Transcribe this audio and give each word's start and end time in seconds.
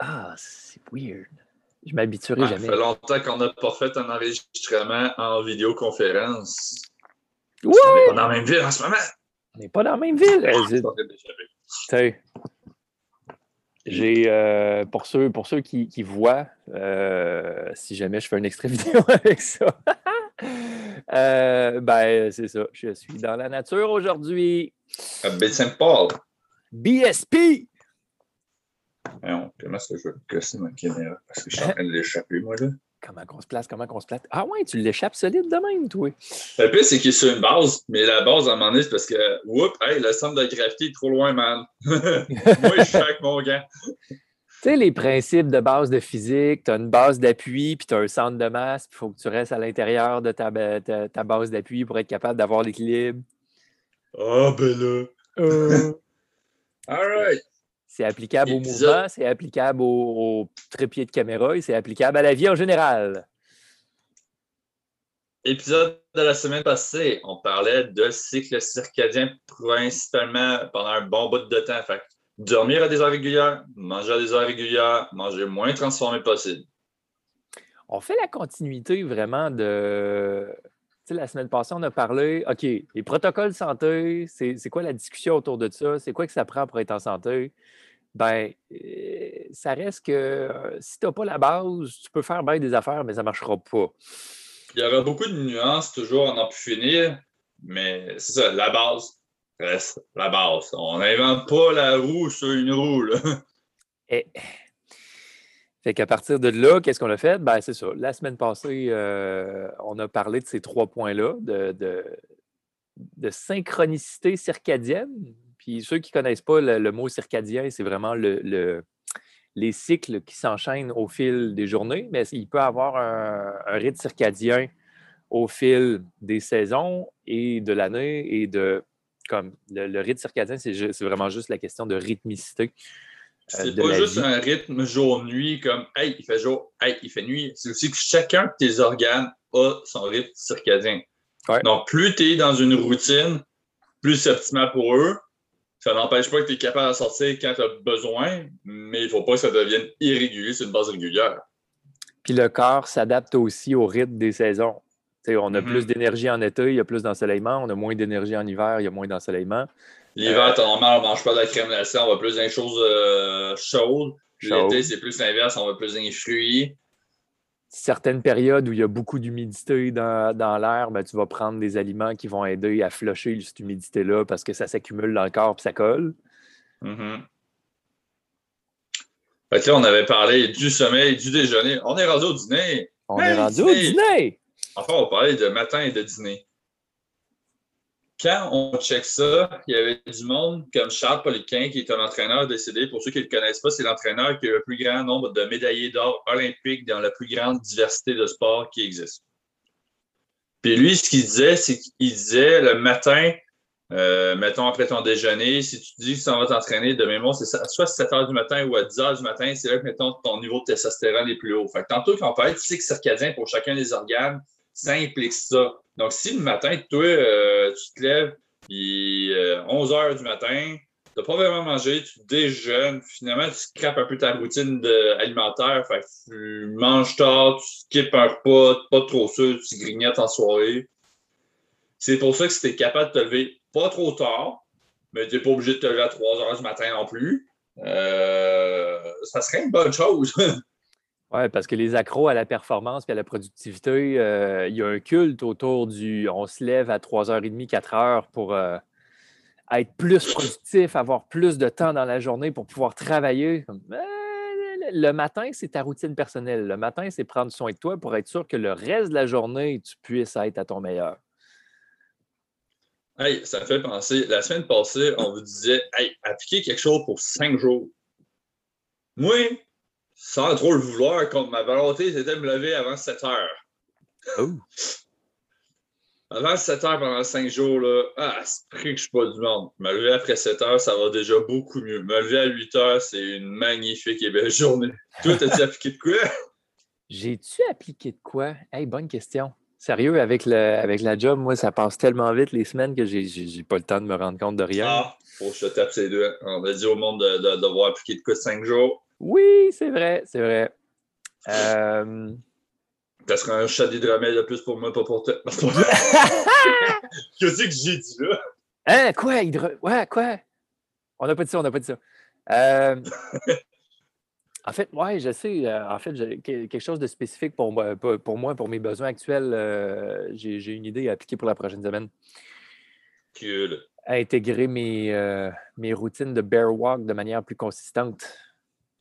Ah, 0.00 0.34
c'est 0.36 0.80
weird. 0.92 1.26
Je 1.86 1.94
m'habituerai 1.94 2.42
jamais. 2.42 2.66
Ça 2.66 2.72
fait 2.72 2.78
longtemps 2.78 3.20
qu'on 3.20 3.36
n'a 3.38 3.48
pas 3.50 3.70
fait 3.72 3.96
un 3.96 4.08
enregistrement 4.10 5.10
en 5.16 5.42
vidéoconférence. 5.42 6.82
On 7.64 7.70
n'est 7.70 8.06
pas 8.08 8.14
dans 8.14 8.28
la 8.28 8.34
même 8.34 8.44
ville 8.44 8.60
en 8.60 8.70
ce 8.70 8.82
moment. 8.82 8.96
On 9.56 9.60
n'est 9.60 9.68
pas 9.68 9.84
dans 9.84 9.92
la 9.92 9.96
même 9.96 10.16
ville. 10.16 10.50
T'sais, 11.66 12.20
J'ai, 13.84 14.24
euh, 14.28 14.84
pour 14.84 15.06
ceux, 15.06 15.30
pour 15.30 15.46
ceux 15.46 15.60
qui, 15.60 15.88
qui 15.88 16.02
voient, 16.02 16.46
euh, 16.74 17.70
si 17.74 17.94
jamais 17.94 18.20
je 18.20 18.28
fais 18.28 18.36
un 18.36 18.42
extrait 18.42 18.68
vidéo 18.68 19.00
avec 19.08 19.40
ça, 19.40 19.78
euh, 21.12 21.80
ben, 21.80 22.30
c'est 22.30 22.48
ça. 22.48 22.66
Je 22.72 22.94
suis 22.94 23.14
dans 23.14 23.36
la 23.36 23.48
nature 23.48 23.90
aujourd'hui. 23.90 24.72
À 25.22 25.30
Baie-Saint-Paul. 25.30 26.08
BSP! 26.72 27.66
Comment 29.22 29.76
est-ce 29.76 29.94
que 29.94 29.98
je 30.00 30.08
vais 30.08 30.14
casser 30.28 30.58
ma 30.58 30.70
caméra? 30.70 31.16
Parce 31.28 31.44
que 31.44 31.50
je 31.50 31.56
suis 31.56 31.64
en 31.64 31.70
train 31.72 31.84
de 31.84 31.90
l'échapper, 31.90 32.40
moi, 32.40 32.56
là. 32.60 32.68
Comment 33.00 33.24
qu'on 33.26 33.40
se 33.40 33.46
place, 33.46 33.68
comment 33.68 33.86
qu'on 33.86 34.00
se 34.00 34.06
place. 34.06 34.22
Ah 34.30 34.44
ouais, 34.44 34.64
tu 34.64 34.76
l'échappes 34.78 35.14
solide 35.14 35.48
de 35.48 35.56
même, 35.56 35.88
toi. 35.88 36.10
Le 36.58 36.68
pire, 36.70 36.84
c'est 36.84 36.98
qu'il 36.98 37.10
est 37.10 37.12
sur 37.12 37.32
une 37.32 37.40
base, 37.40 37.84
mais 37.88 38.04
la 38.04 38.22
base, 38.22 38.48
à 38.48 38.54
un 38.54 38.56
moment 38.56 38.72
donné, 38.72 38.82
c'est 38.82 38.90
parce 38.90 39.06
que, 39.06 39.14
whoop, 39.46 39.72
hey, 39.82 40.00
le 40.00 40.12
centre 40.12 40.34
de 40.34 40.44
gravité 40.52 40.86
est 40.86 40.94
trop 40.94 41.08
loin, 41.08 41.32
man. 41.32 41.64
moi, 41.84 42.00
je 42.76 42.82
suis 42.82 42.96
avec 42.96 43.20
mon 43.22 43.40
gant. 43.40 43.62
Tu 44.08 44.16
sais, 44.64 44.76
les 44.76 44.90
principes 44.90 45.46
de 45.46 45.60
base 45.60 45.90
de 45.90 46.00
physique, 46.00 46.64
tu 46.64 46.72
as 46.72 46.74
une 46.74 46.90
base 46.90 47.20
d'appui, 47.20 47.76
puis 47.76 47.86
tu 47.86 47.94
as 47.94 47.98
un 47.98 48.08
centre 48.08 48.36
de 48.36 48.48
masse, 48.48 48.88
puis 48.88 48.96
il 48.96 48.98
faut 48.98 49.10
que 49.10 49.20
tu 49.20 49.28
restes 49.28 49.52
à 49.52 49.58
l'intérieur 49.58 50.20
de 50.20 50.32
ta, 50.32 50.50
ba- 50.50 50.80
ta- 50.80 51.08
ta 51.08 51.22
base 51.22 51.52
d'appui 51.52 51.84
pour 51.84 51.96
être 52.00 52.08
capable 52.08 52.36
d'avoir 52.36 52.64
l'équilibre. 52.64 53.20
Ah, 54.18 54.52
ben 54.58 54.76
là. 54.76 55.04
All 56.88 57.06
right. 57.06 57.40
C'est 57.98 58.04
applicable 58.04 58.52
au 58.52 58.60
mouvement, 58.60 59.08
c'est 59.08 59.26
applicable 59.26 59.82
au, 59.82 60.44
au 60.44 60.48
trépied 60.70 61.04
de 61.04 61.10
caméra 61.10 61.56
et 61.56 61.60
c'est 61.60 61.74
applicable 61.74 62.16
à 62.16 62.22
la 62.22 62.32
vie 62.32 62.48
en 62.48 62.54
général. 62.54 63.26
Épisode 65.44 66.00
de 66.14 66.22
la 66.22 66.32
semaine 66.34 66.62
passée, 66.62 67.20
on 67.24 67.38
parlait 67.38 67.88
de 67.88 68.08
cycle 68.10 68.62
circadien 68.62 69.32
principalement 69.48 70.60
pendant 70.72 70.90
un 70.90 71.00
bon 71.00 71.28
bout 71.28 71.48
de 71.48 71.58
temps. 71.58 71.82
Fait 71.82 72.00
dormir 72.38 72.84
à 72.84 72.88
des 72.88 73.00
heures 73.00 73.10
régulières, 73.10 73.64
manger 73.74 74.12
à 74.12 74.18
des 74.18 74.32
heures 74.32 74.46
régulières, 74.46 75.08
manger 75.10 75.38
le 75.38 75.46
moins 75.46 75.72
transformé 75.72 76.20
possible. 76.20 76.62
On 77.88 77.98
fait 77.98 78.16
la 78.20 78.28
continuité 78.28 79.02
vraiment 79.02 79.50
de. 79.50 80.46
Tu 81.04 81.14
sais, 81.14 81.20
la 81.20 81.26
semaine 81.26 81.48
passée, 81.48 81.74
on 81.74 81.82
a 81.82 81.90
parlé, 81.90 82.44
OK, 82.48 82.62
les 82.62 83.02
protocoles 83.02 83.54
santé, 83.54 84.26
c'est 84.28 84.70
quoi 84.70 84.82
la 84.82 84.92
discussion 84.92 85.34
autour 85.34 85.58
de 85.58 85.68
ça? 85.72 85.98
C'est 85.98 86.12
quoi 86.12 86.28
que 86.28 86.32
ça 86.32 86.44
prend 86.44 86.64
pour 86.68 86.78
être 86.78 86.92
en 86.92 87.00
santé? 87.00 87.52
Ben, 88.14 88.52
euh, 88.72 89.30
ça 89.52 89.74
reste 89.74 90.06
que 90.06 90.12
euh, 90.12 90.80
si 90.80 90.98
tu 90.98 91.06
n'as 91.06 91.12
pas 91.12 91.24
la 91.24 91.38
base, 91.38 92.00
tu 92.02 92.10
peux 92.10 92.22
faire 92.22 92.42
bien 92.42 92.58
des 92.58 92.74
affaires, 92.74 93.04
mais 93.04 93.14
ça 93.14 93.20
ne 93.20 93.26
marchera 93.26 93.56
pas. 93.56 93.86
Il 94.74 94.80
y 94.80 94.84
aura 94.84 95.02
beaucoup 95.02 95.26
de 95.26 95.42
nuances 95.42 95.92
toujours 95.92 96.30
à 96.30 96.34
n'en 96.34 96.48
plus 96.48 96.74
finir, 96.74 97.18
mais 97.62 98.14
c'est 98.18 98.32
ça, 98.32 98.52
la 98.52 98.70
base 98.70 99.18
reste 99.60 100.00
la 100.14 100.28
base. 100.28 100.70
On 100.72 100.98
n'invente 100.98 101.48
pas 101.48 101.72
la 101.72 101.96
roue 101.96 102.30
sur 102.30 102.50
une 102.52 102.72
roue. 102.72 103.02
Là. 103.02 103.18
Et... 104.08 104.26
Fait 105.82 105.94
qu'à 105.94 106.06
partir 106.06 106.40
de 106.40 106.48
là, 106.48 106.80
qu'est-ce 106.80 106.98
qu'on 106.98 107.10
a 107.10 107.16
fait? 107.16 107.38
Ben, 107.38 107.60
c'est 107.60 107.72
ça. 107.74 107.86
La 107.96 108.12
semaine 108.12 108.36
passée, 108.36 108.88
euh, 108.90 109.70
on 109.78 109.98
a 109.98 110.08
parlé 110.08 110.40
de 110.40 110.46
ces 110.46 110.60
trois 110.60 110.88
points-là, 110.88 111.34
de, 111.40 111.72
de, 111.72 112.04
de 112.96 113.30
synchronicité 113.30 114.36
circadienne. 114.36 115.34
Puis 115.68 115.84
ceux 115.84 115.98
qui 115.98 116.10
ne 116.14 116.22
connaissent 116.22 116.40
pas 116.40 116.62
le, 116.62 116.78
le 116.78 116.92
mot 116.92 117.10
circadien, 117.10 117.68
c'est 117.68 117.82
vraiment 117.82 118.14
le, 118.14 118.40
le- 118.42 118.82
les 119.54 119.72
cycles 119.72 120.22
qui 120.22 120.34
s'enchaînent 120.34 120.90
au 120.92 121.08
fil 121.08 121.54
des 121.54 121.66
journées, 121.66 122.08
mais 122.10 122.22
il 122.32 122.48
peut 122.48 122.60
avoir 122.60 122.96
un, 122.96 123.52
un 123.66 123.76
rythme 123.76 124.00
circadien 124.00 124.68
au 125.28 125.46
fil 125.46 126.00
des 126.22 126.40
saisons 126.40 127.06
et 127.26 127.60
de 127.60 127.74
l'année 127.74 128.40
et 128.40 128.46
de 128.46 128.82
comme 129.28 129.52
le, 129.70 129.86
le 129.88 130.00
rythme 130.00 130.20
circadien, 130.20 130.56
c'est 130.56 131.04
vraiment 131.04 131.28
juste 131.28 131.50
la 131.50 131.58
question 131.58 131.84
de 131.84 131.96
rythmicité. 131.96 132.64
euh, 132.64 133.58
C'est 133.64 133.76
pas 133.76 133.92
juste 133.92 134.14
vie. 134.14 134.24
un 134.24 134.40
rythme 134.40 134.84
jour-nuit 134.86 135.60
comme 135.60 135.84
Hey, 135.94 136.16
il 136.18 136.24
fait 136.24 136.38
jour, 136.38 136.72
hey, 136.80 136.96
il 137.02 137.10
fait 137.10 137.20
nuit. 137.22 137.52
C'est 137.56 137.68
aussi 137.68 137.90
que 137.90 137.96
chacun 137.98 138.44
de 138.46 138.52
tes 138.58 138.80
organes 138.80 139.30
a 139.52 139.74
son 139.84 140.04
rythme 140.04 140.30
circadien. 140.32 141.02
Ouais. 141.46 141.60
Donc, 141.62 141.86
plus 141.88 142.14
tu 142.14 142.22
es 142.22 142.36
dans 142.36 142.54
une 142.54 142.72
routine, 142.74 143.42
plus 144.00 144.16
c'est 144.16 144.30
optimal 144.30 144.72
pour 144.72 144.96
eux. 144.96 145.18
Ça 145.80 145.94
n'empêche 145.94 146.30
pas 146.30 146.42
que 146.42 146.46
tu 146.46 146.54
es 146.54 146.58
capable 146.58 146.88
de 146.88 146.92
sortir 146.94 147.28
quand 147.40 147.54
tu 147.54 147.62
as 147.62 147.68
besoin, 147.82 148.46
mais 148.64 149.00
il 149.00 149.04
ne 149.04 149.08
faut 149.08 149.22
pas 149.22 149.32
que 149.32 149.38
ça 149.38 149.50
devienne 149.50 149.86
irrégulier 150.00 150.52
sur 150.52 150.66
une 150.66 150.72
base 150.72 150.88
régulière. 150.88 151.40
Puis 152.24 152.34
le 152.34 152.48
corps 152.48 152.88
s'adapte 152.88 153.34
aussi 153.36 153.74
au 153.74 153.86
rythme 153.86 154.18
des 154.18 154.32
saisons. 154.32 154.82
On 155.28 155.54
a 155.54 155.60
Mhm. 155.60 155.66
plus 155.66 155.86
d'énergie 155.86 156.30
en 156.30 156.40
été, 156.40 156.62
il 156.68 156.74
y 156.74 156.80
a 156.80 156.84
plus 156.84 157.02
d'ensoleillement. 157.02 157.62
On 157.62 157.68
a 157.68 157.74
moins 157.74 157.94
d'énergie 157.94 158.34
en 158.36 158.46
hiver, 158.46 158.80
il 158.80 158.84
y 158.84 158.86
a 158.86 158.90
moins 158.90 159.06
d'ensoleillement. 159.06 159.66
L'hiver, 160.16 160.54
normal, 160.56 161.00
on 161.00 161.02
mange 161.02 161.22
pas 161.22 161.32
de 161.32 161.40
la 161.40 161.46
crème 161.46 161.68
glacée, 161.68 161.98
on 161.98 162.08
va 162.08 162.16
plus 162.16 162.36
dans 162.36 162.42
les 162.42 162.48
choses 162.48 162.78
euh, 162.82 163.54
chaudes. 163.56 164.14
Chaude. 164.38 164.72
L'été, 164.72 164.82
c'est 164.82 164.98
plus 165.00 165.18
l'inverse, 165.20 165.56
on 165.58 165.66
va 165.66 165.74
plus 165.74 165.94
dans 165.94 166.00
les 166.00 166.10
fruits. 166.12 166.74
Certaines 167.70 168.22
périodes 168.22 168.66
où 168.68 168.72
il 168.72 168.78
y 168.78 168.82
a 168.82 168.86
beaucoup 168.88 169.18
d'humidité 169.18 169.90
dans, 169.90 170.34
dans 170.36 170.56
l'air, 170.56 170.90
ben, 170.90 171.04
tu 171.04 171.16
vas 171.16 171.26
prendre 171.26 171.60
des 171.60 171.76
aliments 171.76 172.16
qui 172.16 172.26
vont 172.26 172.44
aider 172.46 172.82
à 172.82 172.88
flusher 172.88 173.38
cette 173.42 173.60
humidité-là 173.60 174.24
parce 174.24 174.42
que 174.42 174.54
ça 174.54 174.66
s'accumule 174.66 175.12
dans 175.12 175.24
le 175.24 175.30
corps 175.30 175.54
et 175.58 175.62
ça 175.62 175.72
colle. 175.74 176.14
Mhm. 176.80 177.22
Fait 179.52 179.60
que 179.60 179.66
là, 179.70 179.76
on 179.76 179.84
avait 179.84 180.06
parlé 180.06 180.48
du 180.48 180.70
sommeil, 180.70 181.16
du 181.16 181.30
déjeuner. 181.30 181.78
On 181.84 181.96
est 181.98 182.06
rendu 182.06 182.24
au 182.26 182.32
dîner. 182.34 182.90
On 183.08 183.20
Hey, 183.20 183.32
est 183.32 183.36
rendu 183.36 183.62
au 183.62 183.66
dîner! 183.66 183.90
dîner! 183.90 184.40
Enfin, 184.76 184.94
on 184.94 185.06
parlait 185.08 185.36
de 185.36 185.48
matin 185.48 185.80
et 185.82 185.92
de 185.92 186.02
dîner. 186.02 186.46
Quand 188.20 188.48
on 188.50 188.76
check 188.78 189.04
ça, 189.04 189.48
il 189.68 189.76
y 189.76 189.78
avait 189.78 190.02
du 190.04 190.24
monde 190.24 190.66
comme 190.72 190.90
Charles 190.90 191.22
Poliquin, 191.22 191.68
qui 191.70 191.78
est 191.78 191.90
un 191.90 192.00
entraîneur 192.00 192.48
décédé. 192.48 192.88
Pour 192.88 193.00
ceux 193.00 193.12
qui 193.12 193.18
ne 193.18 193.24
le 193.24 193.28
connaissent 193.28 193.60
pas, 193.60 193.70
c'est 193.70 193.84
l'entraîneur 193.84 194.40
qui 194.40 194.48
a 194.48 194.52
le 194.52 194.62
plus 194.62 194.76
grand 194.76 195.04
nombre 195.04 195.32
de 195.32 195.44
médaillés 195.44 195.90
d'or 195.90 196.24
olympiques 196.26 196.84
dans 196.84 196.98
la 196.98 197.12
plus 197.12 197.28
grande 197.28 197.60
diversité 197.60 198.14
de 198.14 198.26
sports 198.26 198.70
qui 198.70 198.84
existe. 198.84 199.22
Puis 200.62 200.76
lui, 200.76 200.96
ce 200.96 201.08
qu'il 201.08 201.22
disait, 201.22 201.54
c'est 201.54 201.78
qu'il 201.78 202.10
disait 202.12 202.60
le 202.60 202.80
matin, 202.80 203.32
euh, 203.92 204.34
mettons 204.34 204.66
après 204.66 204.88
ton 204.88 205.02
déjeuner, 205.02 205.62
si 205.62 205.80
tu 205.80 205.92
dis 205.98 206.18
que 206.18 206.24
tu 206.24 206.30
vas 206.30 206.46
t'entraîner 206.46 206.94
de 206.94 207.04
mémoire, 207.04 207.36
c'est 207.36 207.46
soit 207.46 207.84
à 207.84 207.86
7 207.86 208.10
h 208.10 208.26
du 208.26 208.34
matin 208.34 208.66
ou 208.66 208.74
à 208.74 208.82
10 208.82 208.98
h 208.98 209.16
du 209.18 209.22
matin, 209.22 209.54
c'est 209.54 209.70
là 209.70 209.78
que, 209.78 209.84
mettons, 209.84 210.12
ton 210.24 210.40
niveau 210.40 210.58
de 210.58 210.64
testostérone 210.64 211.28
est 211.28 211.38
plus 211.38 211.54
haut. 211.54 211.68
Fait 211.68 211.82
que 211.82 211.86
tantôt 211.88 212.16
qu'on 212.16 212.34
parlait 212.34 212.54
de 212.54 212.58
cycle 212.58 212.82
circadien 212.82 213.32
pour 213.34 213.46
chacun 213.46 213.76
des 213.76 213.92
organes, 213.92 214.42
ça 214.74 214.92
implique 214.92 215.32
ça. 215.32 215.72
Donc, 215.98 216.12
si 216.12 216.34
le 216.34 216.40
matin, 216.40 216.78
toi, 216.88 217.04
euh, 217.04 217.72
tu 217.74 217.92
te 217.94 218.06
lèves, 218.06 218.36
puis 218.68 219.32
euh, 219.34 219.64
11 219.66 219.92
h 219.92 220.16
du 220.16 220.22
matin, 220.22 220.76
tu 220.76 221.12
n'as 221.16 221.24
pas 221.24 221.34
vraiment 221.34 221.64
mangé, 221.64 222.04
tu 222.04 222.20
déjeunes, 222.26 223.02
finalement, 223.02 223.48
tu 223.48 223.54
scrapes 223.54 223.98
un 223.98 224.04
peu 224.04 224.16
ta 224.16 224.34
routine 224.34 224.80
alimentaire, 225.18 225.84
fait 225.88 226.00
que 226.00 226.30
tu 226.30 226.66
manges 226.76 227.16
tard, 227.16 227.58
tu 227.60 227.80
skippes 227.80 228.14
un 228.14 228.28
repas, 228.28 228.80
pas 228.90 229.00
trop 229.06 229.26
sûr, 229.26 229.58
tu 229.68 229.78
grignotes 229.78 230.20
en 230.20 230.28
soirée. 230.28 230.88
C'est 231.98 232.18
pour 232.18 232.36
ça 232.36 232.46
que 232.46 232.52
si 232.52 232.60
tu 232.60 232.66
es 232.68 232.76
capable 232.76 233.12
de 233.12 233.18
te 233.18 233.24
lever 233.24 233.60
pas 233.72 233.88
trop 233.88 234.12
tard, 234.12 234.60
mais 235.12 235.26
tu 235.26 235.36
n'es 235.36 235.42
pas 235.42 235.50
obligé 235.50 235.74
de 235.74 235.78
te 235.78 235.86
lever 235.86 236.02
à 236.02 236.08
3 236.08 236.40
heures 236.40 236.56
du 236.56 236.62
matin 236.62 236.90
non 236.94 237.06
plus, 237.06 237.48
euh, 237.84 238.98
ça 239.24 239.40
serait 239.40 239.64
une 239.64 239.70
bonne 239.70 239.92
chose. 239.92 240.32
Oui, 241.30 241.46
parce 241.50 241.66
que 241.66 241.74
les 241.74 241.94
accros 241.94 242.28
à 242.28 242.34
la 242.34 242.46
performance 242.46 243.04
et 243.06 243.12
à 243.12 243.14
la 243.14 243.24
productivité, 243.24 244.18
euh, 244.18 244.66
il 244.68 244.76
y 244.76 244.82
a 244.82 244.86
un 244.86 244.98
culte 244.98 245.42
autour 245.42 245.86
du 245.86 246.26
on 246.28 246.46
se 246.46 246.64
lève 246.64 246.88
à 246.88 246.98
3h30, 246.98 247.68
4h 247.68 248.24
pour 248.32 248.54
euh, 248.54 248.78
être 249.70 249.92
plus 249.98 250.32
productif, 250.32 250.96
avoir 250.96 251.28
plus 251.28 251.58
de 251.58 251.68
temps 251.68 251.92
dans 251.92 252.06
la 252.06 252.18
journée 252.18 252.50
pour 252.50 252.66
pouvoir 252.66 252.94
travailler. 252.94 253.66
Euh, 253.68 253.96
le 254.90 255.12
matin, 255.12 255.50
c'est 255.52 255.68
ta 255.68 255.82
routine 255.82 256.14
personnelle. 256.14 256.66
Le 256.66 256.78
matin, 256.78 257.10
c'est 257.10 257.24
prendre 257.24 257.52
soin 257.52 257.72
de 257.72 257.76
toi 257.76 257.98
pour 257.98 258.16
être 258.16 258.28
sûr 258.28 258.48
que 258.48 258.56
le 258.56 258.72
reste 258.72 259.10
de 259.10 259.14
la 259.14 259.26
journée, 259.26 259.82
tu 259.84 259.96
puisses 260.00 260.34
être 260.36 260.56
à 260.56 260.64
ton 260.64 260.80
meilleur. 260.80 261.18
Hey, 263.18 263.44
ça 263.44 263.60
me 263.60 263.66
fait 263.66 263.82
penser, 263.82 264.26
la 264.28 264.40
semaine 264.40 264.66
passée, 264.66 265.12
on 265.18 265.32
vous 265.32 265.40
disait, 265.42 265.82
hey, 265.98 266.16
appliquez 266.22 266.62
quelque 266.62 266.80
chose 266.80 267.04
pour 267.04 267.20
cinq 267.20 267.58
jours. 267.58 267.88
Moi, 269.16 269.34
sans 270.20 270.56
trop 270.56 270.72
le 270.74 270.80
vouloir, 270.80 271.28
comme 271.28 271.48
ma 271.50 271.62
volonté, 271.62 272.12
c'était 272.12 272.34
de 272.34 272.40
me 272.40 272.56
lever 272.56 272.74
avant 272.74 272.96
7 272.96 273.22
heures. 273.22 273.64
Oh. 274.38 274.50
Avant 276.30 276.58
7 276.58 276.84
heures 276.84 276.98
pendant 276.98 277.24
5 277.24 277.48
jours, 277.48 277.80
là, 277.80 278.02
ah, 278.18 278.38
c'est 278.44 278.68
pris 278.68 278.90
que 278.90 278.96
je 278.96 279.02
suis 279.04 279.10
pas 279.10 279.24
du 279.24 279.40
monde. 279.40 279.70
Me 279.78 279.90
lever 279.90 280.12
après 280.12 280.36
7 280.36 280.60
heures, 280.60 280.78
ça 280.78 280.94
va 280.94 281.08
déjà 281.08 281.32
beaucoup 281.48 281.80
mieux. 281.80 282.02
Me 282.02 282.20
lever 282.20 282.38
à 282.38 282.44
8 282.44 282.74
heures, 282.74 283.00
c'est 283.00 283.36
une 283.38 283.46
magnifique 283.46 284.22
et 284.22 284.28
belle 284.28 284.50
journée. 284.50 284.92
Toi, 285.22 285.36
t'as-tu 285.38 285.62
appliqué 285.62 285.92
de 285.92 285.96
quoi? 285.96 286.18
J'ai-tu 287.08 287.62
appliqué 287.70 288.12
de 288.12 288.18
quoi? 288.22 288.56
Hey, 288.70 288.84
bonne 288.84 289.08
question. 289.08 289.52
Sérieux, 289.78 290.20
avec, 290.20 290.44
le, 290.44 290.54
avec 290.54 291.00
la 291.00 291.16
job, 291.16 291.38
moi, 291.38 291.56
ça 291.56 291.72
passe 291.72 291.96
tellement 291.96 292.30
vite 292.34 292.52
les 292.52 292.64
semaines 292.64 292.94
que 292.94 293.06
j'ai 293.06 293.62
pas 293.62 293.76
le 293.76 293.84
temps 293.84 294.02
de 294.02 294.06
me 294.06 294.16
rendre 294.16 294.38
compte 294.38 294.56
de 294.56 294.64
rien. 294.64 294.86
Ah, 294.86 295.16
faut 295.38 295.48
que 295.48 295.56
je 295.56 295.66
te 295.66 295.74
tape 295.76 295.92
ces 295.92 296.10
deux. 296.10 296.30
On 296.42 296.62
a 296.62 296.72
dit 296.74 296.84
au 296.84 296.96
monde 296.96 297.22
de, 297.22 297.38
de, 297.38 297.56
devoir 297.56 297.92
appliquer 297.92 298.16
de 298.16 298.20
quoi 298.20 298.34
de 298.34 298.38
5 298.38 298.64
jours. 298.64 299.02
Oui, 299.20 299.70
c'est 299.72 299.90
vrai, 299.90 300.22
c'est 300.26 300.40
vrai. 300.40 300.72
Euh... 301.48 302.32
Ça 303.28 303.36
sera 303.36 303.58
un 303.58 303.66
chat 303.66 303.88
d'hydromel 303.88 304.34
de 304.34 304.42
plus 304.42 304.62
pour 304.62 304.78
moi, 304.78 304.92
pas 304.92 305.04
pour 305.04 305.22
toi. 305.22 305.34
Qu'est-ce 307.38 307.62
que 307.62 307.70
j'ai 307.70 307.98
dit 307.98 308.16
là? 308.20 308.40
Hein, 308.86 309.12
quoi? 309.12 309.42
Hydro... 309.42 309.68
Ouais, 309.82 310.06
quoi? 310.06 310.38
On 311.18 311.26
n'a 311.26 311.34
pas 311.34 311.44
dit 311.44 311.50
ça, 311.50 311.58
on 311.58 311.62
n'a 311.62 311.70
pas 311.70 311.80
dit 311.80 311.86
ça. 311.86 311.98
Euh... 312.50 313.02
en 314.64 314.72
fait, 314.72 314.88
ouais, 314.92 315.20
je 315.20 315.32
sais. 315.32 315.66
Euh, 315.66 315.90
en 315.90 315.98
fait, 315.98 316.40
quelque 316.42 316.78
chose 316.78 316.98
de 316.98 317.06
spécifique 317.06 317.54
pour 317.54 317.72
moi, 317.72 317.96
pour, 317.96 318.38
moi, 318.38 318.54
pour 318.54 318.68
mes 318.68 318.78
besoins 318.78 319.08
actuels. 319.08 319.52
Euh, 319.52 320.30
j'ai 320.32 320.72
une 320.72 320.86
idée 320.86 321.08
à 321.08 321.12
appliquer 321.12 321.36
pour 321.36 321.48
la 321.48 321.54
prochaine 321.54 321.82
semaine. 321.82 322.08
Cool. 323.38 323.78
intégrer 324.06 324.66
mes, 324.66 325.12
mes 325.76 325.92
routines 325.92 326.34
de 326.34 326.40
bear 326.40 326.72
walk 326.72 327.04
de 327.04 327.12
manière 327.12 327.44
plus 327.44 327.56
consistante. 327.56 328.24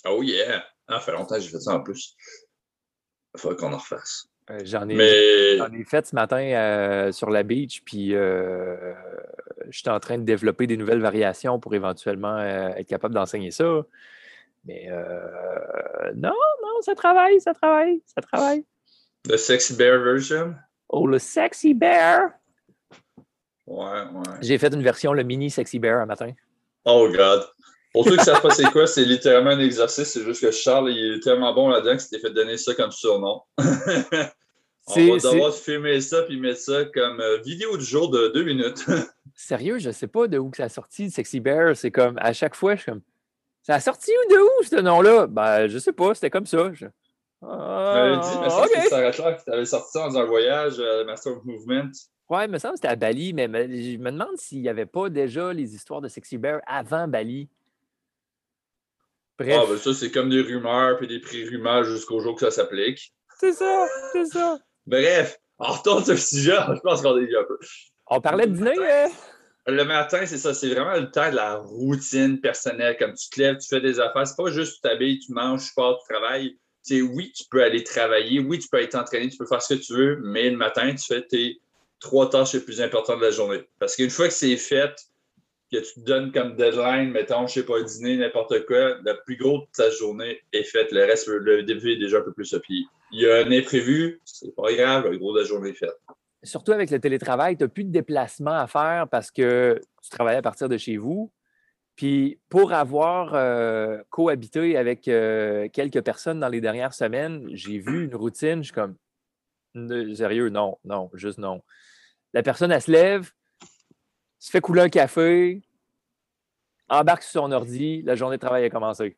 Oh 0.09 0.23
yeah! 0.23 0.63
Ah, 0.87 0.95
ça 0.95 0.99
fait 0.99 1.11
longtemps 1.11 1.35
que 1.35 1.41
j'ai 1.41 1.49
fait 1.49 1.59
ça 1.59 1.75
en 1.75 1.81
plus. 1.81 2.15
Il 3.35 3.39
faudrait 3.39 3.57
qu'on 3.57 3.73
en 3.73 3.77
refasse. 3.77 4.27
Euh, 4.49 4.59
J'en 4.63 4.87
ai, 4.87 4.95
ai, 4.95 5.83
fait 5.83 6.07
ce 6.07 6.15
matin 6.15 6.39
euh, 6.39 7.11
sur 7.11 7.29
la 7.29 7.43
beach, 7.43 7.81
puis 7.83 8.15
euh, 8.15 8.93
je 9.69 9.79
suis 9.79 9.89
en 9.89 9.99
train 9.99 10.17
de 10.17 10.23
développer 10.23 10.67
des 10.67 10.77
nouvelles 10.77 11.01
variations 11.01 11.59
pour 11.59 11.75
éventuellement 11.75 12.37
euh, 12.37 12.69
être 12.69 12.87
capable 12.87 13.13
d'enseigner 13.13 13.51
ça. 13.51 13.83
Mais 14.65 14.89
non, 16.15 16.33
non, 16.63 16.81
ça 16.81 16.95
travaille, 16.95 17.39
ça 17.41 17.53
travaille, 17.53 18.01
ça 18.05 18.21
travaille. 18.21 18.65
Le 19.29 19.37
Sexy 19.37 19.75
Bear 19.75 19.99
version? 19.99 20.55
Oh, 20.89 21.07
le 21.07 21.19
Sexy 21.19 21.73
Bear! 21.73 22.31
Ouais, 23.65 23.85
ouais. 23.85 24.37
J'ai 24.41 24.57
fait 24.57 24.73
une 24.73 24.81
version, 24.81 25.11
le 25.11 25.23
mini 25.23 25.49
Sexy 25.49 25.79
Bear, 25.79 25.99
un 25.99 26.05
matin. 26.05 26.31
Oh, 26.85 27.09
God. 27.09 27.45
Pour 27.97 28.07
ceux 28.07 28.17
qui 28.17 28.25
savent 28.25 28.41
pas 28.41 28.51
c'est 28.51 28.71
quoi, 28.71 28.85
c'est 28.85 29.05
littéralement 29.05 29.49
un 29.49 29.59
exercice. 29.59 30.09
C'est 30.09 30.23
juste 30.23 30.41
que 30.41 30.51
Charles, 30.51 30.91
il 30.91 31.15
est 31.15 31.19
tellement 31.19 31.51
bon 31.51 31.67
là-dedans 31.67 31.95
que 31.95 32.01
c'était 32.03 32.19
fait 32.19 32.29
donner 32.29 32.55
ça 32.57 32.75
comme 32.75 32.91
surnom. 32.91 33.41
On 33.57 34.93
va 34.93 35.17
devoir 35.17 35.51
filmer 35.51 35.99
ça 35.99 36.21
puis 36.21 36.39
mettre 36.39 36.59
ça 36.59 36.85
comme 36.85 37.19
euh, 37.19 37.37
vidéo 37.43 37.75
du 37.75 37.83
jour 37.83 38.11
de 38.11 38.27
deux 38.27 38.43
minutes. 38.43 38.85
Sérieux, 39.35 39.79
je 39.79 39.87
ne 39.87 39.93
sais 39.93 40.05
pas 40.05 40.27
de 40.27 40.37
où 40.37 40.51
que 40.51 40.57
ça 40.57 40.65
a 40.65 40.69
sorti, 40.69 41.09
Sexy 41.09 41.39
Bear. 41.39 41.75
C'est 41.75 41.89
comme, 41.89 42.19
à 42.19 42.33
chaque 42.33 42.53
fois, 42.53 42.75
je 42.75 42.83
suis 42.83 42.91
comme, 42.91 43.01
ça 43.63 43.73
a 43.73 43.79
sorti 43.79 44.11
où 44.11 44.31
de 44.31 44.39
où, 44.39 44.63
ce 44.63 44.75
nom-là? 44.75 45.25
Ben, 45.25 45.67
je 45.67 45.79
sais 45.79 45.91
pas, 45.91 46.13
c'était 46.13 46.29
comme 46.29 46.45
ça. 46.45 46.71
Je... 46.73 46.85
Ah, 47.41 48.21
dit, 48.21 48.39
mais 48.41 48.49
ça, 48.49 48.61
okay. 48.61 48.81
c'est 48.83 48.89
Sarah 48.89 49.11
Clark 49.11 49.39
qui 49.39 49.45
t'avait 49.45 49.65
sorti 49.65 49.91
ça 49.91 50.07
dans 50.07 50.19
un 50.19 50.25
voyage, 50.25 50.75
euh, 50.77 51.03
Master 51.03 51.35
of 51.35 51.43
Movement. 51.45 51.91
Ouais, 52.29 52.45
il 52.45 52.51
me 52.51 52.59
semble 52.59 52.73
que 52.73 52.77
c'était 52.77 52.87
à 52.89 52.95
Bali, 52.95 53.33
mais 53.33 53.47
je 53.47 53.97
me 53.97 54.11
demande 54.11 54.37
s'il 54.37 54.61
n'y 54.61 54.69
avait 54.69 54.85
pas 54.85 55.09
déjà 55.09 55.51
les 55.51 55.73
histoires 55.73 56.01
de 56.01 56.07
Sexy 56.07 56.37
Bear 56.37 56.61
avant 56.67 57.07
Bali. 57.07 57.49
Bref. 59.39 59.59
Ah, 59.61 59.65
ben 59.69 59.77
ça, 59.77 59.93
c'est 59.93 60.11
comme 60.11 60.29
des 60.29 60.41
rumeurs 60.41 60.97
puis 60.97 61.07
des 61.07 61.19
pré-rumeurs 61.19 61.83
jusqu'au 61.83 62.19
jour 62.19 62.35
que 62.35 62.41
ça 62.41 62.51
s'applique. 62.51 63.13
C'est 63.39 63.53
ça, 63.53 63.85
c'est 64.11 64.25
ça. 64.25 64.57
Bref, 64.85 65.37
en 65.59 65.73
retourne 65.73 66.03
sur 66.03 66.13
le 66.13 66.19
sujet, 66.19 66.55
je 66.75 66.79
pense 66.79 67.01
qu'on 67.01 67.17
est 67.17 67.35
un 67.35 67.43
peu. 67.43 67.59
On 68.07 68.21
parlait 68.21 68.47
de 68.47 68.55
dîner, 68.55 68.75
hein? 68.79 69.09
Le 69.69 69.83
matin, 69.83 70.25
c'est 70.25 70.37
ça, 70.37 70.53
c'est 70.53 70.69
vraiment 70.69 70.95
le 70.95 71.11
temps 71.11 71.29
de 71.29 71.35
la 71.35 71.57
routine 71.57 72.39
personnelle. 72.39 72.95
Comme 72.97 73.13
tu 73.13 73.29
te 73.29 73.41
lèves, 73.41 73.57
tu 73.57 73.67
fais 73.67 73.81
des 73.81 73.99
affaires. 73.99 74.25
C'est 74.25 74.37
pas 74.37 74.49
juste 74.49 74.75
tu 74.75 74.81
t'habilles, 74.81 75.19
tu 75.19 75.33
manges, 75.33 75.67
tu 75.67 75.73
pars, 75.75 75.97
tu 75.99 76.13
travailles. 76.13 76.57
sais, 76.83 77.01
oui, 77.01 77.33
tu 77.35 77.43
peux 77.51 77.61
aller 77.61 77.83
travailler, 77.83 78.39
oui, 78.39 78.59
tu 78.59 78.69
peux 78.69 78.81
être 78.81 78.95
entraîné, 78.95 79.27
tu 79.27 79.37
peux 79.37 79.45
faire 79.45 79.61
ce 79.61 79.73
que 79.73 79.79
tu 79.79 79.93
veux, 79.93 80.21
mais 80.23 80.49
le 80.49 80.55
matin, 80.55 80.95
tu 80.95 81.05
fais 81.05 81.21
tes 81.21 81.59
trois 81.99 82.29
tâches 82.29 82.53
les 82.53 82.61
plus 82.61 82.81
importantes 82.81 83.19
de 83.19 83.25
la 83.25 83.31
journée. 83.31 83.67
Parce 83.77 83.97
qu'une 83.97 84.09
fois 84.09 84.29
que 84.29 84.33
c'est 84.33 84.55
fait, 84.55 84.95
que 85.71 85.77
tu 85.77 86.01
te 86.01 86.05
donnes 86.05 86.31
comme 86.31 86.55
deadline, 86.55 87.11
mettons, 87.11 87.47
je 87.47 87.53
sais 87.53 87.65
pas, 87.65 87.81
dîner, 87.81 88.17
n'importe 88.17 88.65
quoi, 88.65 88.95
le 89.03 89.23
plus 89.25 89.37
gros 89.37 89.59
de 89.59 89.65
ta 89.75 89.89
journée 89.89 90.39
est 90.53 90.63
fait. 90.63 90.91
Le 90.91 91.05
reste, 91.05 91.27
le 91.27 91.63
début 91.63 91.93
est 91.93 91.97
déjà 91.97 92.19
un 92.19 92.21
peu 92.21 92.33
plus 92.33 92.53
à 92.53 92.59
pied. 92.59 92.85
Il 93.11 93.21
y 93.21 93.29
a 93.29 93.37
un 93.45 93.51
imprévu, 93.51 94.21
c'est 94.25 94.55
pas 94.55 94.73
grave, 94.73 95.09
le 95.09 95.17
gros 95.17 95.33
de 95.33 95.39
la 95.39 95.45
journée 95.45 95.69
est 95.69 95.73
fait. 95.73 95.91
Surtout 96.43 96.71
avec 96.71 96.91
le 96.91 96.99
télétravail, 96.99 97.57
tu 97.57 97.63
n'as 97.63 97.67
plus 97.67 97.83
de 97.83 97.91
déplacement 97.91 98.57
à 98.57 98.67
faire 98.67 99.07
parce 99.09 99.31
que 99.31 99.81
tu 100.01 100.09
travailles 100.09 100.37
à 100.37 100.41
partir 100.41 100.69
de 100.69 100.77
chez 100.77 100.97
vous. 100.97 101.31
Puis 101.95 102.39
pour 102.47 102.73
avoir 102.73 103.33
euh, 103.33 103.97
cohabité 104.09 104.77
avec 104.77 105.07
euh, 105.07 105.67
quelques 105.73 106.01
personnes 106.01 106.39
dans 106.39 106.47
les 106.47 106.61
dernières 106.61 106.93
semaines, 106.93 107.47
j'ai 107.53 107.79
vu 107.79 108.05
une 108.05 108.15
routine, 108.15 108.59
je 108.59 108.71
suis 108.71 108.73
comme 108.73 108.95
sérieux, 110.15 110.49
non, 110.49 110.77
non, 110.85 111.09
juste 111.13 111.39
non. 111.39 111.63
La 112.33 112.43
personne, 112.43 112.71
elle 112.71 112.81
se 112.81 112.91
lève, 112.91 113.31
se 114.39 114.51
fait 114.51 114.61
couler 114.61 114.81
un 114.81 114.89
café, 114.89 115.61
embarque 116.89 117.23
sur 117.23 117.41
son 117.41 117.51
ordi, 117.51 118.01
la 118.03 118.15
journée 118.15 118.37
de 118.37 118.41
travail 118.41 118.65
a 118.65 118.69
commencé. 118.69 119.17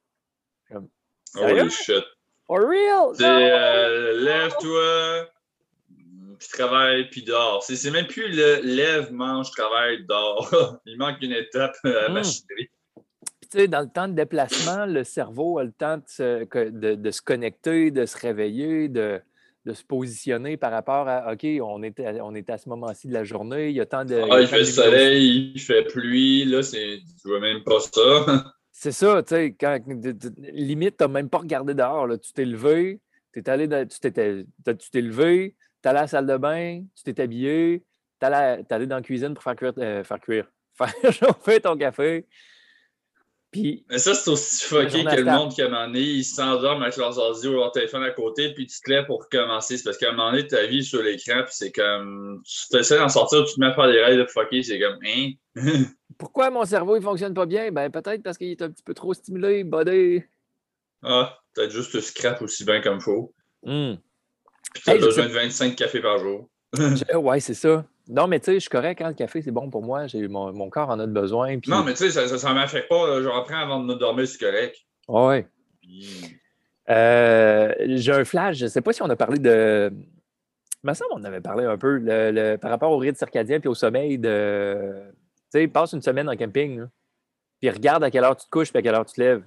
Comme, 0.69 0.89
Holy 1.35 1.69
shit. 1.69 2.03
For 2.47 2.61
real? 2.61 3.15
C'est 3.15 3.25
euh, 3.25 4.19
lève-toi, 4.21 5.27
puis 6.39 6.47
travaille, 6.51 7.09
puis 7.09 7.23
dors. 7.23 7.63
C'est 7.63 7.91
même 7.91 8.07
plus 8.07 8.27
le 8.29 8.61
lève, 8.63 9.11
mange, 9.11 9.51
travaille, 9.51 10.03
dors. 10.05 10.49
Il 10.85 10.97
manque 10.97 11.21
une 11.21 11.33
étape 11.33 11.75
à 11.83 12.09
hmm. 12.09 12.13
machinerie. 12.13 12.69
Tu 13.41 13.59
sais, 13.59 13.67
dans 13.67 13.81
le 13.81 13.89
temps 13.89 14.07
de 14.07 14.13
déplacement, 14.13 14.85
le 14.85 15.03
cerveau 15.03 15.59
a 15.59 15.63
le 15.63 15.71
temps 15.71 15.97
de 15.97 16.03
se, 16.07 16.69
de, 16.69 16.95
de 16.95 17.11
se 17.11 17.21
connecter, 17.21 17.91
de 17.91 18.05
se 18.05 18.17
réveiller, 18.17 18.89
de, 18.89 19.21
de 19.65 19.73
se 19.73 19.83
positionner 19.83 20.57
par 20.57 20.71
rapport 20.71 21.07
à 21.07 21.33
OK, 21.33 21.45
on 21.61 21.83
est 21.83 21.99
à, 21.99 22.25
on 22.25 22.33
est 22.33 22.49
à 22.49 22.57
ce 22.57 22.69
moment-ci 22.69 23.07
de 23.07 23.13
la 23.13 23.23
journée, 23.23 23.69
il 23.69 23.75
y 23.75 23.81
a 23.81 23.85
tant 23.85 24.05
de. 24.05 24.21
Ah, 24.29 24.41
il 24.41 24.47
fait 24.47 24.65
soleil, 24.65 25.51
il 25.53 25.59
fait 25.59 25.83
pluie, 25.83 26.45
là, 26.45 26.63
c'est, 26.63 26.99
tu 27.21 27.27
vois 27.27 27.39
même 27.39 27.63
pas 27.63 27.79
ça. 27.79 28.53
c'est 28.71 28.91
ça, 28.91 29.21
tu 29.23 29.35
sais, 29.35 29.55
quand, 29.59 29.79
limite, 30.53 30.97
tu 30.97 31.03
n'as 31.03 31.07
même 31.09 31.29
pas 31.29 31.39
regardé 31.39 31.73
dehors, 31.73 32.07
là. 32.07 32.17
tu 32.17 32.31
t'es 32.31 32.45
levé, 32.45 32.99
es 33.35 33.49
allé 33.49 33.67
tu 33.87 33.99
t'es, 33.99 34.45
tu 34.65 34.89
t'es 34.91 35.01
levé, 35.01 35.55
tu 35.81 35.89
allé 35.89 35.99
à 35.99 36.01
la 36.01 36.07
salle 36.07 36.25
de 36.25 36.37
bain, 36.37 36.83
tu 36.95 37.03
t'es 37.03 37.21
habillé, 37.21 37.83
tu 38.19 38.27
es 38.27 38.73
allé 38.73 38.87
dans 38.87 38.97
la 38.97 39.01
cuisine 39.01 39.33
pour 39.33 39.43
faire 39.43 39.55
cuire, 39.55 39.73
euh, 39.77 40.03
faire 40.03 40.19
cuire, 40.19 40.51
faire 40.73 41.13
chauffer 41.13 41.59
ton 41.59 41.77
café, 41.77 42.25
mais 43.55 43.97
ça, 43.97 44.13
c'est 44.13 44.29
aussi 44.29 44.63
fucké 44.63 45.03
que 45.03 45.15
le 45.15 45.25
monde 45.25 45.51
qui, 45.51 45.61
à 45.61 45.65
un 45.65 45.69
moment 45.69 45.87
donné, 45.87 46.01
ils 46.01 46.23
s'endorment 46.23 46.83
avec 46.83 46.97
leurs 46.97 47.17
ordi 47.17 47.47
ou 47.47 47.53
leur 47.53 47.71
téléphone 47.71 48.03
à 48.03 48.11
côté, 48.11 48.53
puis 48.53 48.67
tu 48.67 48.79
te 48.79 48.89
lèves 48.89 49.05
pour 49.07 49.23
recommencer. 49.23 49.77
C'est 49.77 49.83
parce 49.83 49.97
qu'à 49.97 50.09
un 50.09 50.13
moment 50.13 50.31
donné, 50.31 50.45
ta 50.45 50.65
vie 50.67 50.83
sur 50.83 51.01
l'écran, 51.01 51.41
puis 51.43 51.53
c'est 51.53 51.71
comme. 51.71 52.41
Tu 52.45 52.77
essaies 52.77 52.97
d'en 52.97 53.09
sortir, 53.09 53.43
tu 53.45 53.55
te 53.55 53.59
mets 53.59 53.67
à 53.67 53.73
faire 53.73 53.87
des 53.87 54.03
rêves 54.03 54.19
de 54.19 54.25
fucké, 54.25 54.61
c'est 54.61 54.79
comme. 54.79 54.99
Hein? 55.03 55.31
Pourquoi 56.17 56.51
mon 56.51 56.65
cerveau, 56.65 56.95
il 56.97 57.01
fonctionne 57.01 57.33
pas 57.33 57.45
bien? 57.45 57.71
Ben, 57.71 57.89
peut-être 57.89 58.21
parce 58.21 58.37
qu'il 58.37 58.51
est 58.51 58.61
un 58.61 58.69
petit 58.69 58.83
peu 58.83 58.93
trop 58.93 59.13
stimulé, 59.13 59.63
body. 59.63 60.21
Ah, 61.01 61.39
peut-être 61.55 61.71
juste 61.71 61.93
te 61.93 61.99
scrap 62.01 62.41
aussi 62.41 62.65
bien 62.65 62.81
comme 62.81 62.97
il 62.97 63.01
faut. 63.01 63.33
Mm. 63.63 63.93
Puis 64.73 64.83
t'as 64.85 64.97
besoin 64.97 65.25
de 65.25 65.31
25 65.31 65.75
cafés 65.75 66.01
par 66.01 66.19
jour. 66.19 66.49
ouais, 67.15 67.39
c'est 67.39 67.53
ça. 67.53 67.85
Non, 68.09 68.27
mais 68.27 68.39
tu 68.39 68.45
sais, 68.45 68.53
je 68.55 68.59
suis 68.59 68.69
correct, 68.69 69.01
hein, 69.01 69.09
le 69.09 69.13
café, 69.13 69.41
c'est 69.41 69.51
bon 69.51 69.69
pour 69.69 69.83
moi. 69.83 70.07
Mon, 70.13 70.51
mon, 70.51 70.69
corps 70.71 70.89
en 70.89 70.99
a 70.99 71.05
besoin. 71.05 71.57
Non, 71.67 71.83
mais 71.83 71.93
tu 71.93 72.09
sais, 72.09 72.27
ça 72.27 72.49
ne 72.49 72.53
m'affecte 72.55 72.89
pas. 72.89 73.21
Je 73.21 73.27
reprends 73.27 73.59
avant 73.59 73.79
de 73.79 73.85
me 73.85 73.93
dormir, 73.93 74.27
c'est 74.27 74.39
correct. 74.39 74.77
Oui. 75.07 75.45
Euh, 76.89 77.73
j'ai 77.87 78.11
un 78.11 78.25
flash. 78.25 78.57
Je 78.57 78.65
ne 78.65 78.69
sais 78.69 78.81
pas 78.81 78.93
si 78.93 79.03
on 79.03 79.09
a 79.09 79.15
parlé 79.15 79.37
de. 79.37 79.91
Il 80.83 80.89
me 80.89 80.93
semble 80.93 81.11
qu'on 81.11 81.23
avait 81.23 81.41
parlé 81.41 81.65
un 81.65 81.77
peu 81.77 81.99
le, 82.01 82.55
par 82.55 82.71
rapport 82.71 82.91
au 82.91 82.97
rythme 82.97 83.17
circadien 83.17 83.59
et 83.63 83.67
au 83.67 83.75
sommeil 83.75 84.17
de. 84.17 85.03
Tu 85.51 85.59
sais, 85.59 85.67
passe 85.67 85.93
une 85.93 86.01
semaine 86.01 86.27
en 86.29 86.35
camping, 86.35 86.85
puis 87.59 87.69
regarde 87.69 88.03
à 88.03 88.09
quelle 88.09 88.23
heure 88.23 88.35
tu 88.35 88.45
te 88.45 88.49
couches 88.49 88.69
et 88.73 88.77
à 88.77 88.81
quelle 88.81 88.95
heure 88.95 89.05
tu 89.05 89.13
te 89.13 89.21
lèves 89.21 89.43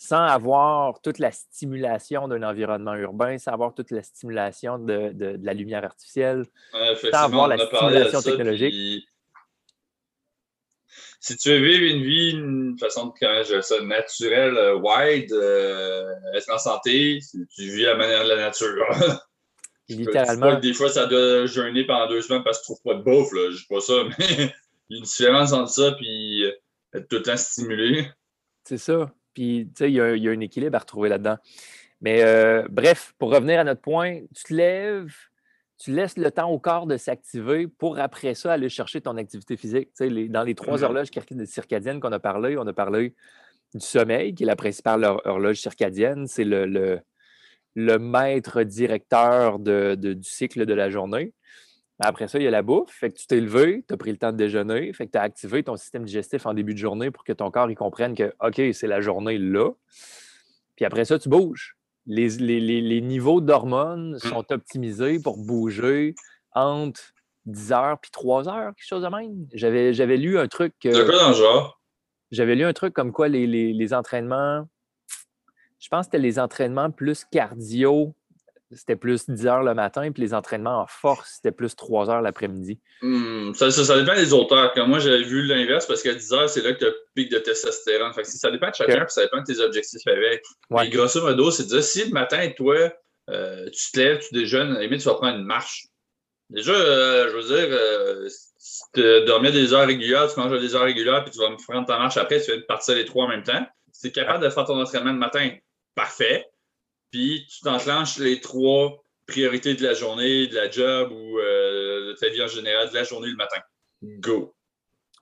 sans 0.00 0.22
avoir 0.22 1.00
toute 1.02 1.18
la 1.18 1.32
stimulation 1.32 2.28
d'un 2.28 2.44
environnement 2.44 2.94
urbain, 2.94 3.36
sans 3.36 3.50
avoir 3.50 3.74
toute 3.74 3.90
la 3.90 4.04
stimulation 4.04 4.78
de, 4.78 5.10
de, 5.12 5.36
la 5.42 5.54
lumière 5.54 5.84
artificielle, 5.84 6.46
sans 6.72 7.24
avoir 7.24 7.48
la 7.48 7.58
stimulation 7.58 8.22
technologique. 8.22 9.08
Si 11.20 11.36
tu 11.36 11.48
veux 11.48 11.58
vivre 11.58 11.96
une 11.96 12.04
vie, 12.04 12.30
une 12.30 12.78
façon 12.78 13.06
de 13.06 13.12
comment 13.20 13.42
je 13.42 13.60
ça, 13.60 13.82
naturelle, 13.82 14.56
euh, 14.56 14.76
wide, 14.76 15.32
euh, 15.32 16.14
être 16.32 16.54
en 16.54 16.58
santé, 16.58 17.18
tu 17.32 17.62
vis 17.62 17.86
à 17.86 17.90
la 17.90 17.96
manière 17.96 18.22
de 18.22 18.28
la 18.28 18.36
nature. 18.36 18.86
Littéralement. 19.88 20.60
des 20.60 20.74
fois, 20.74 20.90
ça 20.90 21.06
doit 21.06 21.46
jeûner 21.46 21.84
pendant 21.84 22.06
deux 22.08 22.22
semaines 22.22 22.44
parce 22.44 22.60
que 22.60 22.66
tu 22.66 22.72
ne 22.72 22.76
trouves 22.76 22.92
pas 22.92 22.98
de 22.98 23.02
bouffe. 23.02 23.32
Là. 23.32 23.50
Je 23.50 23.54
ne 23.54 23.56
dis 23.56 23.66
pas 23.68 23.80
ça, 23.80 23.94
mais 24.18 24.52
il 24.88 24.94
y 24.94 24.94
a 24.94 24.98
une 24.98 25.04
différence 25.04 25.52
entre 25.52 25.72
ça 25.72 25.96
et 26.00 26.54
être 26.94 27.08
tout 27.08 27.16
le 27.16 27.22
temps 27.22 27.36
stimulé. 27.36 28.08
C'est 28.62 28.78
ça. 28.78 29.10
Puis, 29.34 29.68
tu 29.74 29.84
sais, 29.84 29.90
il 29.90 29.94
y, 29.94 30.00
a 30.00 30.30
un 30.32 30.40
équilibre 30.40 30.76
à 30.76 30.80
retrouver 30.80 31.08
là-dedans. 31.08 31.36
Mais 32.00 32.22
euh, 32.22 32.66
bref, 32.70 33.14
pour 33.18 33.32
revenir 33.32 33.60
à 33.60 33.64
notre 33.64 33.80
point, 33.80 34.20
tu 34.34 34.44
te 34.44 34.54
lèves, 34.54 35.14
tu 35.78 35.92
laisses 35.92 36.16
le 36.16 36.30
temps 36.30 36.50
au 36.50 36.58
corps 36.58 36.86
de 36.86 36.96
s'activer 36.96 37.66
pour 37.66 37.98
après 37.98 38.34
ça 38.34 38.52
aller 38.52 38.68
chercher 38.68 39.00
ton 39.00 39.16
activité 39.16 39.56
physique. 39.56 39.90
Tu 39.96 40.08
sais, 40.08 40.28
dans 40.28 40.42
les 40.42 40.54
trois 40.54 40.82
horloges 40.84 41.10
circadiennes 41.44 42.00
qu'on 42.00 42.12
a 42.12 42.18
parlé, 42.20 42.56
on 42.56 42.66
a 42.66 42.72
parlé 42.72 43.14
du 43.74 43.84
sommeil, 43.84 44.34
qui 44.34 44.44
est 44.44 44.46
la 44.46 44.56
principale 44.56 45.04
horloge 45.04 45.60
circadienne. 45.60 46.26
C'est 46.26 46.44
le, 46.44 47.00
le, 47.74 47.98
maître 47.98 48.62
directeur 48.62 49.58
du 49.58 50.22
cycle 50.22 50.66
de 50.66 50.74
la 50.74 50.90
journée. 50.90 51.32
Après 52.00 52.28
ça, 52.28 52.38
il 52.38 52.44
y 52.44 52.46
a 52.46 52.50
la 52.50 52.62
bouffe. 52.62 52.90
Fait 52.92 53.10
que 53.10 53.18
tu 53.18 53.26
t'es 53.26 53.40
levé, 53.40 53.84
tu 53.88 53.92
as 53.94 53.96
pris 53.96 54.10
le 54.12 54.16
temps 54.18 54.30
de 54.32 54.36
déjeuner. 54.36 54.92
Fait 54.92 55.06
que 55.06 55.12
tu 55.12 55.18
as 55.18 55.22
activé 55.22 55.62
ton 55.64 55.76
système 55.76 56.04
digestif 56.04 56.46
en 56.46 56.54
début 56.54 56.72
de 56.74 56.78
journée 56.78 57.10
pour 57.10 57.24
que 57.24 57.32
ton 57.32 57.50
corps 57.50 57.70
il 57.70 57.74
comprenne 57.76 58.14
que 58.14 58.32
OK, 58.40 58.60
c'est 58.72 58.86
la 58.86 59.00
journée 59.00 59.36
là. 59.38 59.70
Puis 60.76 60.84
après 60.84 61.04
ça, 61.04 61.18
tu 61.18 61.28
bouges. 61.28 61.76
Les, 62.06 62.28
les 62.38 63.00
niveaux 63.00 63.40
d'hormones 63.40 64.14
Mm. 64.14 64.18
sont 64.18 64.52
optimisés 64.52 65.18
pour 65.20 65.36
bouger 65.38 66.14
entre 66.54 67.00
10 67.46 67.72
heures 67.72 67.98
puis 68.00 68.10
3 68.10 68.48
heures, 68.48 68.74
quelque 68.74 68.86
chose 68.86 69.02
de 69.02 69.08
même. 69.08 69.46
J'avais, 69.52 69.92
j'avais 69.92 70.16
lu 70.16 70.38
un 70.38 70.46
truc. 70.48 70.74
Euh, 70.86 71.04
quoi 71.04 71.18
dans 71.18 71.28
le 71.28 71.34
genre? 71.34 71.80
j'avais 72.30 72.54
lu 72.54 72.64
un 72.64 72.72
truc 72.74 72.92
comme 72.94 73.10
quoi 73.10 73.28
les, 73.28 73.46
les- 73.46 73.72
les 73.72 73.94
entraînements, 73.94 74.68
je 75.78 75.88
pense 75.88 76.00
que 76.00 76.04
c'était 76.12 76.18
les 76.18 76.38
entraînements 76.38 76.90
plus 76.90 77.24
cardio, 77.24 78.14
c'était 78.72 78.96
plus 78.96 79.28
10 79.28 79.46
heures 79.46 79.62
le 79.62 79.74
matin, 79.74 80.10
puis 80.12 80.22
les 80.22 80.34
entraînements 80.34 80.82
en 80.82 80.86
force, 80.86 81.34
c'était 81.36 81.52
plus 81.52 81.74
3 81.74 82.10
heures 82.10 82.20
l'après-midi. 82.20 82.80
Hmm, 83.00 83.52
ça, 83.54 83.70
ça, 83.70 83.84
ça 83.84 83.98
dépend 83.98 84.14
des 84.14 84.32
auteurs. 84.32 84.72
Moi, 84.86 84.98
j'avais 84.98 85.22
vu 85.22 85.42
l'inverse 85.44 85.86
parce 85.86 86.02
qu'à 86.02 86.14
10 86.14 86.32
heures, 86.32 86.48
c'est 86.48 86.62
là 86.62 86.72
que 86.72 86.78
tu 86.78 86.84
as 86.84 86.88
le 86.88 86.96
pic 87.14 87.30
de 87.30 87.38
testostérone. 87.38 88.12
Fait 88.12 88.22
que 88.22 88.28
ça 88.28 88.50
dépend 88.50 88.70
de 88.70 88.74
chacun, 88.74 89.00
puis 89.00 89.12
ça 89.12 89.22
dépend 89.22 89.40
de 89.40 89.44
tes 89.44 89.60
objectifs 89.60 90.06
avec. 90.06 90.42
Ouais. 90.70 90.84
Mais 90.84 90.90
grosso 90.90 91.22
modo, 91.22 91.50
c'est 91.50 91.64
de 91.64 91.68
dire 91.68 91.82
si 91.82 92.04
le 92.04 92.10
matin, 92.10 92.50
toi, 92.56 92.92
euh, 93.30 93.68
tu 93.70 93.92
te 93.92 94.00
lèves, 94.00 94.20
tu 94.20 94.34
déjeunes, 94.34 94.76
à 94.76 94.80
limite, 94.80 95.00
tu 95.00 95.08
vas 95.08 95.14
prendre 95.14 95.38
une 95.38 95.44
marche. 95.44 95.86
Déjà, 96.50 96.72
euh, 96.72 97.28
je 97.30 97.36
veux 97.36 97.56
dire, 97.56 97.68
euh, 97.70 98.28
si 98.58 98.82
tu 98.94 99.24
dormais 99.26 99.52
des 99.52 99.72
heures 99.72 99.86
régulières, 99.86 100.32
tu 100.32 100.40
manges 100.40 100.58
des 100.58 100.74
heures 100.74 100.84
régulières, 100.84 101.22
puis 101.24 101.32
tu 101.32 101.38
vas 101.38 101.50
me 101.50 101.56
prendre 101.56 101.86
ta 101.86 101.98
marche 101.98 102.16
après, 102.16 102.40
tu 102.40 102.50
vas 102.50 102.60
partir 102.66 102.94
les 102.94 103.04
trois 103.04 103.26
en 103.26 103.28
même 103.28 103.42
temps. 103.42 103.66
Si 103.92 104.02
tu 104.02 104.08
es 104.08 104.12
capable 104.12 104.44
de 104.44 104.50
faire 104.50 104.64
ton 104.64 104.80
entraînement 104.80 105.12
le 105.12 105.18
matin, 105.18 105.50
parfait. 105.94 106.46
Puis 107.10 107.46
tu 107.48 107.60
t'enclenches 107.60 108.18
les 108.18 108.40
trois 108.40 109.02
priorités 109.26 109.74
de 109.74 109.82
la 109.82 109.94
journée, 109.94 110.46
de 110.46 110.54
la 110.54 110.70
job 110.70 111.12
ou 111.12 111.38
euh, 111.38 112.08
de 112.08 112.16
ta 112.18 112.28
vie 112.28 112.42
en 112.42 112.48
général, 112.48 112.88
de 112.88 112.94
la 112.94 113.04
journée 113.04 113.28
le 113.28 113.36
matin. 113.36 113.60
Go. 114.02 114.54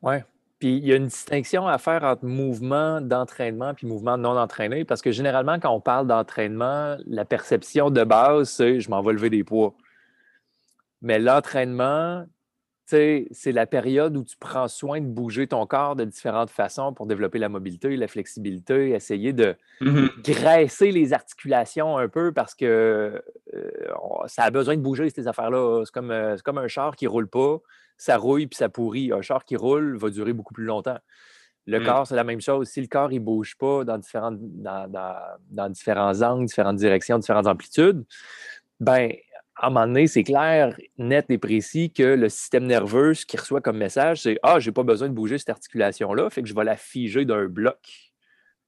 Ouais. 0.02 0.24
Puis 0.58 0.78
il 0.78 0.86
y 0.86 0.92
a 0.92 0.96
une 0.96 1.08
distinction 1.08 1.66
à 1.66 1.78
faire 1.78 2.02
entre 2.04 2.24
mouvement 2.24 3.00
d'entraînement 3.00 3.74
puis 3.74 3.86
mouvement 3.86 4.16
non 4.16 4.38
entraîné, 4.38 4.84
parce 4.84 5.02
que 5.02 5.10
généralement, 5.10 5.58
quand 5.60 5.70
on 5.70 5.80
parle 5.80 6.06
d'entraînement, 6.06 6.96
la 7.06 7.24
perception 7.24 7.90
de 7.90 8.04
base, 8.04 8.50
c'est 8.50 8.80
je 8.80 8.88
m'en 8.88 9.02
vais 9.02 9.12
lever 9.12 9.30
des 9.30 9.44
poids. 9.44 9.74
Mais 11.02 11.18
l'entraînement, 11.18 12.24
c'est 12.86 13.52
la 13.52 13.66
période 13.66 14.16
où 14.16 14.22
tu 14.24 14.36
prends 14.38 14.68
soin 14.68 15.00
de 15.00 15.06
bouger 15.06 15.46
ton 15.48 15.66
corps 15.66 15.96
de 15.96 16.04
différentes 16.04 16.50
façons 16.50 16.92
pour 16.94 17.06
développer 17.06 17.38
la 17.38 17.48
mobilité, 17.48 17.96
la 17.96 18.06
flexibilité, 18.08 18.90
essayer 18.90 19.32
de 19.32 19.56
Mhm. 19.80 20.08
graisser 20.22 20.92
les 20.92 21.12
articulations 21.12 21.98
un 21.98 22.08
peu 22.08 22.32
parce 22.32 22.54
que 22.54 23.20
euh, 23.54 23.70
ça 24.26 24.44
a 24.44 24.50
besoin 24.50 24.76
de 24.76 24.82
bouger, 24.82 25.10
ces 25.10 25.26
affaires-là. 25.28 25.82
C'est 25.84 25.92
comme, 25.92 26.10
euh, 26.12 26.36
comme 26.44 26.58
un 26.58 26.68
char 26.68 26.94
qui 26.96 27.04
ne 27.06 27.10
roule 27.10 27.28
pas, 27.28 27.58
ça 27.96 28.16
rouille 28.16 28.46
puis 28.46 28.56
ça 28.56 28.68
pourrit. 28.68 29.12
Un 29.12 29.20
char 29.22 29.44
qui 29.44 29.56
roule 29.56 29.96
va 29.96 30.08
durer 30.10 30.32
beaucoup 30.32 30.54
plus 30.54 30.64
longtemps. 30.64 30.98
Le 31.66 31.80
Mm. 31.80 31.84
corps, 31.84 32.06
c'est 32.06 32.14
la 32.14 32.22
même 32.24 32.40
chose. 32.40 32.68
Si 32.68 32.80
le 32.80 32.86
corps 32.86 33.08
ne 33.10 33.18
bouge 33.18 33.56
pas 33.58 33.82
dans, 33.84 33.98
différentes, 33.98 34.38
dans, 34.40 34.88
dans- 34.88 35.16
dans 35.50 35.68
différents 35.68 36.22
angles, 36.22 36.46
différentes 36.46 36.76
directions, 36.76 37.18
différentes 37.18 37.48
amplitudes, 37.48 38.04
ben, 38.78 39.10
à 39.58 39.66
un 39.66 39.70
moment 39.70 39.86
donné, 39.86 40.06
c'est 40.06 40.22
clair, 40.22 40.76
net 40.98 41.26
et 41.30 41.38
précis 41.38 41.90
que 41.90 42.02
le 42.02 42.28
système 42.28 42.66
nerveux, 42.66 43.14
ce 43.14 43.24
qu'il 43.24 43.40
reçoit 43.40 43.62
comme 43.62 43.78
message, 43.78 44.22
c'est 44.22 44.38
Ah, 44.42 44.60
j'ai 44.60 44.72
pas 44.72 44.82
besoin 44.82 45.08
de 45.08 45.14
bouger 45.14 45.38
cette 45.38 45.48
articulation-là, 45.48 46.28
fait 46.28 46.42
que 46.42 46.48
je 46.48 46.54
vais 46.54 46.64
la 46.64 46.76
figer 46.76 47.24
d'un 47.24 47.46
bloc. 47.46 48.12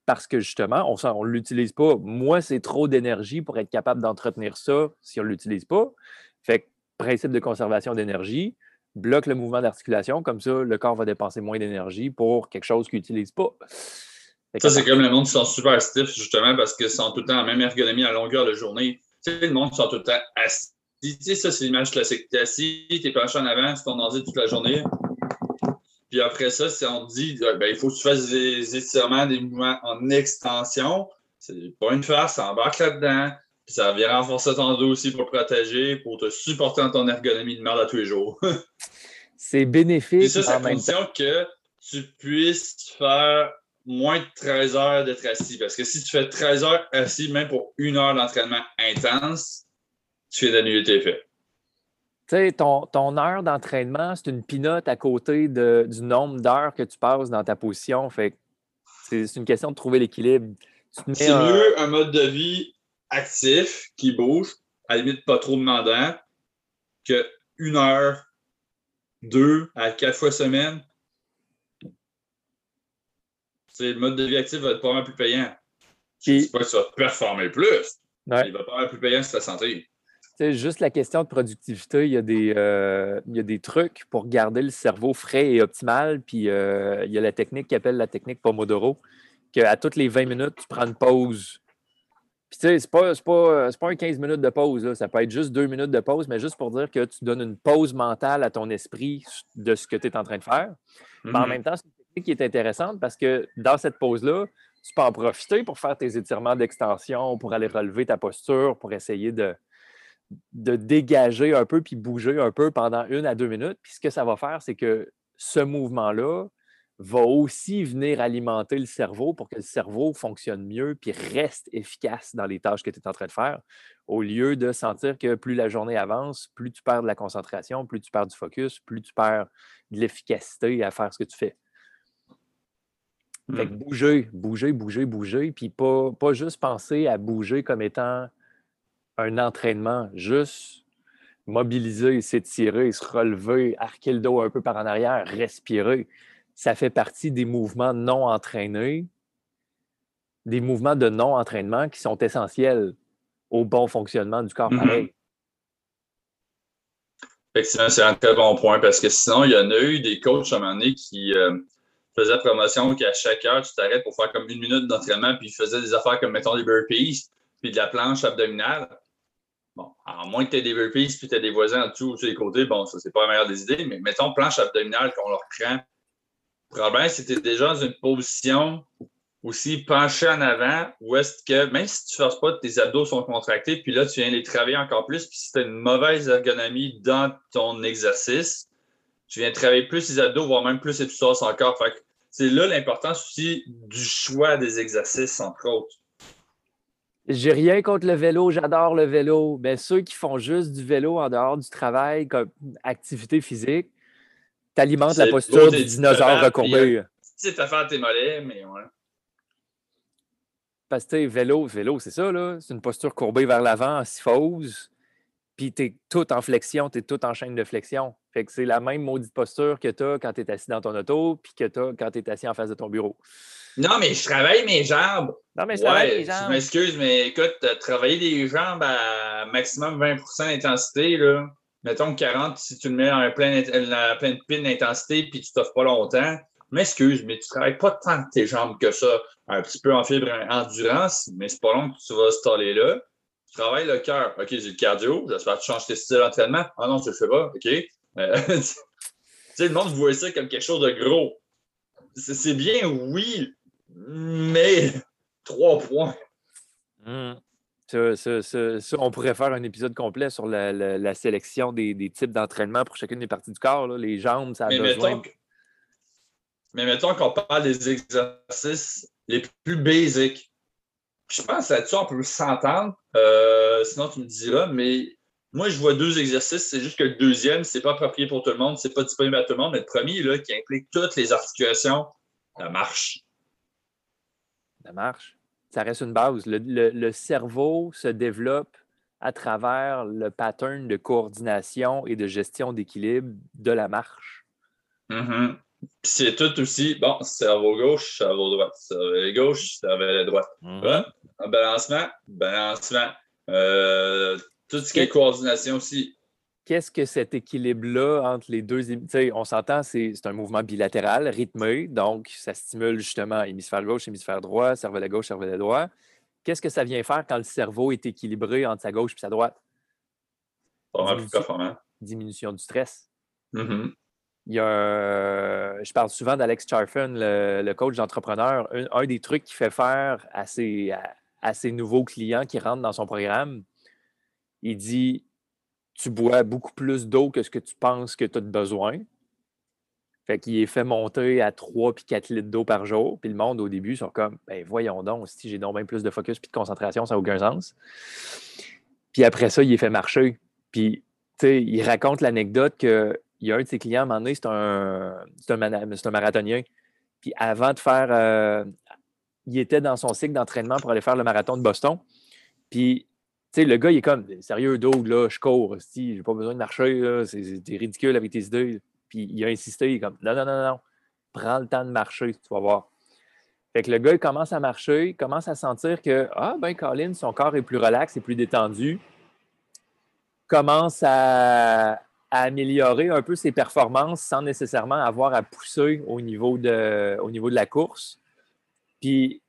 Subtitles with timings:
[0.07, 1.97] Parce que justement, on ne l'utilise pas.
[1.97, 5.92] Moi, c'est trop d'énergie pour être capable d'entretenir ça si on ne l'utilise pas.
[6.42, 6.66] Fait que
[6.97, 8.57] principe de conservation d'énergie,
[8.95, 12.88] bloque le mouvement d'articulation, comme ça, le corps va dépenser moins d'énergie pour quelque chose
[12.88, 13.50] qu'il n'utilise pas.
[14.59, 17.26] Ça, c'est comme le monde qui sont super stiff, justement, parce qu'ils sont tout le
[17.26, 19.02] temps en même ergonomie à longueur de journée.
[19.23, 20.71] Tu sais, le monde qui sont tout le temps assis.
[21.02, 22.28] Tu sais, ça, c'est l'image classique.
[22.28, 24.83] T'es assis, t'es penché en avant, c'est ton ordi toute la journée.
[26.11, 28.76] Puis après ça, si on te dit, euh, ben, il faut que tu fasses des
[28.76, 33.31] étirements, des mouvements en extension, c'est pas une face, ça embarque là-dedans.
[33.67, 37.59] Puis ça vient renforcer ton dos aussi pour protéger, pour te supporter dans ton ergonomie
[37.59, 38.40] de merde à tous les jours.
[39.37, 40.19] C'est bénéfique.
[40.19, 40.71] Puis ça, c'est à temps.
[40.71, 41.47] condition que
[41.81, 43.52] tu puisses faire
[43.87, 45.59] moins de 13 heures d'être assis.
[45.59, 49.67] Parce que si tu fais 13 heures assis, même pour une heure d'entraînement intense,
[50.30, 51.23] tu fais d'annuler tes effets.
[52.28, 56.75] Tu sais, ton, ton heure d'entraînement, c'est une pinote à côté de- du nombre d'heures
[56.75, 58.08] que tu passes dans ta position.
[58.11, 58.37] Fait
[59.08, 60.54] c'est une question de trouver l'équilibre.
[61.14, 62.75] C'est un- mieux un mode de vie
[63.08, 64.52] actif qui bouge,
[64.88, 66.14] à la limite pas trop demandant,
[67.06, 68.23] que une heure,
[69.23, 70.82] deux à quatre fois semaine.
[73.68, 75.54] C'est le mode de vie actif va être pas mal plus payant.
[76.20, 78.42] Je ne Puis- pas que tu vas performer plus, Ouais.
[78.49, 79.88] il va pas mal plus payant sur ta santé.
[80.38, 83.42] Tu sais, juste la question de productivité, il y, a des, euh, il y a
[83.42, 86.21] des trucs pour garder le cerveau frais et optimal.
[86.21, 88.99] Puis euh, il y a la technique qui appelle la technique Pomodoro,
[89.50, 91.59] qu'à toutes les 20 minutes, tu prends une pause.
[92.50, 94.95] Puis tu sais, c'est pas, pas, pas un 15 minutes de pause, là.
[94.95, 97.42] ça peut être juste deux minutes de pause, mais juste pour dire que tu donnes
[97.42, 99.25] une pause mentale à ton esprit
[99.57, 100.73] de ce que tu es en train de faire.
[101.25, 101.49] Mais en Mhm.
[101.49, 104.47] même temps, c'est une technique qui est intéressante parce que dans cette pause-là,
[104.85, 108.92] tu peux en profiter pour faire tes étirements d'extension, pour aller relever ta posture, pour
[108.92, 109.57] essayer de,
[110.52, 113.78] de dégager un peu puis bouger un peu pendant une à deux minutes.
[113.82, 116.47] Puis ce que ça va faire, c'est que ce mouvement-là
[116.99, 122.35] va aussi venir alimenter le cerveau pour que le cerveau fonctionne mieux puis reste efficace
[122.35, 123.61] dans les tâches que tu es en train de faire,
[124.08, 127.87] au lieu de sentir que plus la journée avance, plus tu perds de la concentration,
[127.87, 129.47] plus tu perds du focus, plus tu perds
[129.92, 131.56] de l'efficacité à faire ce que tu fais.
[133.54, 138.28] Fait que bouger, bouger, bouger, bouger, puis pas, pas juste penser à bouger comme étant
[139.18, 140.84] un entraînement, juste
[141.46, 146.06] mobiliser, s'étirer, se relever, arquer le dos un peu par en arrière, respirer.
[146.54, 149.06] Ça fait partie des mouvements non entraînés,
[150.46, 152.94] des mouvements de non-entraînement qui sont essentiels
[153.50, 154.78] au bon fonctionnement du corps Mhm.
[154.78, 155.14] pareil.
[157.54, 160.20] Effectivement, c'est un très bon point parce que sinon, il y en a eu des
[160.20, 161.58] coachs à un moment donné qui euh,
[162.14, 165.48] faisaient la promotion qu'à chaque heure, tu t'arrêtes pour faire comme une minute d'entraînement, puis
[165.48, 168.88] ils faisaient des affaires comme, mettons, des burpees, puis de la planche abdominale.
[169.78, 172.14] Bon, à moins que tu aies des burpees, puis tu as des voisins en dessous
[172.14, 174.58] ou sur les côtés, bon, ça, c'est pas la meilleure des idées, mais mettons planche
[174.58, 175.78] abdominale qu'on leur prend.
[176.73, 178.85] Le problème, c'est que tu es déjà dans une position
[179.44, 183.04] aussi penché en avant, où est-ce que, même si tu ne forces pas, tes abdos
[183.04, 185.78] sont contractés, puis là, tu viens les travailler encore plus, puis si tu as une
[185.78, 188.68] mauvaise ergonomie dans ton exercice,
[189.28, 191.80] tu viens travailler plus les abdos, voire même plus les puissance encore.
[192.30, 195.94] C'est là l'importance aussi du choix des exercices, entre autres.
[197.28, 199.58] J'ai rien contre le vélo, j'adore le vélo.
[199.62, 202.50] Mais ceux qui font juste du vélo en dehors du travail comme
[202.82, 203.88] activité physique,
[204.75, 207.02] t'alimentes la posture du dinosaure recourbé.
[207.37, 208.82] C'est à faire tes mollets, mais ouais.
[210.88, 212.56] Parce que vélo, vélo, c'est ça, là.
[212.61, 214.90] C'est une posture courbée vers l'avant, en syphose.
[215.59, 218.15] Puis tu es tout en flexion, tu es tout en chaîne de flexion.
[218.33, 220.81] Fait que c'est la même maudite posture que tu as quand tu es assis dans
[220.81, 223.19] ton auto, puis que tu as quand tu es assis en face de ton bureau.
[223.77, 225.35] Non, mais je travaille mes jambes.
[225.57, 226.45] Non, mais je travaille mes jambes.
[226.47, 231.49] Je m'excuse, mais écoute, travailler des jambes à maximum 20% d'intensité, là.
[231.83, 233.62] Mettons que 40, si tu le mets en plein,
[234.19, 236.37] pleine pile d'intensité, puis tu t'offres pas longtemps,
[236.71, 239.21] m'excuse, mais tu travailles pas tant tes jambes que ça.
[239.49, 243.00] Un petit peu en fibre endurance, mais c'est pas long que tu vas staller là.
[243.50, 244.35] Tu travailles le cœur.
[244.38, 245.26] OK, j'ai le cardio.
[245.28, 246.67] J'espère que tu changes tes styles d'entraînement.
[246.76, 247.47] Ah non, tu le fais pas.
[247.47, 247.67] OK.
[248.19, 248.62] Euh, tu
[249.55, 251.40] sais, le monde voit ça comme quelque chose de gros.
[252.14, 253.55] C'est bien, oui,
[253.88, 254.93] mais
[255.45, 256.17] trois points.
[257.07, 257.35] Mmh.
[257.87, 263.21] Ça, on pourrait faire un épisode complet sur la, sélection des, types d'entraînement pour chacune
[263.21, 263.88] des parties du corps.
[263.97, 265.23] Les jambes, ça a besoin.
[266.75, 270.52] mais mettons qu'on parle des exercices les plus basiques.
[271.30, 272.94] Je pense là-dessus, on peut s'entendre.
[273.16, 275.16] Euh, sinon, tu me diras, mais
[275.52, 276.68] moi, je vois deux exercices.
[276.68, 279.37] C'est juste que le deuxième, c'est pas approprié pour tout le monde, c'est pas disponible
[279.37, 279.73] à tout le monde.
[279.73, 282.06] Mais le premier, là, qui implique toutes les articulations,
[282.58, 283.20] la marche.
[284.85, 285.38] La marche
[285.70, 286.44] ça reste une base.
[286.47, 288.76] Le, cerveau se développe
[289.20, 294.47] à travers le pattern de coordination et de gestion d'équilibre de la marche.
[295.11, 295.56] Mm-hmm.
[296.02, 300.49] C'est tout aussi, bon, cerveau gauche, cerveau droit, cerveau gauche, cerveau droit.
[300.62, 301.02] Mm
[301.40, 303.11] Un balancement, balancement.
[303.50, 304.37] Euh,
[304.68, 306.18] tout ce qui est coordination aussi
[306.68, 308.82] qu'est-ce que cet équilibre-là entre les deux.
[309.32, 314.76] On s'entend, c'est un mouvement bilatéral, rythmé, donc ça stimule justement hémisphère gauche, hémisphère droit,
[314.76, 315.87] cerveau de gauche, cerveau de droit.
[316.44, 319.30] Qu'est-ce que ça vient faire quand le cerveau est équilibré entre sa gauche et sa
[319.30, 319.58] droite?
[320.94, 323.11] Diminution, diminution du stress.
[323.55, 323.94] Mm-hmm.
[324.48, 328.68] Il y a je parle souvent d'Alex Charfen, le, coach d'entrepreneur.
[328.92, 330.92] Un, des trucs qu'il fait faire à ses,
[331.42, 333.62] à ses nouveaux clients qui rentrent dans son programme,
[334.62, 335.24] il dit
[335.94, 338.98] tu bois beaucoup plus d'eau que ce que tu penses que tu as besoin.
[340.26, 343.18] Fait qu'il est fait monter à 3 puis 4 litres d'eau par jour.
[343.18, 346.02] Puis le monde, au début, sont comme, ben voyons donc, si j'ai donc bien plus
[346.02, 347.74] de focus puis de concentration, ça n'a aucun sens.
[349.12, 350.38] Puis après ça, il est fait marcher.
[350.70, 351.02] Puis,
[351.38, 352.84] tu sais, il raconte l'anecdote
[353.38, 355.16] qu'il y a un de ses clients, à un moment donné, c'est un,
[355.51, 356.62] un, marathonien.
[357.20, 358.64] Puis avant de faire, euh,
[359.46, 361.98] il était dans son cycle d'entraînement pour aller faire le marathon de Boston.
[362.70, 363.09] Puis
[363.53, 366.59] sais, le gars, il est comme, sérieux, Doug, là, je cours, j'ai pas besoin de
[366.59, 368.81] marcher, c'est ridicule avec tes idées.
[369.09, 370.81] Puis il a insisté, il est comme, non, non, non, non,
[371.33, 372.88] prends le temps de marcher, tu vas voir.
[373.72, 376.74] Fait que le gars, il commence à marcher, il commence à sentir que, ah, ben,
[376.74, 378.98] Colin, son corps est plus relax, est plus détendu,
[380.46, 387.19] commence à, améliorer un peu ses performances sans nécessairement avoir à pousser au niveau de,
[387.21, 388.21] au niveau de la course.
[389.01, 389.43] Puis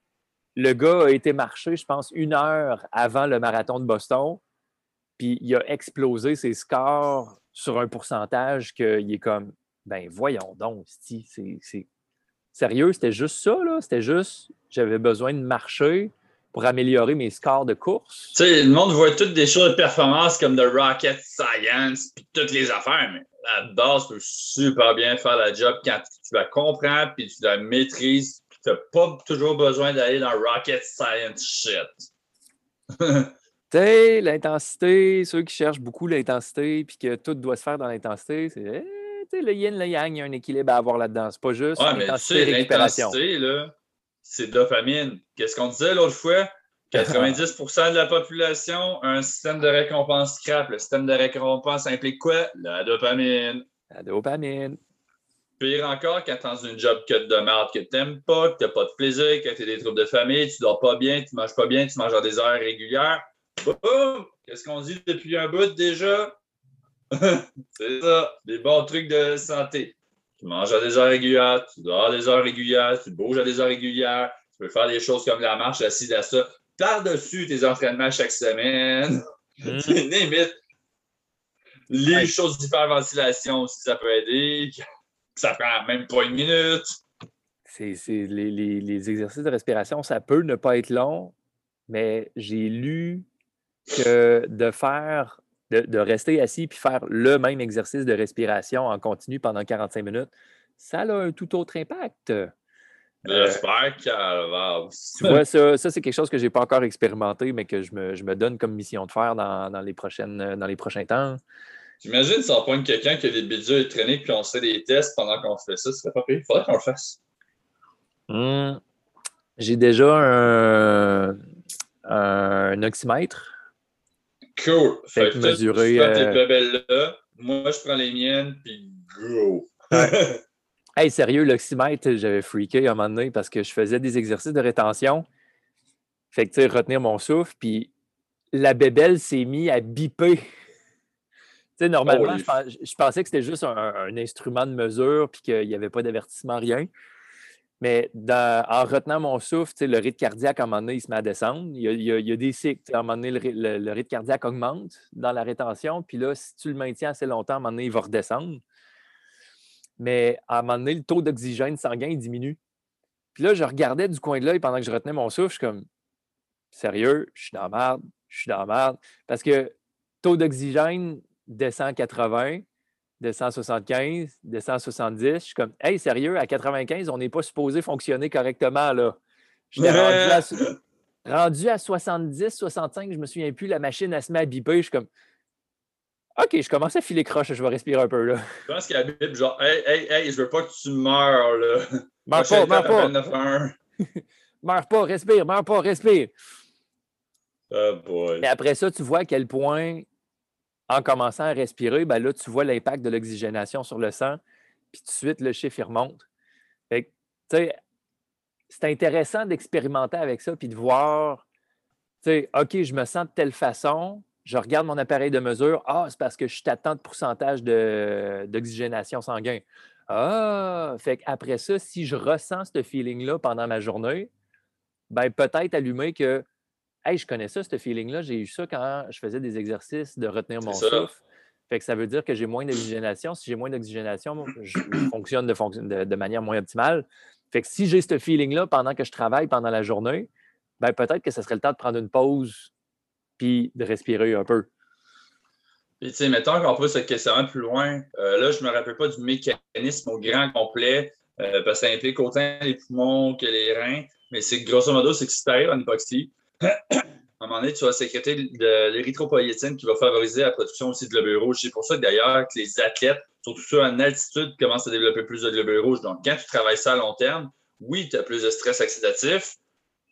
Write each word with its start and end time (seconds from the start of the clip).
le 0.55 0.73
gars 0.73 1.05
a 1.05 1.09
été 1.09 1.33
marché, 1.33 1.75
je 1.75 1.85
pense, 1.85 2.11
une 2.11 2.33
heure 2.33 2.85
avant 2.91 3.25
le 3.25 3.39
marathon 3.39 3.79
de 3.79 3.85
Boston, 3.85 4.37
puis 5.17 5.37
il 5.41 5.55
a 5.55 5.69
explosé 5.69 6.35
ses 6.35 6.53
scores 6.53 7.41
sur 7.51 7.79
un 7.79 7.87
pourcentage 7.87 8.73
qu'il 8.73 9.11
est 9.11 9.19
comme, 9.19 9.53
ben 9.85 10.07
voyons 10.09 10.55
donc, 10.57 10.85
c'est 10.87 11.87
sérieux, 12.51 12.93
c'était 12.93 13.11
juste 13.11 13.37
ça, 13.37 13.57
là? 13.63 13.79
C'était 13.81 14.01
juste, 14.01 14.51
j'avais 14.69 14.97
besoin 14.97 15.33
de 15.33 15.39
marcher 15.39 16.11
pour 16.51 16.65
améliorer 16.65 17.15
mes 17.15 17.29
scores 17.29 17.65
de 17.65 17.73
course. 17.73 18.33
Tu 18.35 18.43
sais, 18.43 18.63
le 18.63 18.69
monde 18.69 18.91
voit 18.91 19.11
toutes 19.11 19.33
des 19.33 19.47
choses 19.47 19.71
de 19.71 19.75
performance 19.75 20.37
comme 20.37 20.55
de 20.55 20.65
rocket 20.65 21.19
science, 21.23 22.11
puis 22.15 22.25
toutes 22.33 22.51
les 22.51 22.71
affaires, 22.71 23.09
mais 23.13 23.21
la 23.43 23.73
base 23.73 24.07
peut 24.07 24.19
super 24.19 24.95
bien 24.95 25.17
faire 25.17 25.37
la 25.37 25.53
job 25.53 25.75
quand 25.83 26.01
tu 26.07 26.35
la 26.35 26.45
comprends, 26.45 27.07
puis 27.15 27.27
tu 27.27 27.43
la 27.43 27.57
maîtrises, 27.57 28.41
tu 28.63 28.69
n'as 28.69 28.77
pas 28.91 29.17
toujours 29.25 29.55
besoin 29.55 29.93
d'aller 29.93 30.19
dans 30.19 30.31
rocket 30.31 30.83
science 30.83 31.43
shit. 31.43 32.11
tu 32.99 33.25
sais, 33.71 34.21
l'intensité, 34.21 35.25
ceux 35.25 35.43
qui 35.43 35.55
cherchent 35.55 35.79
beaucoup 35.79 36.07
l'intensité 36.07 36.83
puis 36.83 36.97
que 36.97 37.15
tout 37.15 37.35
doit 37.35 37.55
se 37.55 37.63
faire 37.63 37.77
dans 37.77 37.87
l'intensité, 37.87 38.49
c'est 38.49 38.83
eh, 39.31 39.41
le 39.41 39.53
yin, 39.53 39.77
le 39.77 39.85
yang, 39.85 40.15
il 40.15 40.17
y 40.17 40.21
a 40.21 40.25
un 40.25 40.31
équilibre 40.31 40.73
à 40.73 40.77
avoir 40.77 40.97
là-dedans. 40.97 41.29
C'est 41.31 41.41
pas 41.41 41.53
juste 41.53 41.81
ouais, 41.81 41.99
l'intensité 41.99 42.45
l'intensité, 42.45 43.37
là, 43.37 43.75
c'est 44.29 44.47
dopamine. 44.47 45.19
Qu'est-ce 45.35 45.55
qu'on 45.55 45.69
disait 45.69 45.95
l'autre 45.95 46.13
fois? 46.13 46.47
90% 46.93 47.91
de 47.91 47.95
la 47.95 48.05
population 48.05 49.01
a 49.01 49.07
un 49.09 49.21
système 49.23 49.59
de 49.59 49.67
récompense 49.67 50.35
scrap. 50.35 50.69
Le 50.69 50.77
système 50.77 51.07
de 51.07 51.13
récompense 51.13 51.87
implique 51.87 52.19
quoi? 52.19 52.47
La 52.55 52.83
dopamine. 52.83 53.65
La 53.89 54.03
dopamine. 54.03 54.77
Pire 55.59 55.89
encore, 55.89 56.23
quand 56.23 56.37
dans 56.43 56.55
une 56.55 56.77
job 56.79 56.99
que 57.07 57.27
de 57.27 57.35
merde 57.41 57.69
que 57.73 57.79
t'aimes 57.79 58.21
pas, 58.21 58.51
que 58.51 58.57
t'as 58.59 58.69
pas 58.69 58.85
de 58.85 58.91
plaisir, 58.97 59.41
que 59.43 59.49
t'as 59.49 59.65
des 59.65 59.79
troubles 59.79 59.99
de 59.99 60.05
famille, 60.05 60.47
tu 60.47 60.61
dors 60.61 60.79
pas 60.79 60.95
bien, 60.95 61.23
tu 61.23 61.35
manges 61.35 61.55
pas 61.55 61.67
bien, 61.67 61.85
tu 61.87 61.97
manges 61.97 62.13
à 62.13 62.21
des 62.21 62.39
heures 62.39 62.59
régulières. 62.59 63.21
Boum! 63.65 64.25
Qu'est-ce 64.45 64.63
qu'on 64.63 64.81
dit 64.81 65.01
depuis 65.05 65.37
un 65.37 65.49
bout 65.49 65.73
déjà? 65.75 66.35
c'est 67.11 68.01
ça, 68.01 68.33
des 68.45 68.59
bons 68.59 68.85
trucs 68.85 69.09
de 69.09 69.37
santé. 69.37 69.95
Tu 70.39 70.45
manges 70.45 70.71
à 70.71 70.79
des 70.79 70.97
heures 70.97 71.09
régulières, 71.09 71.65
tu 71.73 71.81
dors 71.81 72.05
à 72.07 72.11
des 72.11 72.27
heures 72.27 72.43
régulières, 72.43 73.01
tu 73.03 73.11
bouges 73.11 73.37
à 73.37 73.43
des 73.43 73.59
heures 73.59 73.67
régulières, 73.67 74.31
tu 74.51 74.57
peux 74.59 74.69
faire 74.69 74.87
des 74.87 74.99
choses 74.99 75.25
comme 75.25 75.41
la 75.41 75.57
marche 75.57 75.81
assise 75.81 76.13
à 76.13 76.21
ça. 76.21 76.47
Par-dessus 76.77 77.45
tes 77.45 77.65
entraînements 77.65 78.11
chaque 78.11 78.31
semaine. 78.31 79.23
Mmh. 79.61 79.79
limite. 79.89 80.55
Les 81.89 82.25
choses 82.25 82.57
d'hyperventilation 82.59 83.63
aussi, 83.63 83.81
ça 83.81 83.97
peut 83.97 84.09
aider 84.09 84.71
ça 85.39 85.55
prend 85.55 85.85
même 85.87 86.05
pas 86.07 86.23
une 86.23 86.35
minute. 86.35 86.85
C'est, 87.65 87.95
les, 88.07 89.09
exercices 89.09 89.43
de 89.43 89.49
respiration, 89.49 90.03
ça 90.03 90.19
peut 90.19 90.41
ne 90.41 90.55
pas 90.55 90.77
être 90.77 90.89
long, 90.89 91.33
mais 91.87 92.31
j'ai 92.35 92.67
lu 92.67 93.23
que 93.87 94.45
de 94.47 94.71
faire, 94.71 95.39
de, 95.71 95.99
rester 95.99 96.41
assis 96.41 96.67
puis 96.67 96.79
faire 96.79 97.01
le 97.07 97.37
même 97.37 97.61
exercice 97.61 98.05
de 98.05 98.13
respiration 98.13 98.87
en 98.87 98.99
continu 98.99 99.39
pendant 99.39 99.63
45 99.63 100.03
minutes, 100.03 100.29
ça 100.77 101.01
a 101.01 101.13
un 101.13 101.31
tout 101.31 101.55
autre 101.55 101.77
impact. 101.77 102.33
J'espère 103.25 103.97
qu'elle 103.97 104.89
Tu 105.17 105.27
vois, 105.27 105.43
ça, 105.43 105.77
ça 105.77 105.91
c'est 105.91 106.01
quelque 106.01 106.13
chose 106.13 106.29
que 106.29 106.37
je 106.37 106.43
n'ai 106.43 106.49
pas 106.49 106.61
encore 106.61 106.83
expérimenté, 106.83 107.51
mais 107.51 107.65
que 107.65 107.81
je 107.81 107.93
me, 107.93 108.15
je 108.15 108.23
me, 108.23 108.35
donne 108.35 108.57
comme 108.57 108.73
mission 108.73 109.05
de 109.05 109.11
faire 109.11 109.35
dans, 109.35 109.69
dans, 109.69 109.81
les, 109.81 109.93
prochaines, 109.93 110.55
dans 110.55 110.67
les 110.67 110.77
prochains 110.77 111.05
temps. 111.05 111.35
J'imagine 111.99 112.41
on 112.49 112.63
pointe 112.63 112.85
quelqu'un 112.85 113.17
qui 113.17 113.27
a 113.27 113.29
des 113.29 113.41
bidules 113.41 113.75
électroniques 113.75 114.23
puis 114.23 114.31
on 114.31 114.43
fait 114.43 114.61
des 114.61 114.83
tests 114.85 115.15
pendant 115.17 115.41
qu'on 115.41 115.57
fait 115.57 115.75
ça, 115.75 115.91
ce 115.91 115.99
serait 115.99 116.13
pas 116.13 116.23
pire. 116.25 116.39
Il 116.39 116.45
faudrait 116.45 116.63
qu'on 116.63 116.73
le 116.73 116.79
fasse. 116.79 117.21
Hmm. 118.29 118.79
J'ai 119.57 119.75
déjà 119.75 120.15
un, 120.15 121.37
un 122.05 122.83
oxymètre. 122.83 123.58
Cool. 124.63 124.97
Fait, 125.07 125.31
que 125.31 125.37
mesurer. 125.37 125.93
Tu 125.93 126.19
tes 126.19 126.31
bébelles 126.31 126.85
là. 126.87 127.17
Moi, 127.37 127.71
je 127.71 127.79
prends 127.85 127.95
les 127.95 128.11
miennes, 128.11 128.55
puis 128.63 128.91
go. 129.17 129.67
hey, 130.97 131.09
sérieux, 131.09 131.43
l'oxymètre, 131.43 132.15
j'avais 132.15 132.41
freaké 132.41 132.87
à 132.87 132.91
un 132.91 132.95
moment 132.95 133.09
donné 133.09 133.31
parce 133.31 133.49
que 133.49 133.63
je 133.63 133.71
faisais 133.71 133.99
des 133.99 134.17
exercices 134.17 134.53
de 134.53 134.59
rétention. 134.59 135.25
Fait 136.31 136.45
que, 136.45 136.53
tu 136.53 136.61
sais, 136.61 136.67
retenir 136.67 136.99
mon 136.99 137.17
souffle, 137.17 137.53
puis 137.59 137.91
la 138.51 138.73
bébelle 138.73 139.19
s'est 139.19 139.45
mise 139.45 139.69
à 139.69 139.79
biper. 139.79 140.39
Tu 141.77 141.85
sais, 141.85 141.89
normalement, 141.89 142.37
je, 142.37 142.95
pensais 142.97 143.23
que 143.23 143.29
c'était 143.29 143.41
juste 143.41 143.63
un, 143.63 144.17
instrument 144.17 144.65
de 144.65 144.73
mesure, 144.73 145.29
puis 145.31 145.41
qu'il 145.41 145.65
n'y 145.65 145.73
avait 145.73 145.89
pas 145.89 146.03
d'avertissement, 146.03 146.59
rien. 146.59 146.87
Mais 147.81 148.11
en 148.13 148.83
retenant 148.83 149.21
mon 149.21 149.39
souffle, 149.39 149.73
le 149.85 149.97
rythme 149.99 150.17
cardiaque, 150.17 150.59
à 150.59 150.63
un 150.63 150.65
moment 150.65 150.81
donné, 150.81 150.95
il 150.95 151.01
se 151.01 151.09
met 151.09 151.15
à 151.15 151.21
descendre. 151.21 151.71
Il 151.73 152.01
y 152.01 152.31
a, 152.31 152.35
des 152.35 152.51
cycles. 152.51 152.93
À 152.93 152.99
un 152.99 153.03
moment 153.03 153.15
donné, 153.15 153.31
le, 153.31 153.91
rythme 153.93 154.09
cardiaque 154.09 154.43
augmente 154.43 154.99
dans 155.13 155.31
la 155.31 155.43
rétention. 155.43 156.03
Puis 156.03 156.17
là, 156.17 156.35
si 156.35 156.55
tu 156.55 156.69
le 156.69 156.75
maintiens 156.75 157.11
assez 157.11 157.25
longtemps, 157.25 157.53
à 157.53 157.57
un 157.57 157.59
moment 157.59 157.71
donné, 157.71 157.85
il 157.85 157.91
va 157.91 158.01
redescendre. 158.01 158.59
Mais 159.97 160.37
à 160.47 160.59
un 160.59 160.61
moment 160.61 160.77
donné, 160.77 160.95
le 160.95 161.03
taux 161.03 161.21
d'oxygène 161.21 161.77
sanguin 161.77 162.13
diminue. 162.15 162.57
Puis 163.33 163.43
là, 163.43 163.53
je 163.53 163.63
regardais 163.63 164.09
du 164.09 164.19
coin 164.19 164.39
de 164.39 164.45
l'œil 164.45 164.59
pendant 164.59 164.77
que 164.77 164.83
je 164.83 164.91
retenais 164.91 165.13
mon 165.13 165.29
souffle. 165.29 165.49
Je 165.49 165.53
suis 165.53 165.59
comme, 165.59 165.85
sérieux, 166.71 167.27
je 167.33 167.43
suis 167.43 167.55
dans 167.55 167.63
la 167.63 167.69
merde, 167.69 168.01
je 168.27 168.39
suis 168.39 168.49
dans 168.49 168.59
la 168.59 168.65
merde. 168.65 168.97
Parce 169.25 169.41
que 169.41 169.73
taux 170.21 170.35
d'oxygène 170.35 171.21
descend 171.47 171.87
à 171.87 171.93
80, 171.93 172.59
de 173.21 173.31
175, 173.31 174.37
de 174.43 174.59
170. 174.59 175.33
Je 175.33 175.39
suis 175.39 175.53
comme, 175.53 175.73
hey, 175.81 175.99
sérieux, 175.99 176.37
à 176.37 176.47
95, 176.47 177.09
on 177.09 177.17
n'est 177.17 177.29
pas 177.29 177.41
supposé 177.41 177.81
fonctionner 177.81 178.29
correctement, 178.29 178.93
là. 178.93 179.17
J'étais 179.69 179.91
rendu, 181.25 181.69
à, 181.69 181.77
70, 181.77 182.49
65, 182.49 183.11
je 183.11 183.17
me 183.17 183.25
souviens 183.25 183.51
plus, 183.51 183.67
la 183.67 183.79
machine, 183.79 184.11
elle 184.13 184.23
se 184.23 184.31
met 184.31 184.39
à 184.39 184.45
biper. 184.45 184.77
Je 184.77 184.81
suis 184.83 184.91
comme, 184.91 185.07
OK, 186.37 186.59
je 186.61 186.69
commence 186.69 186.95
à 186.95 187.01
filer 187.01 187.23
croche, 187.23 187.53
je 187.53 187.61
vais 187.61 187.69
respirer 187.69 188.01
un 188.01 188.07
peu, 188.07 188.23
là. 188.23 188.37
Je 188.67 188.73
pense 188.73 188.87
qu'elle 188.87 189.17
bip, 189.17 189.35
genre, 189.35 189.61
hey, 189.61 189.83
hey, 189.85 190.07
hey, 190.09 190.31
je 190.31 190.41
veux 190.41 190.49
pas 190.49 190.63
que 190.63 190.71
tu 190.71 190.89
meurs, 190.91 191.57
là. 191.57 191.85
Meurs 192.25 192.47
pas, 192.47 192.65
meurs 192.65 192.83
pas. 192.83 193.69
meurs 194.63 194.87
pas, 194.87 195.03
respire, 195.03 195.45
meurs 195.45 195.65
pas, 195.65 195.81
respire. 195.81 196.29
Oh 197.71 197.95
boy. 198.05 198.39
Mais 198.39 198.47
après 198.47 198.73
ça, 198.75 198.89
tu 198.89 199.03
vois 199.03 199.19
à 199.19 199.25
quel 199.25 199.45
point 199.45 200.01
en 200.89 201.01
commençant 201.03 201.43
à 201.43 201.53
respirer, 201.53 202.05
ben 202.05 202.19
là, 202.19 202.33
tu 202.33 202.49
vois 202.49 202.63
l'impact 202.63 203.03
de 203.03 203.09
l'oxygénation 203.09 203.83
sur 203.83 203.99
le 203.99 204.11
sang, 204.11 204.37
puis 204.91 205.01
tout 205.01 205.07
de 205.07 205.11
suite, 205.11 205.41
le 205.41 205.53
chiffre, 205.53 205.79
il 205.79 205.83
remonte. 205.83 206.27
c'est 207.51 208.83
intéressant 208.83 209.45
d'expérimenter 209.45 210.17
avec 210.17 210.41
ça, 210.41 210.55
puis 210.55 210.67
de 210.67 210.75
voir, 210.75 211.47
OK, 212.25 212.81
je 212.81 212.93
me 212.93 213.05
sens 213.05 213.25
de 213.25 213.31
telle 213.33 213.51
façon, 213.51 214.23
je 214.43 214.57
regarde 214.57 214.87
mon 214.87 214.97
appareil 214.97 215.31
de 215.31 215.39
mesure, 215.39 215.83
ah, 215.85 216.07
c'est 216.09 216.17
parce 216.17 216.35
que 216.35 216.47
je 216.47 216.55
suis 216.55 216.69
à 216.69 216.75
tant 216.75 216.95
de 216.95 216.99
pourcentage 216.99 217.63
d'oxygénation 217.63 219.21
sanguine. 219.21 219.61
Ah, 220.07 220.95
fait 220.97 221.21
après 221.27 221.59
ça, 221.59 221.77
si 221.77 222.05
je 222.07 222.15
ressens 222.15 222.71
ce 222.73 222.81
feeling-là 222.81 223.37
pendant 223.37 223.67
ma 223.67 223.79
journée, 223.79 224.31
ben 225.11 225.29
peut-être 225.29 225.75
allumer 225.75 226.13
que 226.13 226.43
Hey, 227.09 227.17
je 227.17 227.25
connais 227.25 227.47
ça, 227.47 227.63
ce 227.63 227.75
feeling-là. 227.75 228.21
J'ai 228.21 228.35
eu 228.35 228.45
ça 228.45 228.67
quand 228.67 229.07
je 229.09 229.17
faisais 229.17 229.39
des 229.39 229.57
exercices 229.57 230.19
de 230.19 230.27
retenir 230.27 230.61
mon 230.61 230.73
souffle. 230.73 231.11
Fait 231.67 231.79
que 231.79 231.83
ça 231.83 231.95
veut 231.95 232.05
dire 232.05 232.23
que 232.23 232.35
j'ai 232.35 232.45
moins 232.45 232.65
d'oxygénation. 232.65 233.33
Si 233.33 233.49
j'ai 233.49 233.55
moins 233.55 233.71
d'oxygénation, 233.71 234.45
je 234.61 234.79
fonctionne 235.09 235.47
de, 235.47 236.03
de, 236.03 236.15
manière 236.15 236.43
moins 236.43 236.59
optimale. 236.59 237.07
Fait 237.51 237.63
que 237.63 237.67
si 237.67 237.87
j'ai 237.87 238.01
ce 238.01 238.19
feeling-là 238.19 238.67
pendant 238.67 238.93
que 238.93 239.03
je 239.03 239.11
travaille 239.11 239.47
pendant 239.47 239.71
la 239.71 239.81
journée, 239.81 240.29
ben 240.79 240.93
peut-être 240.93 241.23
que 241.23 241.31
ce 241.31 241.41
serait 241.41 241.55
le 241.55 241.61
temps 241.61 241.71
de 241.71 241.77
prendre 241.77 241.97
une 241.97 242.09
pause 242.09 242.73
puis 243.39 243.71
de 243.73 243.85
respirer 243.85 244.35
un 244.35 244.43
peu. 244.43 244.67
Puis, 245.99 246.11
tu 246.11 246.15
sais, 246.15 246.29
mettons 246.29 246.61
qu'on 246.61 246.75
peut 246.75 246.87
se 246.87 246.99
questionner 246.99 247.47
plus 247.47 247.61
loin. 247.61 248.03
Euh, 248.19 248.39
là, 248.39 248.51
je 248.51 248.63
ne 248.63 248.69
me 248.69 248.73
rappelle 248.73 248.97
pas 248.97 249.07
du 249.07 249.19
mécanisme 249.19 250.11
au 250.11 250.19
grand 250.19 250.51
complet, 250.51 251.11
euh, 251.41 251.63
parce 251.63 251.81
que 251.81 251.87
ça 251.87 251.93
implique 251.93 252.19
autant 252.19 252.59
les 252.61 252.75
poumons 252.75 253.35
que 253.35 253.47
les 253.47 253.73
reins. 253.73 254.03
Mais 254.29 254.41
c'est 254.41 254.61
grosso 254.61 254.93
modo, 254.93 255.11
c'est 255.11 255.25
que 255.25 255.31
si 255.31 255.43
tu 255.43 255.49
arrives 255.49 255.71
en 255.71 255.79
hypoxie, 255.79 256.31
à 256.61 257.45
un 257.45 257.47
moment 257.47 257.61
donné, 257.61 257.73
tu 257.73 257.85
vas 257.85 257.91
sécréter 257.91 258.35
l'érythropoïétine 258.35 259.77
qui 259.77 259.85
va 259.85 259.95
favoriser 259.95 260.41
la 260.41 260.51
production 260.51 260.89
aussi 260.89 261.05
de 261.05 261.11
globules 261.11 261.37
rouges. 261.37 261.59
C'est 261.61 261.71
pour 261.71 261.83
ça 261.83 261.95
que 261.95 262.01
d'ailleurs 262.01 262.45
que 262.47 262.59
les 262.59 262.79
athlètes, 262.79 263.21
surtout 263.43 263.61
ceux 263.61 263.81
en 263.81 263.99
altitude, 263.99 264.55
commencent 264.59 264.87
à 264.87 264.91
développer 264.91 265.23
plus 265.23 265.43
de 265.43 265.49
globules 265.49 265.79
rouges. 265.79 266.01
Donc, 266.01 266.19
quand 266.23 266.35
tu 266.35 266.45
travailles 266.45 266.77
ça 266.77 266.93
à 266.93 266.95
long 266.97 267.13
terme, 267.13 267.49
oui, 267.79 268.09
tu 268.09 268.17
as 268.17 268.23
plus 268.23 268.43
de 268.43 268.49
stress 268.49 268.81
oxydatif, 268.81 269.55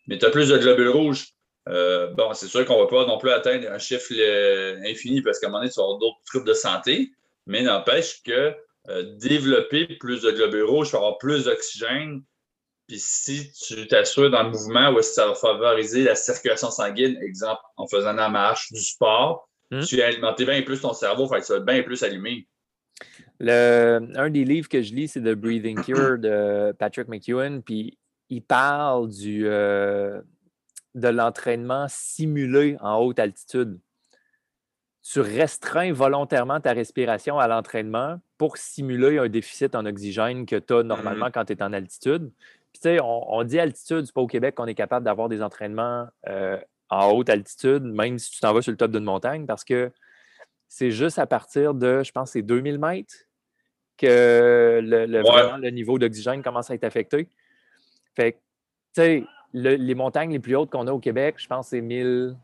mais 0.08 0.18
tu 0.18 0.26
as 0.26 0.30
plus 0.30 0.50
de 0.50 0.58
globules 0.58 0.90
rouges. 0.90 1.28
Euh, 1.68 2.08
bon, 2.14 2.34
c'est 2.34 2.48
sûr 2.48 2.66
qu'on 2.66 2.78
ne 2.78 2.84
va 2.84 2.88
pas 2.88 3.06
non 3.06 3.18
plus 3.18 3.30
atteindre 3.30 3.70
un 3.70 3.78
chiffre 3.78 4.14
infini 4.86 5.22
parce 5.22 5.40
qu'à 5.40 5.48
un 5.48 5.50
moment 5.50 5.60
donné, 5.60 5.72
tu 5.72 5.80
vas 5.80 5.84
avoir 5.84 6.00
d'autres 6.00 6.20
troubles 6.26 6.48
de 6.48 6.54
santé, 6.54 7.12
mais 7.46 7.62
n'empêche 7.62 8.24
que 8.24 8.56
euh, 8.90 9.04
développer 9.18 9.86
plus 10.00 10.22
de 10.22 10.32
globules 10.32 10.64
rouges, 10.64 10.96
avoir 10.96 11.18
plus 11.18 11.44
d'oxygène, 11.44 12.24
puis 12.88 13.00
si 13.00 13.52
tu 13.52 13.86
t'assures 13.88 14.32
dans 14.32 14.44
le 14.44 14.52
mouvement 14.52 14.92
où 14.92 15.02
ça 15.02 15.28
va 15.28 15.36
favoriser 15.36 16.04
la 16.04 16.16
circulation 16.16 16.72
sanguine, 16.72 17.18
exemple 17.22 17.62
en 17.76 17.86
faisant 17.86 18.14
la 18.14 18.30
marche, 18.30 18.72
du 18.72 18.80
sport, 18.80 19.50
hmm? 19.72 19.82
tu 19.82 20.02
as 20.02 20.08
alimenté 20.08 20.46
bien 20.46 20.62
plus 20.62 20.80
ton 20.80 20.94
cerveau, 20.94 21.28
fait 21.28 21.42
que 21.42 21.46
tu 21.46 21.52
vas 21.52 21.60
bien 21.60 21.84
plus 21.84 22.02
allumé. 22.04 22.48
Le, 23.40 24.00
un 24.16 24.30
des 24.30 24.46
livres 24.46 24.70
que 24.70 24.82
je 24.82 24.94
lis, 24.94 25.10
c'est 25.10 25.22
The 25.22 25.36
Breathing 25.36 25.84
Cure 25.84 26.18
de 26.18 26.72
Patrick 26.80 27.10
McEwen, 27.10 27.62
puis 27.62 27.98
il 28.30 28.42
parle 28.42 29.10
du, 29.10 29.48
euh, 29.48 30.22
de 30.96 31.10
l'entraînement 31.10 31.88
simulé 31.90 32.78
en 32.80 33.00
haute 33.00 33.20
altitude. 33.20 33.80
Tu 35.04 35.20
restreins 35.20 35.94
volontairement 35.94 36.60
ta 36.60 36.74
respiration 36.74 37.38
à 37.38 37.48
l'entraînement 37.48 38.20
pour 38.38 38.58
simuler 38.58 39.18
un 39.18 39.30
déficit 39.30 39.76
en 39.76 39.86
oxygène 39.86 40.46
que 40.46 40.56
tu 40.56 40.74
as 40.74 40.84
normalement 40.84 41.28
hmm. 41.28 41.32
quand 41.34 41.46
tu 41.46 41.54
es 41.54 41.62
en 41.62 41.74
altitude 41.74 42.32
on, 42.86 43.44
dit 43.44 43.60
altitude, 43.60 44.06
c'est 44.06 44.14
pas 44.14 44.22
au 44.22 44.28
Québec 44.28 44.56
qu'on 44.56 44.66
est 44.66 44.76
capable 44.76 45.06
d'avoir 45.06 45.30
des 45.30 45.42
entraînements 45.42 46.08
euh, 46.28 46.60
en 46.90 47.12
haute 47.12 47.30
altitude, 47.30 47.84
même 47.84 48.18
si 48.20 48.32
tu 48.32 48.40
t'en 48.40 48.54
vas 48.54 48.62
sur 48.62 48.72
le 48.72 48.78
top 48.78 48.92
d'une 48.92 49.04
montagne, 49.04 49.46
parce 49.46 49.64
que 49.64 49.92
c'est 50.68 50.92
juste 50.92 51.20
à 51.20 51.26
partir 51.26 51.74
de, 51.74 52.04
je 52.04 52.12
pense, 52.12 52.32
c'est 52.32 52.42
2000 52.42 52.80
mètres 52.80 53.16
que 53.98 54.80
le, 54.84 55.70
niveau 55.70 55.98
d'oxygène 55.98 56.44
commence 56.44 56.70
à 56.70 56.76
être 56.76 56.84
affecté. 56.84 57.30
Fait 58.16 58.34
tu 58.94 59.02
sais, 59.02 59.24
les 59.54 59.96
montagnes 59.96 60.32
les 60.32 60.40
plus 60.40 60.56
hautes 60.56 60.70
qu'on 60.70 60.88
a 60.88 60.92
au 60.92 61.00
Québec, 61.00 61.36
je 61.38 61.48
pense, 61.48 61.70
c'est 61.70 61.82
1100, 61.82 62.36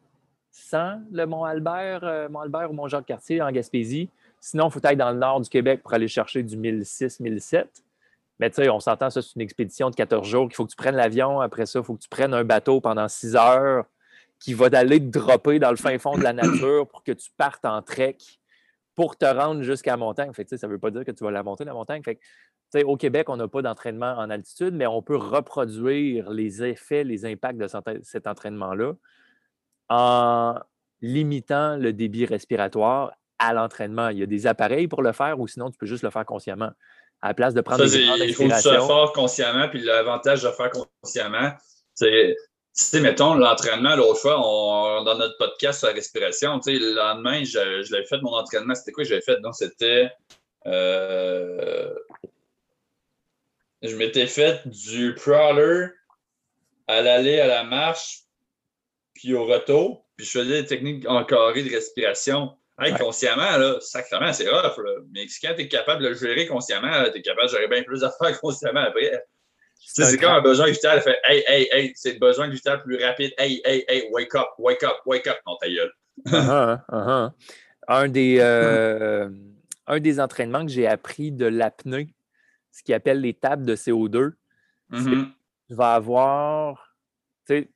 le 1.12 1.26
Mont-Albert, 1.26 2.04
euh, 2.04 2.30
Mont-Albert 2.30 2.72
ou 2.72 2.74
Mont-Jacques-Cartier 2.74 3.42
en 3.42 3.52
Gaspésie. 3.52 4.10
Sinon, 4.40 4.68
il 4.68 4.72
faut 4.72 4.80
être 4.84 4.98
dans 4.98 5.12
le 5.12 5.18
nord 5.18 5.42
du 5.42 5.50
Québec 5.50 5.82
pour 5.82 5.94
aller 5.94 6.08
chercher 6.08 6.44
du 6.44 6.58
1006, 6.58 7.20
1007. 7.20 7.84
Mais 8.40 8.50
tu 8.50 8.64
sais, 8.64 8.70
on 8.70 8.80
s'entend, 8.80 9.10
ça, 9.10 9.22
c'est 9.22 9.36
une 9.36 9.42
expédition 9.42 9.90
de 9.90 9.96
14 9.96 10.28
jours, 10.28 10.48
qu'il 10.48 10.56
faut 10.56 10.66
que 10.66 10.72
tu 10.72 10.76
prennes 10.76 10.96
l'avion. 10.96 11.40
Après 11.40 11.66
ça, 11.66 11.80
il 11.80 11.86
faut 11.86 11.96
que 11.96 12.02
tu 12.02 12.10
prennes 12.10 12.34
un 12.34 12.44
bateau 12.44 12.82
pendant 12.82 13.08
6 13.08 13.36
heures 13.36 13.86
qui 14.40 14.54
va 14.54 14.70
d'aller 14.70 15.00
te 15.00 15.18
dropper 15.18 15.60
dans 15.60 15.70
le 15.70 15.78
fin 15.78 15.98
fond 16.00 16.18
de 16.18 16.24
la 16.24 16.34
nature 16.34 16.88
pour 16.88 17.04
que 17.04 17.12
tu 17.12 17.30
partes 17.38 17.64
en 17.64 17.82
trek 17.82 18.18
pour 18.96 19.18
te 19.18 19.26
rendre 19.26 19.62
jusqu'à 19.62 19.92
la 19.92 19.98
montagne. 19.98 20.34
Fait 20.34 20.48
ça 20.48 20.68
ne 20.68 20.72
veut 20.72 20.80
pas 20.80 20.92
dire 20.92 21.06
que 21.06 21.12
tu 21.12 21.24
vas 21.24 21.32
la 21.32 21.44
monter, 21.44 21.64
la 21.64 21.74
montagne. 21.74 22.02
Fait 22.04 22.20
au 22.84 22.98
Québec, 22.98 23.30
on 23.30 23.38
n'a 23.38 23.48
pas 23.48 23.62
d'entraînement 23.62 24.16
en 24.18 24.30
altitude, 24.30 24.74
mais 24.74 24.88
on 24.88 25.02
peut 25.02 25.16
reproduire 25.16 26.32
les 26.32 26.64
effets, 26.64 27.04
les 27.04 27.26
impacts 27.26 27.60
de 27.60 27.68
cet 28.02 28.28
entraînement-là 28.28 28.94
en 29.90 30.56
limitant 31.02 31.78
le 31.78 31.94
débit 31.94 32.26
respiratoire 32.26 33.14
à 33.38 33.54
l'entraînement. 33.54 34.10
Il 34.10 34.18
y 34.18 34.24
a 34.24 34.26
des 34.26 34.48
appareils 34.48 34.88
pour 34.88 35.04
le 35.04 35.12
faire 35.12 35.40
ou 35.40 35.48
sinon 35.48 35.70
tu 35.70 35.78
peux 35.78 35.86
juste 35.86 36.04
le 36.04 36.10
faire 36.10 36.26
consciemment 36.26 36.72
à 37.24 37.30
la 37.30 37.34
place 37.34 37.54
de 37.54 37.62
prendre 37.62 37.86
des 37.86 38.06
grandes 38.06 38.20
Il 38.20 38.36
faut 38.36 38.44
le 38.44 38.50
faire 38.50 39.12
consciemment, 39.14 39.70
puis 39.70 39.80
l'avantage 39.80 40.44
de 40.44 40.52
faire 40.52 40.70
consciemment, 40.70 41.54
c'est, 41.94 42.36
tu 42.92 43.00
mettons, 43.00 43.36
l'entraînement, 43.36 43.96
l'autre 43.96 44.20
fois, 44.20 44.34
dans 45.06 45.18
notre 45.18 45.38
podcast 45.38 45.80
sur 45.80 45.88
la 45.88 45.94
respiration, 45.94 46.60
tu 46.60 46.74
sais, 46.74 46.80
le 46.80 46.94
lendemain, 46.94 47.42
je, 47.46 47.90
l'avais 47.94 48.06
fait 48.06 48.20
mon 48.22 48.34
entraînement. 48.34 48.76
C'était 48.76 48.92
quoi 48.92 49.06
que 49.06 49.10
j'avais 49.10 49.22
fait? 49.22 49.40
Donc, 49.40 49.56
c'était. 49.56 50.12
Euh, 50.66 51.94
je 53.82 53.96
m'étais 53.96 54.28
fait 54.28 54.68
du 54.68 55.16
crawler 55.16 55.88
à 56.90 57.02
l'aller, 57.02 57.40
à 57.40 57.48
la 57.48 57.64
marche, 57.64 58.24
puis 59.14 59.34
au 59.34 59.46
retour. 59.46 60.06
Puis 60.18 60.26
je 60.26 60.40
faisais 60.40 60.62
des 60.62 60.68
techniques 60.68 61.08
encadrées 61.08 61.64
de 61.64 61.74
respiration. 61.74 62.52
Hey, 62.80 62.94
consciemment, 62.96 63.58
là, 63.58 63.76
sacrément, 63.82 64.34
c'est 64.34 64.50
rough. 64.50 64.78
Là. 64.78 64.92
Mais 65.12 65.28
quand 65.42 65.54
tu 65.56 65.62
es 65.62 65.68
capable 65.68 66.04
de 66.04 66.10
le 66.10 66.16
gérer 66.16 66.48
consciemment, 66.48 67.04
tu 67.12 67.20
es 67.20 67.22
capable 67.22 67.48
de 67.48 67.52
gérer 67.52 67.68
bien 67.68 67.84
plus 67.84 68.02
d'affaires 68.02 68.40
consciemment 68.42 68.82
après. 68.82 69.24
C'est 69.76 70.18
comme 70.18 70.32
un 70.32 70.42
besoin 70.42 70.68
vital. 70.68 71.02
Fait 71.02 71.20
Hey, 71.24 71.44
hey, 71.48 71.70
hey, 71.72 71.92
c'est 71.96 72.14
le 72.14 72.20
besoin 72.20 72.48
vital 72.48 72.82
plus 72.82 73.04
rapide. 73.04 73.34
Hey, 73.38 73.62
hey, 73.66 73.86
hey, 73.88 74.10
wake 74.12 74.34
up, 74.36 74.48
wake 74.58 74.82
up, 74.84 74.98
wake 75.06 75.28
up. 75.28 75.38
Non, 75.46 75.58
ta 75.62 75.68
gueule. 75.68 75.92
Uh-huh, 76.26 76.78
uh-huh. 76.90 77.32
Un, 77.88 78.08
des, 78.08 78.38
euh, 78.40 79.30
un 79.88 80.00
des 80.00 80.20
entraînements 80.20 80.66
que 80.66 80.72
j'ai 80.72 80.88
appris 80.88 81.32
de 81.32 81.46
l'apnée, 81.46 82.14
ce 82.72 82.82
qu'ils 82.82 82.96
appelle 82.96 83.22
les 83.22 83.34
tables 83.34 83.66
de 83.66 83.76
CO2, 83.76 84.34
Mm-hmm. 84.92 85.26
tu 85.68 85.74
vas 85.74 85.96
avoir. 85.96 86.93
Tu, 87.46 87.68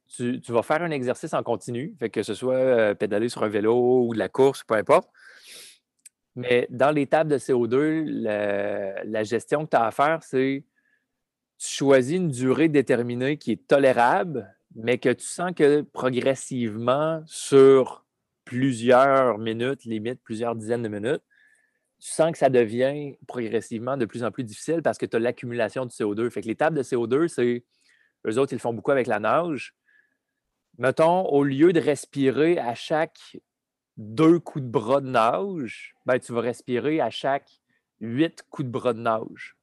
tu 0.42 0.52
vas 0.52 0.64
faire 0.64 0.82
un 0.82 0.92
exercice 0.92 1.34
en 1.34 1.44
continu, 1.44 1.96
fait 2.00 2.10
que 2.10 2.24
ce 2.24 2.34
soit 2.34 2.56
euh, 2.56 2.94
pédaler 2.94 3.28
sur 3.28 3.44
un 3.44 3.50
vélo 3.50 4.06
ou 4.06 4.14
de 4.14 4.20
la 4.20 4.30
course, 4.30 4.64
peu 4.64 4.76
importe. 4.76 5.10
Mais 6.38 6.68
dans 6.70 6.94
tables 7.08 7.32
de 7.32 7.38
CO2, 7.40 8.04
la, 8.06 9.24
gestion 9.24 9.66
que 9.66 9.72
tu 9.72 9.76
as 9.76 9.86
à 9.86 9.92
faire, 9.92 10.22
c'est 10.22 10.64
tu 11.58 11.68
choisis 11.68 12.16
une 12.16 12.30
durée 12.30 12.70
déterminée 12.70 13.38
qui 13.38 13.54
est 13.54 13.68
tolérable, 13.68 14.56
mais 14.76 15.00
que 15.00 15.10
tu 15.10 15.26
sens 15.26 15.52
que 15.56 15.82
progressivement, 15.82 17.24
sur 17.26 18.06
plusieurs 18.46 19.40
minutes, 19.40 19.84
limite 19.86 20.22
plusieurs 20.24 20.56
dizaines 20.56 20.84
de 20.84 20.90
minutes, 20.90 21.24
tu 22.00 22.12
sens 22.12 22.32
que 22.32 22.38
ça 22.38 22.50
devient 22.50 23.18
progressivement 23.28 23.98
de 23.98 24.06
plus 24.06 24.24
en 24.24 24.30
plus 24.30 24.44
difficile 24.44 24.84
parce 24.84 25.00
que 25.00 25.08
tu 25.08 25.18
as 25.18 25.20
l'accumulation 25.20 25.88
de 25.88 25.92
CO2. 25.92 26.30
Fait 26.30 26.42
que 26.42 26.48
les 26.48 26.56
tables 26.56 26.78
de 26.78 26.84
CO2, 26.84 27.28
c'est. 27.28 27.66
Eux 28.28 28.38
autres, 28.38 28.54
ils 28.54 28.58
le 28.58 28.62
font 28.62 28.74
beaucoup 28.74 28.92
avec 28.92 29.08
la 29.08 29.20
nage. 29.20 29.74
Mettons, 30.78 31.26
au 31.26 31.44
lieu 31.44 31.74
de 31.74 31.80
respirer 31.80 32.60
à 32.60 32.76
chaque 32.76 33.38
deux 33.96 34.40
coups 34.40 34.64
de 34.64 34.70
bras 34.70 35.02
de 35.02 35.10
nage, 35.10 35.96
ben, 36.06 36.20
tu 36.20 36.34
vas 36.34 36.42
respirer 36.42 37.02
à 37.02 37.10
chaque 37.10 37.50
huit 38.00 38.44
coups 38.50 38.68
de 38.68 38.72
bras 38.72 38.94
de 38.94 39.00
nage. 39.00 39.56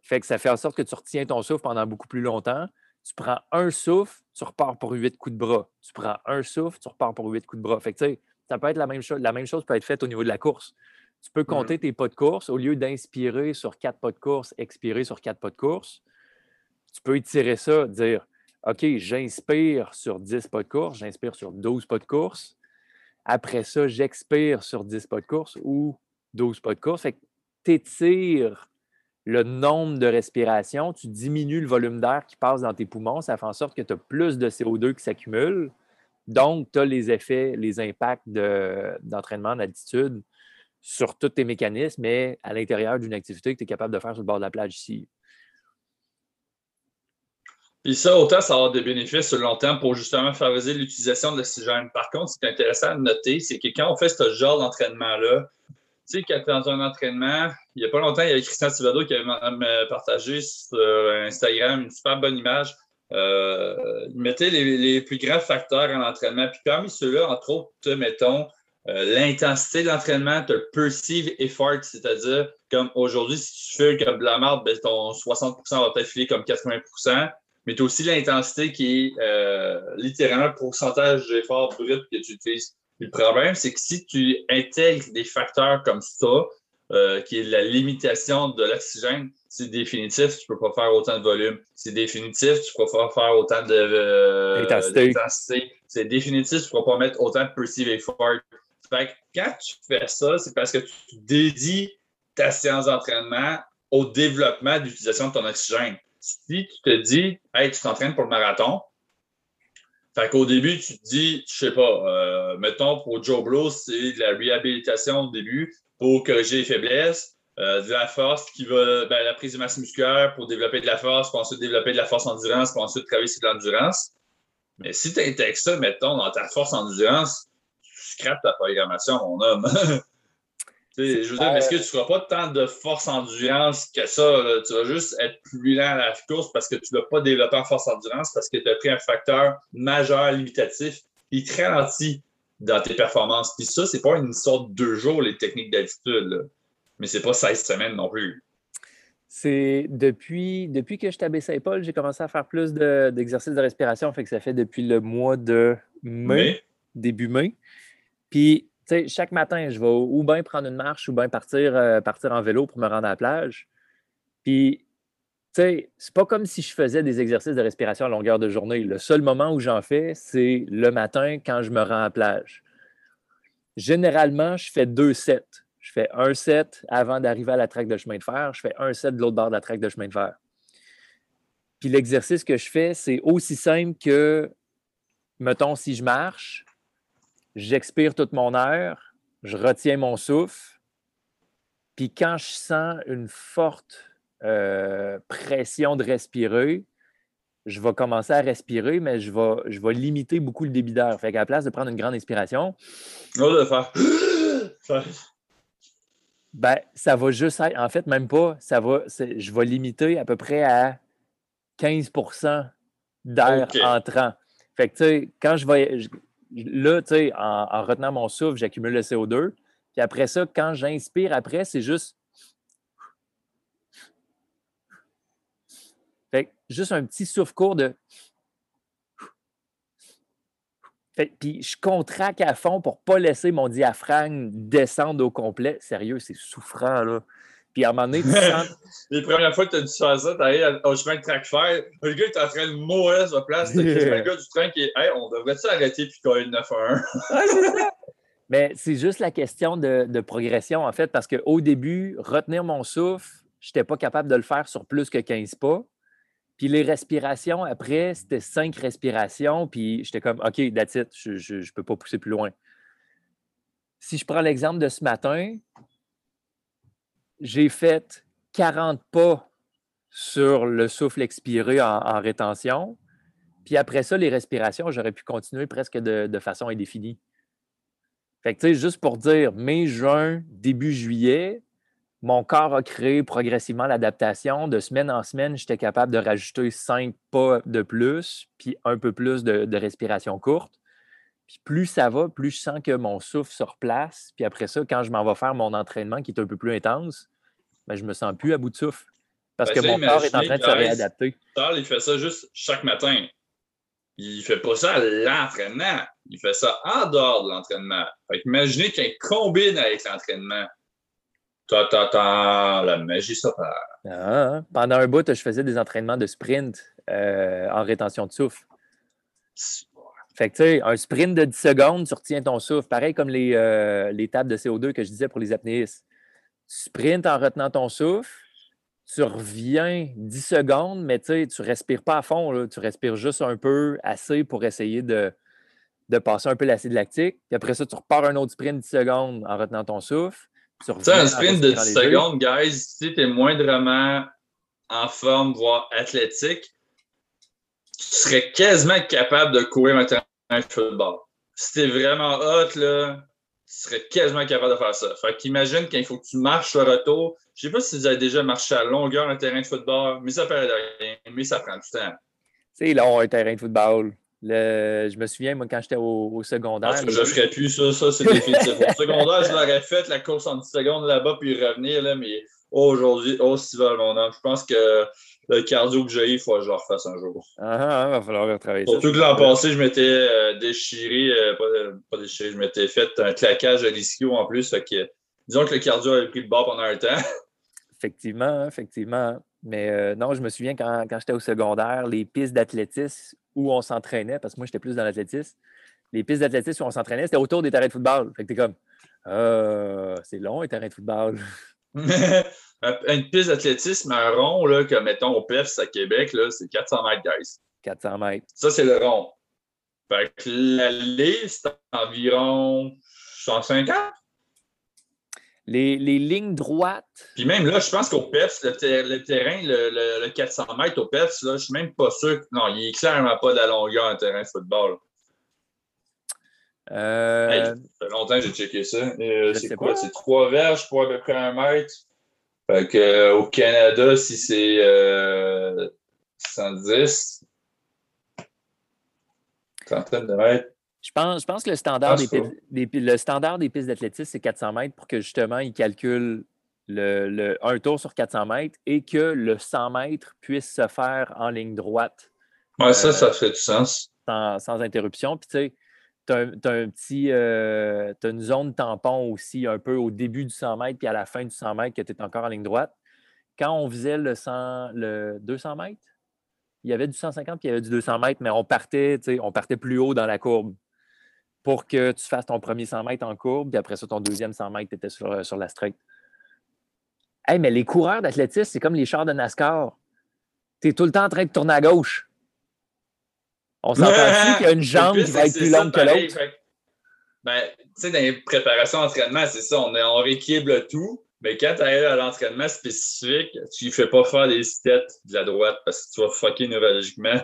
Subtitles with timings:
[0.00, 2.68] Fait que ça fait en sorte que tu retiens ton souffle pendant beaucoup plus longtemps.
[3.04, 5.68] Tu prends un souffle, tu repars pour huit coups de bras.
[5.80, 7.80] Tu prends un souffle, tu repars pour huit coups de bras.
[7.80, 9.20] Fait que, ça peut être la même chose.
[9.20, 10.74] La même chose peut être faite au niveau de la course.
[11.22, 12.50] Tu peux compter tes pas de course.
[12.50, 16.02] Au lieu d'inspirer sur quatre pas de course, expirer sur quatre pas de course,
[16.92, 18.26] tu peux étirer ça, dire
[18.64, 22.56] OK, j'inspire sur 10 pas de course, j'inspire sur 12 pas de course.
[23.24, 25.98] Après ça, j'expire sur 10 pas de course ou
[26.34, 27.02] 12 pas de course.
[27.02, 27.20] Fait que
[27.64, 28.68] tu étires
[29.24, 33.36] le nombre de respirations, tu diminues le volume d'air qui passe dans tes poumons, ça
[33.36, 35.70] fait en sorte que tu as plus de CO2 qui s'accumule.
[36.26, 40.22] Donc, tu as les effets, les impacts d'entraînement, d'altitude
[40.80, 44.14] sur tous tes mécanismes, mais à l'intérieur d'une activité que tu es capable de faire
[44.14, 45.08] sur le bord de la plage ici.
[47.84, 51.32] Puis ça, autant ça avoir des bénéfices sur le long terme pour justement favoriser l'utilisation
[51.32, 51.90] de l'oxygène.
[51.92, 54.58] Par contre, ce qui est intéressant de noter, c'est que quand on fait ce genre
[54.60, 55.50] d'entraînement-là,
[56.08, 58.70] tu sais, quand dans un entraînement, il n'y a pas longtemps, il y avait Christian
[58.70, 60.78] Tivado qui avait partagé sur
[61.26, 62.74] Instagram une super bonne image.
[63.12, 66.48] Euh, il mettait les, plus grands facteurs en entraînement.
[66.48, 68.48] Puis parmi ceux-là, entre autres, mettons,
[68.88, 74.24] euh, l'intensité de l'entraînement, tu le effort, c'est-à-dire comme aujourd'hui, si tu fais comme de
[74.24, 76.80] la merde, ben, ton 60% va peut-être filer comme 80
[77.66, 82.32] mais tu as aussi l'intensité qui est euh, littéralement le pourcentage d'effort brut que tu
[82.32, 82.74] utilises.
[82.98, 86.46] le problème, c'est que si tu intègres des facteurs comme ça,
[86.92, 91.18] euh, qui est la limitation de l'oxygène, c'est définitif, tu ne peux pas faire autant
[91.18, 91.58] de volume.
[91.74, 95.12] C'est définitif, tu ne peux pas faire autant d'intensité.
[95.88, 98.18] c'est définitif, tu ne peux pas mettre autant de perceive effort.
[98.90, 101.90] Fait que quand tu fais ça, c'est parce que tu dédies
[102.34, 103.58] ta séance d'entraînement
[103.90, 105.96] au développement de l'utilisation de ton oxygène.
[106.24, 108.80] Si tu te dis, hey, tu t'entraînes pour le marathon,
[110.14, 114.12] fait qu'au début, tu te dis, je sais pas, euh, mettons pour Joe Blow, c'est
[114.12, 119.06] de la réhabilitation au début pour corriger les faiblesses, euh, de la force qui va,
[119.06, 121.96] ben, la prise de masse musculaire pour développer de la force, pour ensuite développer de
[121.96, 124.12] la force endurance, pour ensuite travailler sur l'endurance.
[124.78, 127.48] Mais si tu intègres ça, mettons, dans ta force endurance,
[127.82, 129.66] scrapes ta programmation, mon homme.
[130.98, 134.44] je veux dire, est-ce que tu ne feras pas tant de force endurance que ça?
[134.66, 137.20] Tu vas juste être plus lent à la course parce que tu ne l'as pas
[137.20, 141.00] développé en force endurance parce que tu as pris un facteur majeur limitatif
[141.30, 142.22] qui te ralentit
[142.60, 143.54] dans tes performances.
[143.56, 146.48] Puis ça, c'est pas une sorte de deux jours, les techniques d'altitude.
[146.98, 148.44] Mais c'est pas 16 semaines non plus.
[149.28, 153.60] C'est depuis, depuis que je t'ai abaissé l'épaule, j'ai commencé à faire plus d'exercices de,
[153.60, 154.12] respiration.
[154.12, 156.62] Fait que ça fait depuis le mois de mai.
[156.94, 157.56] début mai.
[158.28, 158.68] Puis,
[159.08, 162.42] chaque matin, je vais ou bien prendre une marche ou bien partir, euh, partir en
[162.42, 163.68] vélo pour me rendre à la plage.
[164.42, 164.84] Puis,
[165.54, 168.48] tu sais, c'est pas comme si je faisais des exercices de respiration à longueur de
[168.48, 168.80] journée.
[168.80, 172.10] Le seul moment où j'en fais, c'est le matin quand je me rends à la
[172.10, 172.62] plage.
[173.76, 175.44] Généralement, je fais deux sets.
[175.78, 178.52] Je fais un set avant d'arriver à la traque de chemin de fer.
[178.54, 180.34] Je fais un set de l'autre bord de la traque de chemin de fer.
[181.80, 184.50] Puis l'exercice que je fais, c'est aussi simple que,
[185.40, 186.64] mettons, si je marche,
[187.54, 190.80] j'expire toute mon air, je retiens mon souffle,
[191.96, 194.10] puis quand je sens une forte
[194.42, 196.84] euh, pression de respirer,
[197.66, 201.18] je vais commencer à respirer, mais je vais, je vais limiter beaucoup le débit d'air.
[201.20, 202.74] Fait qu'à la place de prendre une grande inspiration,
[203.60, 203.92] de faire.
[206.52, 210.24] ben, ça va juste être, en fait, même pas, ça va, je vais limiter à
[210.24, 210.98] peu près à
[211.78, 212.68] 15%
[213.24, 214.32] d'air entrant.
[214.76, 215.98] Fait que, tu sais, quand je vais,
[216.54, 219.52] là, tu sais, en, retenant mon souffle, j'accumule le CO2.
[219.92, 222.16] Puis après ça, quand j'inspire après, c'est juste.
[226.30, 227.94] Fait juste un petit souffle court de.
[231.38, 235.76] puis je contracte à fond pour pas laisser mon diaphragme descendre au complet.
[235.80, 237.22] Sérieux, c'est souffrant, là.
[237.72, 238.68] Puis à un moment donné, tu sens.
[239.10, 241.82] Les premières fois que tu as faire ça, tu arrives au chemin de track faire.
[242.02, 243.72] Le gars est en train de mourir sur place.
[243.72, 244.92] C'est le gars du train qui est.
[244.96, 247.02] Hey, on devrait s'arrêter puis coller le 9 à 1.
[247.46, 247.90] c'est ça.
[248.48, 252.84] Mais c'est juste la question de, de, progression, en fait, parce qu'au début, retenir mon
[252.84, 253.30] souffle,
[253.60, 255.82] je n'étais pas capable de le faire sur plus que 15 pas.
[256.58, 259.66] Puis les respirations, après, c'était cinq respirations.
[259.66, 262.50] Puis j'étais comme, OK, that's it, je ne peux pas pousser plus loin.
[264.00, 265.56] Si je prends l'exemple de ce matin,
[267.42, 269.50] j'ai fait 40 pas
[270.10, 272.96] sur le souffle expiré en, rétention.
[273.64, 277.18] Puis après ça, les respirations, j'aurais pu continuer presque de, de façon indéfinie.
[278.42, 281.62] Fait que, tu sais, juste pour dire, mai, juin, début juillet,
[282.22, 284.68] mon corps a créé progressivement l'adaptation.
[284.68, 289.12] De semaine en semaine, j'étais capable de rajouter cinq pas de plus, puis un peu
[289.12, 290.80] plus de, respiration courte.
[291.48, 294.32] Puis plus ça va, plus je sens que mon souffle se replace.
[294.36, 296.74] Puis après ça, quand je m'en vais faire mon entraînement qui est un peu plus
[296.74, 297.28] intense,
[297.86, 299.04] ben, je me sens plus à bout de souffle.
[299.56, 301.36] Parce ben, que mon corps est en train de se réadapter.
[301.56, 303.26] Charles, il fait ça juste chaque matin.
[304.18, 306.00] Il ne fait pas ça à l'entraînement.
[306.28, 308.04] Il fait ça en dehors de l'entraînement.
[308.44, 310.66] imaginez qu'il combine avec l'entraînement.
[311.68, 313.72] Ta, ta, ta, la magie s'opère.
[314.08, 318.64] Ah, pendant un bout, je faisais des entraînements de sprint euh, en rétention de souffle.
[320.34, 322.88] Fait que, tu sais, un sprint de 10 secondes, tu retiens ton souffle.
[322.88, 326.04] Pareil comme les, euh, les tables de CO2 que je disais pour les apnéistes.
[326.72, 328.30] Tu sprintes en retenant ton souffle,
[329.12, 332.66] tu reviens 10 secondes, mais tu ne respires pas à fond.
[332.66, 335.34] Tu respires juste un peu assez pour essayer de,
[336.08, 337.36] de passer un peu l'acide lactique.
[337.50, 340.48] Puis après ça, tu repars un autre sprint 10 secondes en retenant ton souffle.
[340.86, 344.24] Tu sais, un sprint de 10 secondes, guys, si tu es moindrement
[344.88, 346.74] en forme, voire athlétique,
[347.98, 351.18] tu serais quasiment capable de courir un terrain de football.
[351.54, 353.22] Si tu es vraiment hot, là,
[353.72, 355.14] tu serais quasiment capable de faire ça.
[355.18, 357.38] Fait qu'imagine qu'il faut que tu marches le retour.
[357.54, 360.30] Je sais pas si vous avez déjà marché à longueur un terrain de football, mais
[360.30, 362.12] ça paraît de rien, mais ça prend du temps.
[362.74, 364.12] C'est long, un terrain de football.
[364.42, 366.96] je me souviens, moi, quand j'étais au, secondaire.
[366.98, 368.74] je ne ferais plus ça, ça, c'est définitif.
[368.78, 372.42] au secondaire, je l'aurais fait, la course en 10 secondes là-bas, puis revenir, là, mais
[372.70, 374.32] aujourd'hui, oh, si mon âme.
[374.34, 375.06] Je pense que
[375.48, 377.46] le cardio que j'ai, il faut que je le refasse un jour.
[377.58, 378.92] Ah, ah, il va falloir retravailler ça.
[378.92, 383.32] Surtout que l'an passé, je m'étais euh, déchiré, euh, pas, déchiré, je m'étais fait un
[383.32, 384.70] claquage à l'ischio en plus.
[384.70, 385.10] que,
[385.48, 387.08] disons que le cardio avait pris le bord pendant un temps.
[387.98, 389.38] Effectivement, effectivement.
[389.62, 393.72] Mais euh, non, je me souviens quand, quand j'étais au secondaire, les pistes d'athlétisme où
[393.72, 395.56] on s'entraînait, parce que moi, j'étais plus dans l'athlétisme,
[396.12, 398.32] les pistes d'athlétisme où on s'entraînait, c'était autour des terrains de football.
[398.36, 398.74] Fait que t'es comme,
[399.28, 401.38] euh, c'est long, les terrains de football.
[403.06, 407.22] Une piste d'athlétisme un rond, là, comme mettons au PEFS à Québec, c'est 400 mètres,
[407.22, 407.58] guys.
[407.82, 408.46] 400 mètres.
[408.54, 409.30] Ça, c'est le rond.
[410.08, 412.92] Fait que l'allée, c'est environ
[413.44, 413.94] 150.
[415.66, 417.04] Les, les, lignes droites.
[417.36, 421.56] Puis même là, je pense qu'au PEFS, le, terrain, le, 400 mètres au PEFS, là,
[421.56, 422.40] je suis même pas sûr.
[422.50, 424.98] Non, il est clairement pas de la longueur un terrain de football.
[426.92, 427.74] Euh...
[427.74, 429.14] ça fait longtemps que j'ai checké ça.
[429.18, 429.96] Euh, c'est quoi?
[429.96, 431.94] C'est trois verges pour à peu près un mètre.
[432.70, 434.76] Fait que, euh, au Canada, si c'est
[436.38, 437.44] 110,
[438.38, 438.44] euh,
[439.86, 440.68] centaine de mètres.
[441.00, 444.40] Je pense, je pense que le standard, des, pistes, le standard des pistes d'athlétisme, c'est
[444.40, 446.44] 400 mètres pour que justement, ils calculent
[446.86, 451.50] le, un tour sur 400 mètres et que le 100 mètres puisse se faire en
[451.50, 452.30] ligne droite.
[452.78, 454.12] Oui, ça, ça fait du sens.
[454.28, 455.36] Sans, sans interruption.
[455.36, 455.74] Puis, tu sais,
[456.26, 460.76] tu as, un petit, euh, une zone tampon aussi, un peu au début du 100
[460.76, 462.94] mètres, puis à la fin du 100 mètres, que tu es encore en ligne droite.
[463.58, 466.02] Quand on faisait le, 100, le 200 mètres,
[466.84, 469.20] il y avait du 150 puis il y avait du 200 mètres, mais on partait,
[469.40, 470.74] on partait plus haut dans la courbe
[471.62, 474.52] pour que tu fasses ton premier 100 mètres en courbe, puis après ça, ton deuxième
[474.52, 475.96] 100 mètres, tu étais sur, sur la straight.
[477.46, 479.96] Hey, mais les coureurs d'athlétisme, c'est comme les chars de NASCAR.
[480.80, 482.28] Tu es tout le temps en train de tourner à gauche.
[483.82, 484.12] On s'entend
[484.58, 486.38] qu'il y a une jambe qui va être plus longue que l'autre?
[487.44, 491.24] Ben, tu sais, dans les préparations d'entraînement, c'est ça, on, on rééquilibre tout.
[491.40, 495.34] Mais quand tu arrives à l'entraînement spécifique, tu ne fais pas faire des steps de
[495.34, 497.40] la droite parce que tu vas fucker neurologiquement.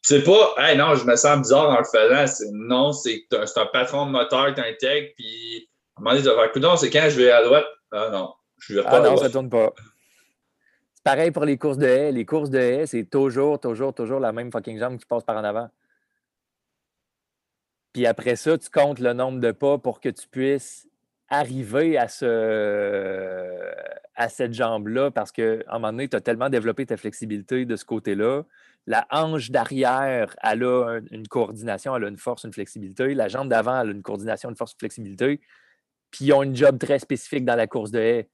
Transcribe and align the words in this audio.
C'est 0.00 0.22
pas, 0.22 0.54
hey, 0.56 0.78
non, 0.78 0.94
je 0.94 1.04
me 1.04 1.14
sens 1.16 1.38
bizarre 1.38 1.68
en 1.68 1.78
le 1.78 1.84
faisant. 1.84 2.44
Non, 2.52 2.92
c'est 2.92 3.26
un, 3.32 3.66
patron 3.66 4.06
de 4.06 4.12
moteur 4.12 4.54
que 4.54 4.60
tu 4.60 4.66
intègres, 4.66 5.12
puis 5.16 5.68
à 5.96 6.00
un 6.00 6.02
moment 6.02 6.10
donné, 6.16 6.22
tu 6.22 6.34
vas 6.34 6.42
faire 6.42 6.52
coup 6.52 6.76
c'est 6.78 6.90
quand 6.90 7.10
je 7.10 7.16
vais 7.16 7.30
à 7.30 7.42
droite? 7.42 7.66
Ah 7.92 8.08
non, 8.10 8.32
je 8.58 8.74
vais 8.74 8.82
pas 8.82 8.90
ah, 8.92 9.00
non, 9.00 9.16
ça 9.18 9.28
tourne 9.28 9.50
pas. 9.50 9.74
Pareil 11.08 11.30
pour 11.30 11.46
les 11.46 11.56
courses 11.56 11.78
de 11.78 11.86
haies. 11.86 12.12
Les 12.12 12.26
courses 12.26 12.50
de 12.50 12.58
haies, 12.58 12.86
c'est 12.86 13.04
toujours, 13.04 13.58
toujours, 13.58 13.94
toujours 13.94 14.20
la 14.20 14.30
même 14.30 14.52
fucking 14.52 14.78
jambe 14.78 14.98
qui 14.98 15.06
passe 15.06 15.24
par 15.24 15.38
en 15.38 15.42
avant. 15.42 15.70
Puis 17.94 18.04
après 18.04 18.36
ça, 18.36 18.58
tu 18.58 18.68
comptes 18.68 18.98
le 18.98 19.14
nombre 19.14 19.40
de 19.40 19.50
pas 19.50 19.78
pour 19.78 20.02
que 20.02 20.10
tu 20.10 20.28
puisses 20.28 20.86
arriver 21.30 21.96
à, 21.96 22.08
ce, 22.08 23.72
à 24.16 24.28
cette 24.28 24.52
jambe-là 24.52 25.10
parce 25.10 25.32
qu'à 25.32 25.60
un 25.68 25.78
moment 25.78 25.92
donné, 25.92 26.08
tu 26.08 26.16
as 26.16 26.20
tellement 26.20 26.50
développé 26.50 26.84
ta 26.84 26.98
flexibilité 26.98 27.64
de 27.64 27.76
ce 27.76 27.86
côté-là. 27.86 28.42
La 28.86 29.06
hanche 29.10 29.50
d'arrière, 29.50 30.36
elle 30.42 30.62
a 30.62 31.00
une 31.10 31.26
coordination, 31.26 31.96
elle 31.96 32.04
a 32.04 32.08
une 32.08 32.18
force, 32.18 32.44
une 32.44 32.52
flexibilité. 32.52 33.14
La 33.14 33.28
jambe 33.28 33.48
d'avant, 33.48 33.80
elle 33.80 33.88
a 33.88 33.92
une 33.92 34.02
coordination, 34.02 34.50
une 34.50 34.56
force, 34.56 34.74
une 34.74 34.80
flexibilité. 34.80 35.40
Puis 36.10 36.26
ils 36.26 36.34
ont 36.34 36.42
une 36.42 36.54
job 36.54 36.78
très 36.78 36.98
spécifique 36.98 37.46
dans 37.46 37.56
la 37.56 37.66
course 37.66 37.92
de 37.92 37.98
haies 37.98 38.28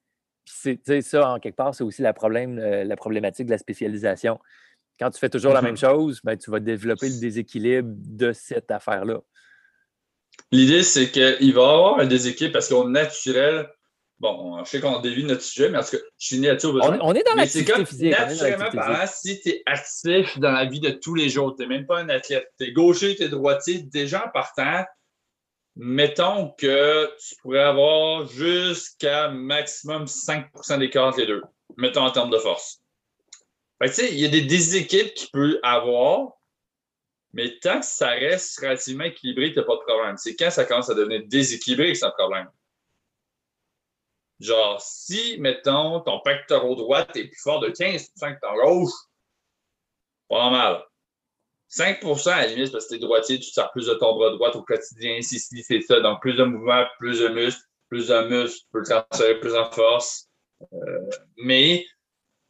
Puis 0.45 1.03
ça, 1.03 1.30
en 1.30 1.38
quelque 1.38 1.57
part, 1.57 1.74
c'est 1.74 1.84
aussi 1.84 2.03
la, 2.03 2.12
problème, 2.12 2.59
la 2.59 2.97
problématique 2.97 3.47
de 3.47 3.51
la 3.51 3.59
spécialisation. 3.59 4.38
Quand 4.99 5.11
tu 5.11 5.18
fais 5.18 5.28
toujours 5.30 5.53
la 5.53 5.62
même 5.62 5.74
mm-hmm. 5.74 5.92
chose, 5.92 6.20
ben, 6.22 6.36
tu 6.36 6.51
vas 6.51 6.61
développer 6.61 7.09
le 7.09 7.18
déséquilibre 7.18 7.88
de 7.90 8.32
cette 8.32 8.70
affaire-là. 8.70 9.20
L'idée, 10.53 10.82
c'est 10.82 11.11
qu'il 11.11 11.53
va 11.55 11.61
y 11.61 11.64
avoir 11.64 11.99
un 11.99 12.07
déséquilibre 12.07 12.53
parce 12.53 12.68
qu'au 12.68 12.88
naturel, 12.88 13.68
bon, 14.18 14.62
je 14.64 14.70
sais 14.70 14.80
qu'on 14.80 15.01
dévie 15.01 15.24
notre 15.24 15.42
sujet, 15.42 15.68
mais 15.68 15.78
en 15.78 15.82
tout 15.82 15.92
cas, 15.92 16.03
je 16.18 16.26
suis 16.26 16.38
nature 16.38 16.74
on, 16.74 16.99
on, 17.01 17.14
est 17.14 17.24
dans 17.24 17.34
l'activité 17.34 17.84
physique. 17.84 18.11
Naturellement 18.11 18.70
parlant, 18.70 19.07
si 19.07 19.40
tu 19.40 19.51
es 19.51 19.62
actif 19.66 20.38
dans 20.38 20.53
la 20.53 20.64
vie 20.64 20.80
de 20.80 20.90
tous 20.90 21.14
les 21.14 21.28
jours, 21.28 21.55
tu 21.57 21.62
n'es 21.62 21.68
même 21.68 21.86
pas 21.86 22.01
un 22.01 22.09
athlète, 22.09 22.49
tu 22.59 22.66
es 22.66 22.72
gaucher, 22.72 23.16
tu 23.16 23.24
es 23.24 23.28
droitier, 23.28 23.82
déjà 23.82 24.26
en 24.26 24.30
partant, 24.30 24.84
mettons 25.76 26.50
que 26.52 27.14
tu 27.18 27.36
pourrais 27.36 27.62
avoir 27.62 28.26
jusqu'à 28.26 29.28
maximum 29.28 30.04
5% 30.04 30.78
d'écart 30.78 31.08
entre 31.08 31.20
les 31.20 31.26
deux, 31.26 31.42
mettons 31.76 32.02
en 32.02 32.10
termes 32.10 32.30
de 32.30 32.38
force. 32.38 32.80
Fait 33.82 33.88
tu 33.88 33.94
sais, 33.94 34.12
il 34.12 34.20
y 34.20 34.24
a 34.24 34.28
des 34.28 34.42
déséquilibres 34.42 35.14
qu'il 35.14 35.30
peut 35.30 35.58
avoir, 35.62 36.32
mais 37.32 37.58
tant 37.58 37.80
que 37.80 37.86
ça 37.86 38.10
reste 38.10 38.60
relativement 38.60 39.04
équilibré, 39.04 39.52
tu 39.52 39.58
n'as 39.58 39.64
pas 39.64 39.76
de 39.76 39.80
problème. 39.80 40.16
C'est 40.16 40.36
quand 40.36 40.50
ça 40.50 40.64
commence 40.64 40.90
à 40.90 40.94
devenir 40.94 41.22
déséquilibré 41.26 41.92
que 41.92 41.98
c'est 41.98 42.06
un 42.06 42.10
problème. 42.12 42.48
Genre, 44.38 44.80
si, 44.80 45.38
mettons, 45.40 46.00
ton 46.00 46.20
pectoral 46.20 46.76
droit 46.76 47.00
est 47.00 47.28
plus 47.28 47.40
fort 47.42 47.60
de 47.60 47.70
15 47.70 48.10
que 48.20 48.40
ton 48.40 48.54
gauche, 48.54 48.92
pas 50.28 50.50
mal. 50.50 50.84
5% 51.76 52.30
à 52.30 52.42
la 52.42 52.46
limite, 52.48 52.72
parce 52.72 52.84
que 52.86 52.90
tu 52.90 52.96
es 52.96 52.98
droitier, 52.98 53.38
tu 53.38 53.50
sers 53.50 53.70
plus 53.72 53.86
de 53.86 53.94
ton 53.94 54.14
bras 54.14 54.30
droit 54.30 54.50
au 54.50 54.62
quotidien, 54.62 55.20
si, 55.20 55.38
si, 55.38 55.62
c'est 55.62 55.80
ça. 55.80 56.00
Donc, 56.00 56.20
plus 56.20 56.34
de 56.34 56.44
mouvement, 56.44 56.84
plus 56.98 57.20
de 57.20 57.28
muscles, 57.28 57.62
plus 57.88 58.08
de 58.08 58.28
muscles, 58.28 58.58
tu 58.58 58.66
peux 58.72 58.82
transférer 58.82 59.40
plus 59.40 59.54
en 59.54 59.70
force. 59.70 60.28
Euh, 60.72 61.10
mais 61.36 61.84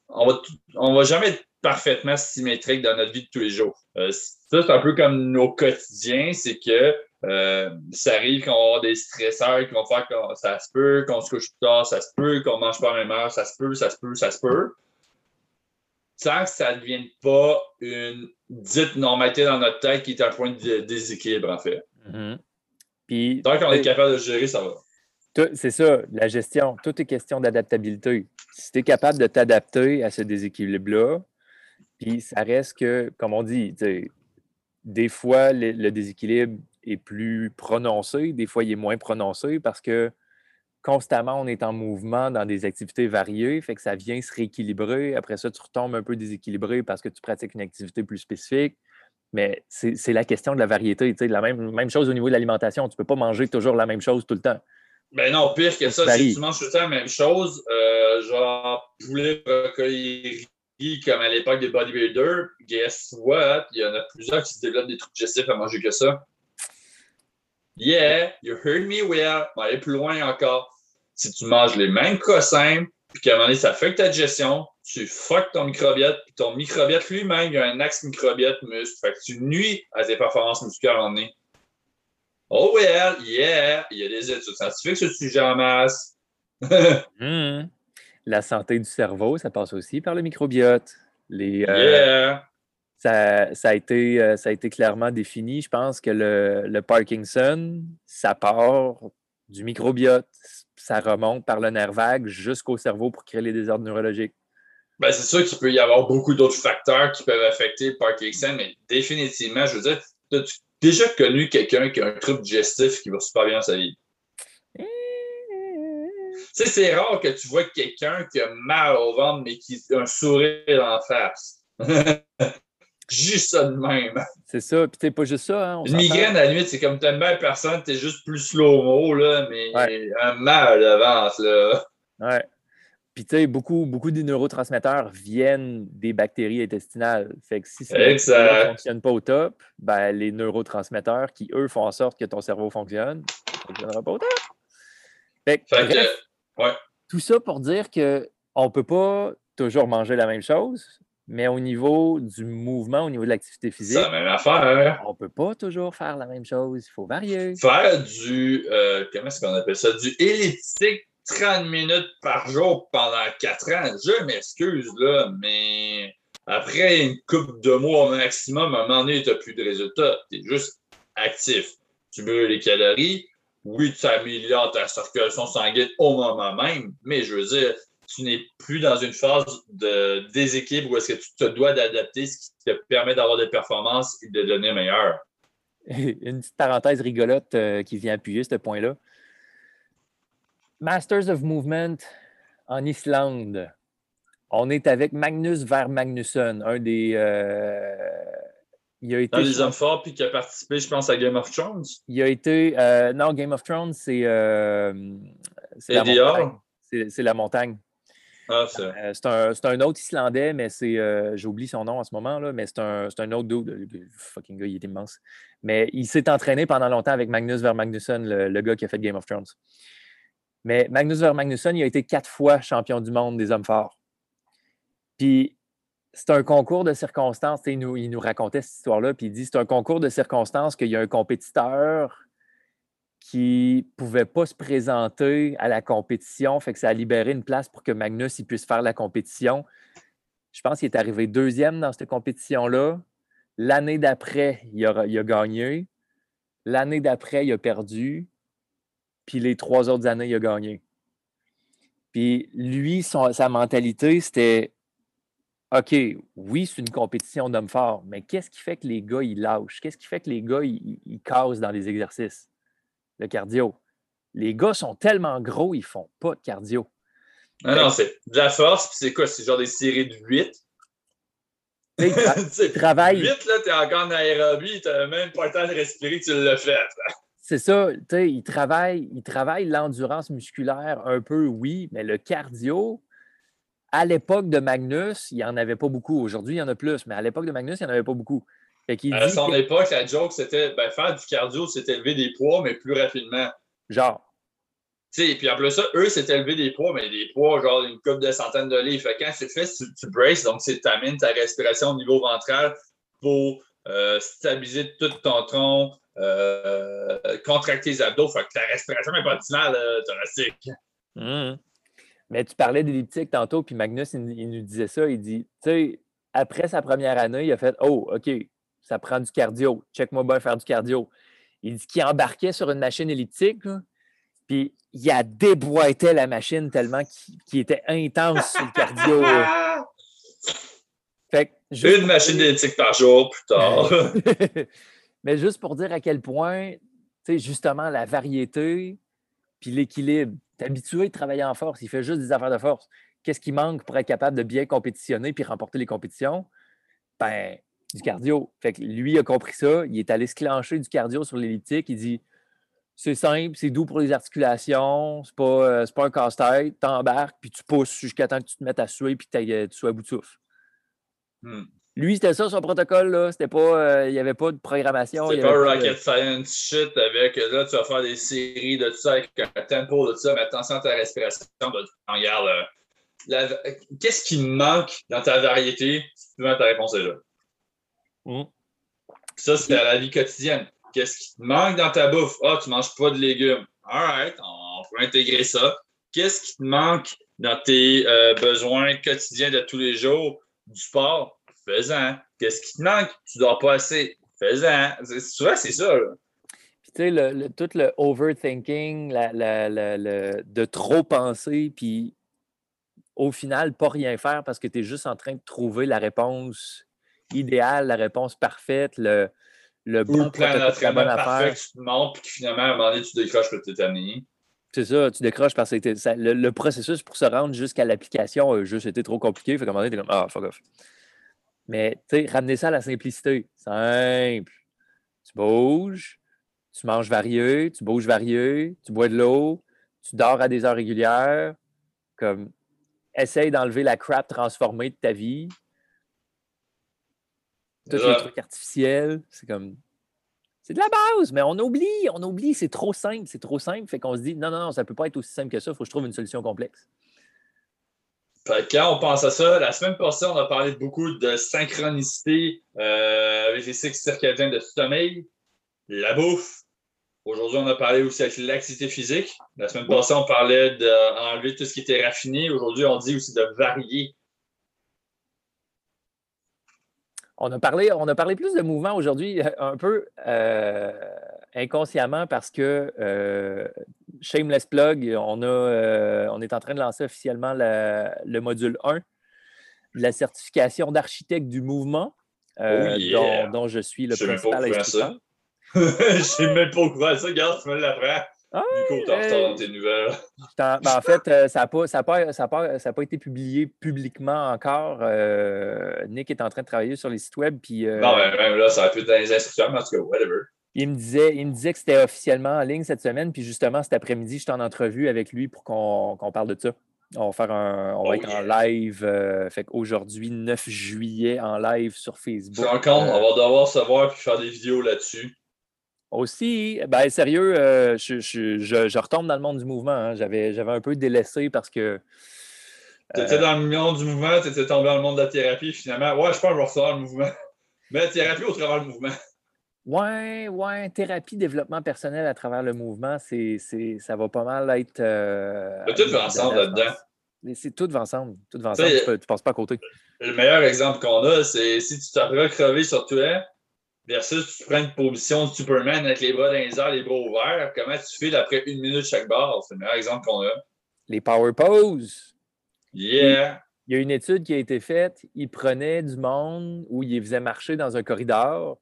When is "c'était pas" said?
363.30-363.58, 365.28-365.74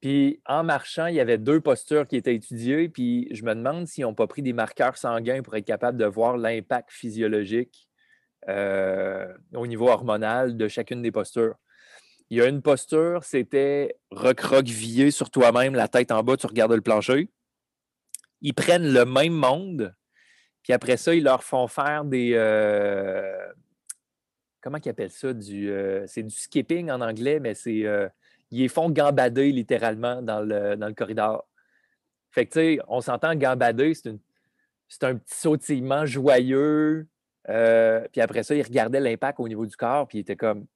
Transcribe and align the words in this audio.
puis 0.00 0.40
en 0.46 0.62
marchant, 0.62 1.06
il 1.06 1.16
y 1.16 1.20
avait 1.20 1.38
deux 1.38 1.60
postures 1.60 2.06
qui 2.06 2.16
étaient 2.16 2.34
étudiées. 2.34 2.88
Puis 2.88 3.28
je 3.32 3.44
me 3.44 3.54
demande 3.54 3.86
s'ils 3.86 4.04
n'ont 4.04 4.14
pas 4.14 4.26
pris 4.26 4.42
des 4.42 4.52
marqueurs 4.52 4.96
sanguins 4.96 5.42
pour 5.42 5.56
être 5.56 5.64
capable 5.64 5.98
de 5.98 6.04
voir 6.04 6.36
l'impact 6.36 6.90
physiologique 6.90 7.88
euh, 8.48 9.26
au 9.54 9.66
niveau 9.66 9.88
hormonal 9.88 10.56
de 10.56 10.68
chacune 10.68 11.02
des 11.02 11.10
postures. 11.10 11.56
Il 12.30 12.38
y 12.38 12.42
a 12.42 12.46
une 12.46 12.60
posture, 12.60 13.24
c'était 13.24 13.96
recroquevillé 14.10 15.10
sur 15.10 15.30
toi-même, 15.30 15.74
la 15.74 15.88
tête 15.88 16.10
en 16.12 16.22
bas, 16.22 16.36
tu 16.36 16.46
regardes 16.46 16.72
le 16.72 16.80
plancher. 16.80 17.30
Ils 18.42 18.54
prennent 18.54 18.92
le 18.92 19.04
même 19.04 19.32
monde, 19.32 19.94
puis 20.62 20.72
après 20.72 20.96
ça, 20.96 21.14
ils 21.14 21.24
leur 21.24 21.42
font 21.42 21.66
faire 21.66 22.04
des. 22.04 22.32
Euh, 22.34 23.52
comment 24.60 24.78
ils 24.84 24.88
appellent 24.90 25.10
ça? 25.10 25.28
Euh, 25.28 26.04
c'est 26.06 26.22
du 26.22 26.34
skipping 26.34 26.90
en 26.90 27.00
anglais, 27.00 27.40
mais 27.40 27.54
c'est 27.54 27.84
ils 28.50 28.60
les 28.60 28.68
font 28.68 28.90
gambader 28.90 29.52
littéralement 29.52 30.22
dans 30.22 30.40
le, 30.40 30.76
dans 30.76 30.88
le 30.88 30.94
corridor. 30.94 31.46
Fait 32.30 32.46
que, 32.46 32.52
tu 32.52 32.58
sais, 32.60 32.78
on 32.88 33.00
s'entend 33.00 33.34
gambader, 33.34 33.94
c'est, 33.94 35.04
un 35.04 35.16
petit 35.16 35.36
sautillement 35.36 36.06
joyeux. 36.06 37.06
Euh, 37.48 38.06
puis 38.12 38.20
après 38.20 38.42
ça, 38.42 38.54
il 38.54 38.62
regardait 38.62 39.00
l'impact 39.00 39.40
au 39.40 39.48
niveau 39.48 39.66
du 39.66 39.76
corps, 39.76 40.06
puis 40.08 40.18
il 40.18 40.20
était 40.22 40.36
comme 40.36 40.66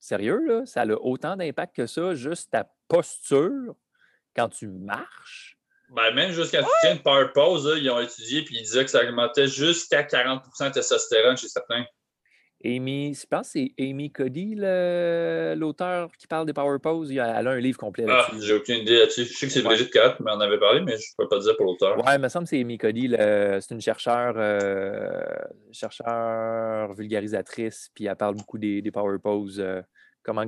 Sérieux, 0.00 0.40
là, 0.46 0.66
ça 0.66 0.82
a 0.82 0.86
autant 0.86 1.36
d'impact 1.36 1.76
que 1.76 1.86
ça, 1.86 2.14
juste 2.14 2.50
ta 2.50 2.70
posture 2.88 3.74
quand 4.34 4.48
tu 4.48 4.68
marches. 4.68 5.58
Ben, 5.90 6.12
même 6.14 6.32
jusqu'à 6.32 6.62
tu 6.62 6.68
tiens 6.82 6.94
une 6.94 7.02
power 7.02 7.28
pose, 7.34 7.72
ils 7.80 7.90
ont 7.90 8.00
étudié 8.00 8.44
puis 8.44 8.56
ils 8.56 8.62
disaient 8.62 8.84
que 8.84 8.90
ça 8.90 9.02
augmentait 9.02 9.46
jusqu'à 9.46 10.02
40% 10.02 10.68
de 10.68 10.72
testostérone 10.74 11.36
chez 11.36 11.48
certains. 11.48 11.84
Amy, 12.64 13.14
je 13.14 13.24
pense 13.26 13.52
que 13.52 13.60
c'est 13.60 13.72
Amy 13.78 14.10
Cody, 14.10 14.56
l'auteur 14.56 16.10
qui 16.18 16.26
parle 16.26 16.46
des 16.46 16.52
Power 16.52 16.78
Poses. 16.80 17.12
Elle 17.12 17.20
a 17.20 17.50
un 17.50 17.60
livre 17.60 17.78
complet 17.78 18.04
ah, 18.08 18.12
là-dessus. 18.12 18.32
Ah, 18.34 18.40
j'ai 18.40 18.54
aucune 18.54 18.76
idée 18.78 18.98
là-dessus. 18.98 19.24
Je 19.26 19.32
sais 19.32 19.46
que 19.46 19.52
c'est 19.52 19.62
Brigitte 19.62 19.92
Cat, 19.92 20.16
mais 20.20 20.32
on 20.32 20.40
avait 20.40 20.58
parlé, 20.58 20.80
mais 20.80 20.96
je 20.96 21.12
ne 21.12 21.24
peux 21.24 21.28
pas 21.28 21.38
dire 21.38 21.56
pour 21.56 21.66
l'auteur. 21.66 21.96
Ouais, 21.98 22.16
il 22.16 22.20
me 22.20 22.28
semble 22.28 22.44
que 22.44 22.50
c'est 22.50 22.60
Amy 22.60 22.76
Cody. 22.76 23.14
C'est 23.16 23.70
une 23.70 23.80
chercheure, 23.80 24.34
euh, 24.36 25.24
chercheure 25.70 26.92
vulgarisatrice, 26.94 27.90
puis 27.94 28.06
elle 28.06 28.16
parle 28.16 28.34
beaucoup 28.34 28.58
des, 28.58 28.82
Power 28.90 29.18
Poses. 29.22 29.60
Euh, 29.60 29.80
comment 30.24 30.44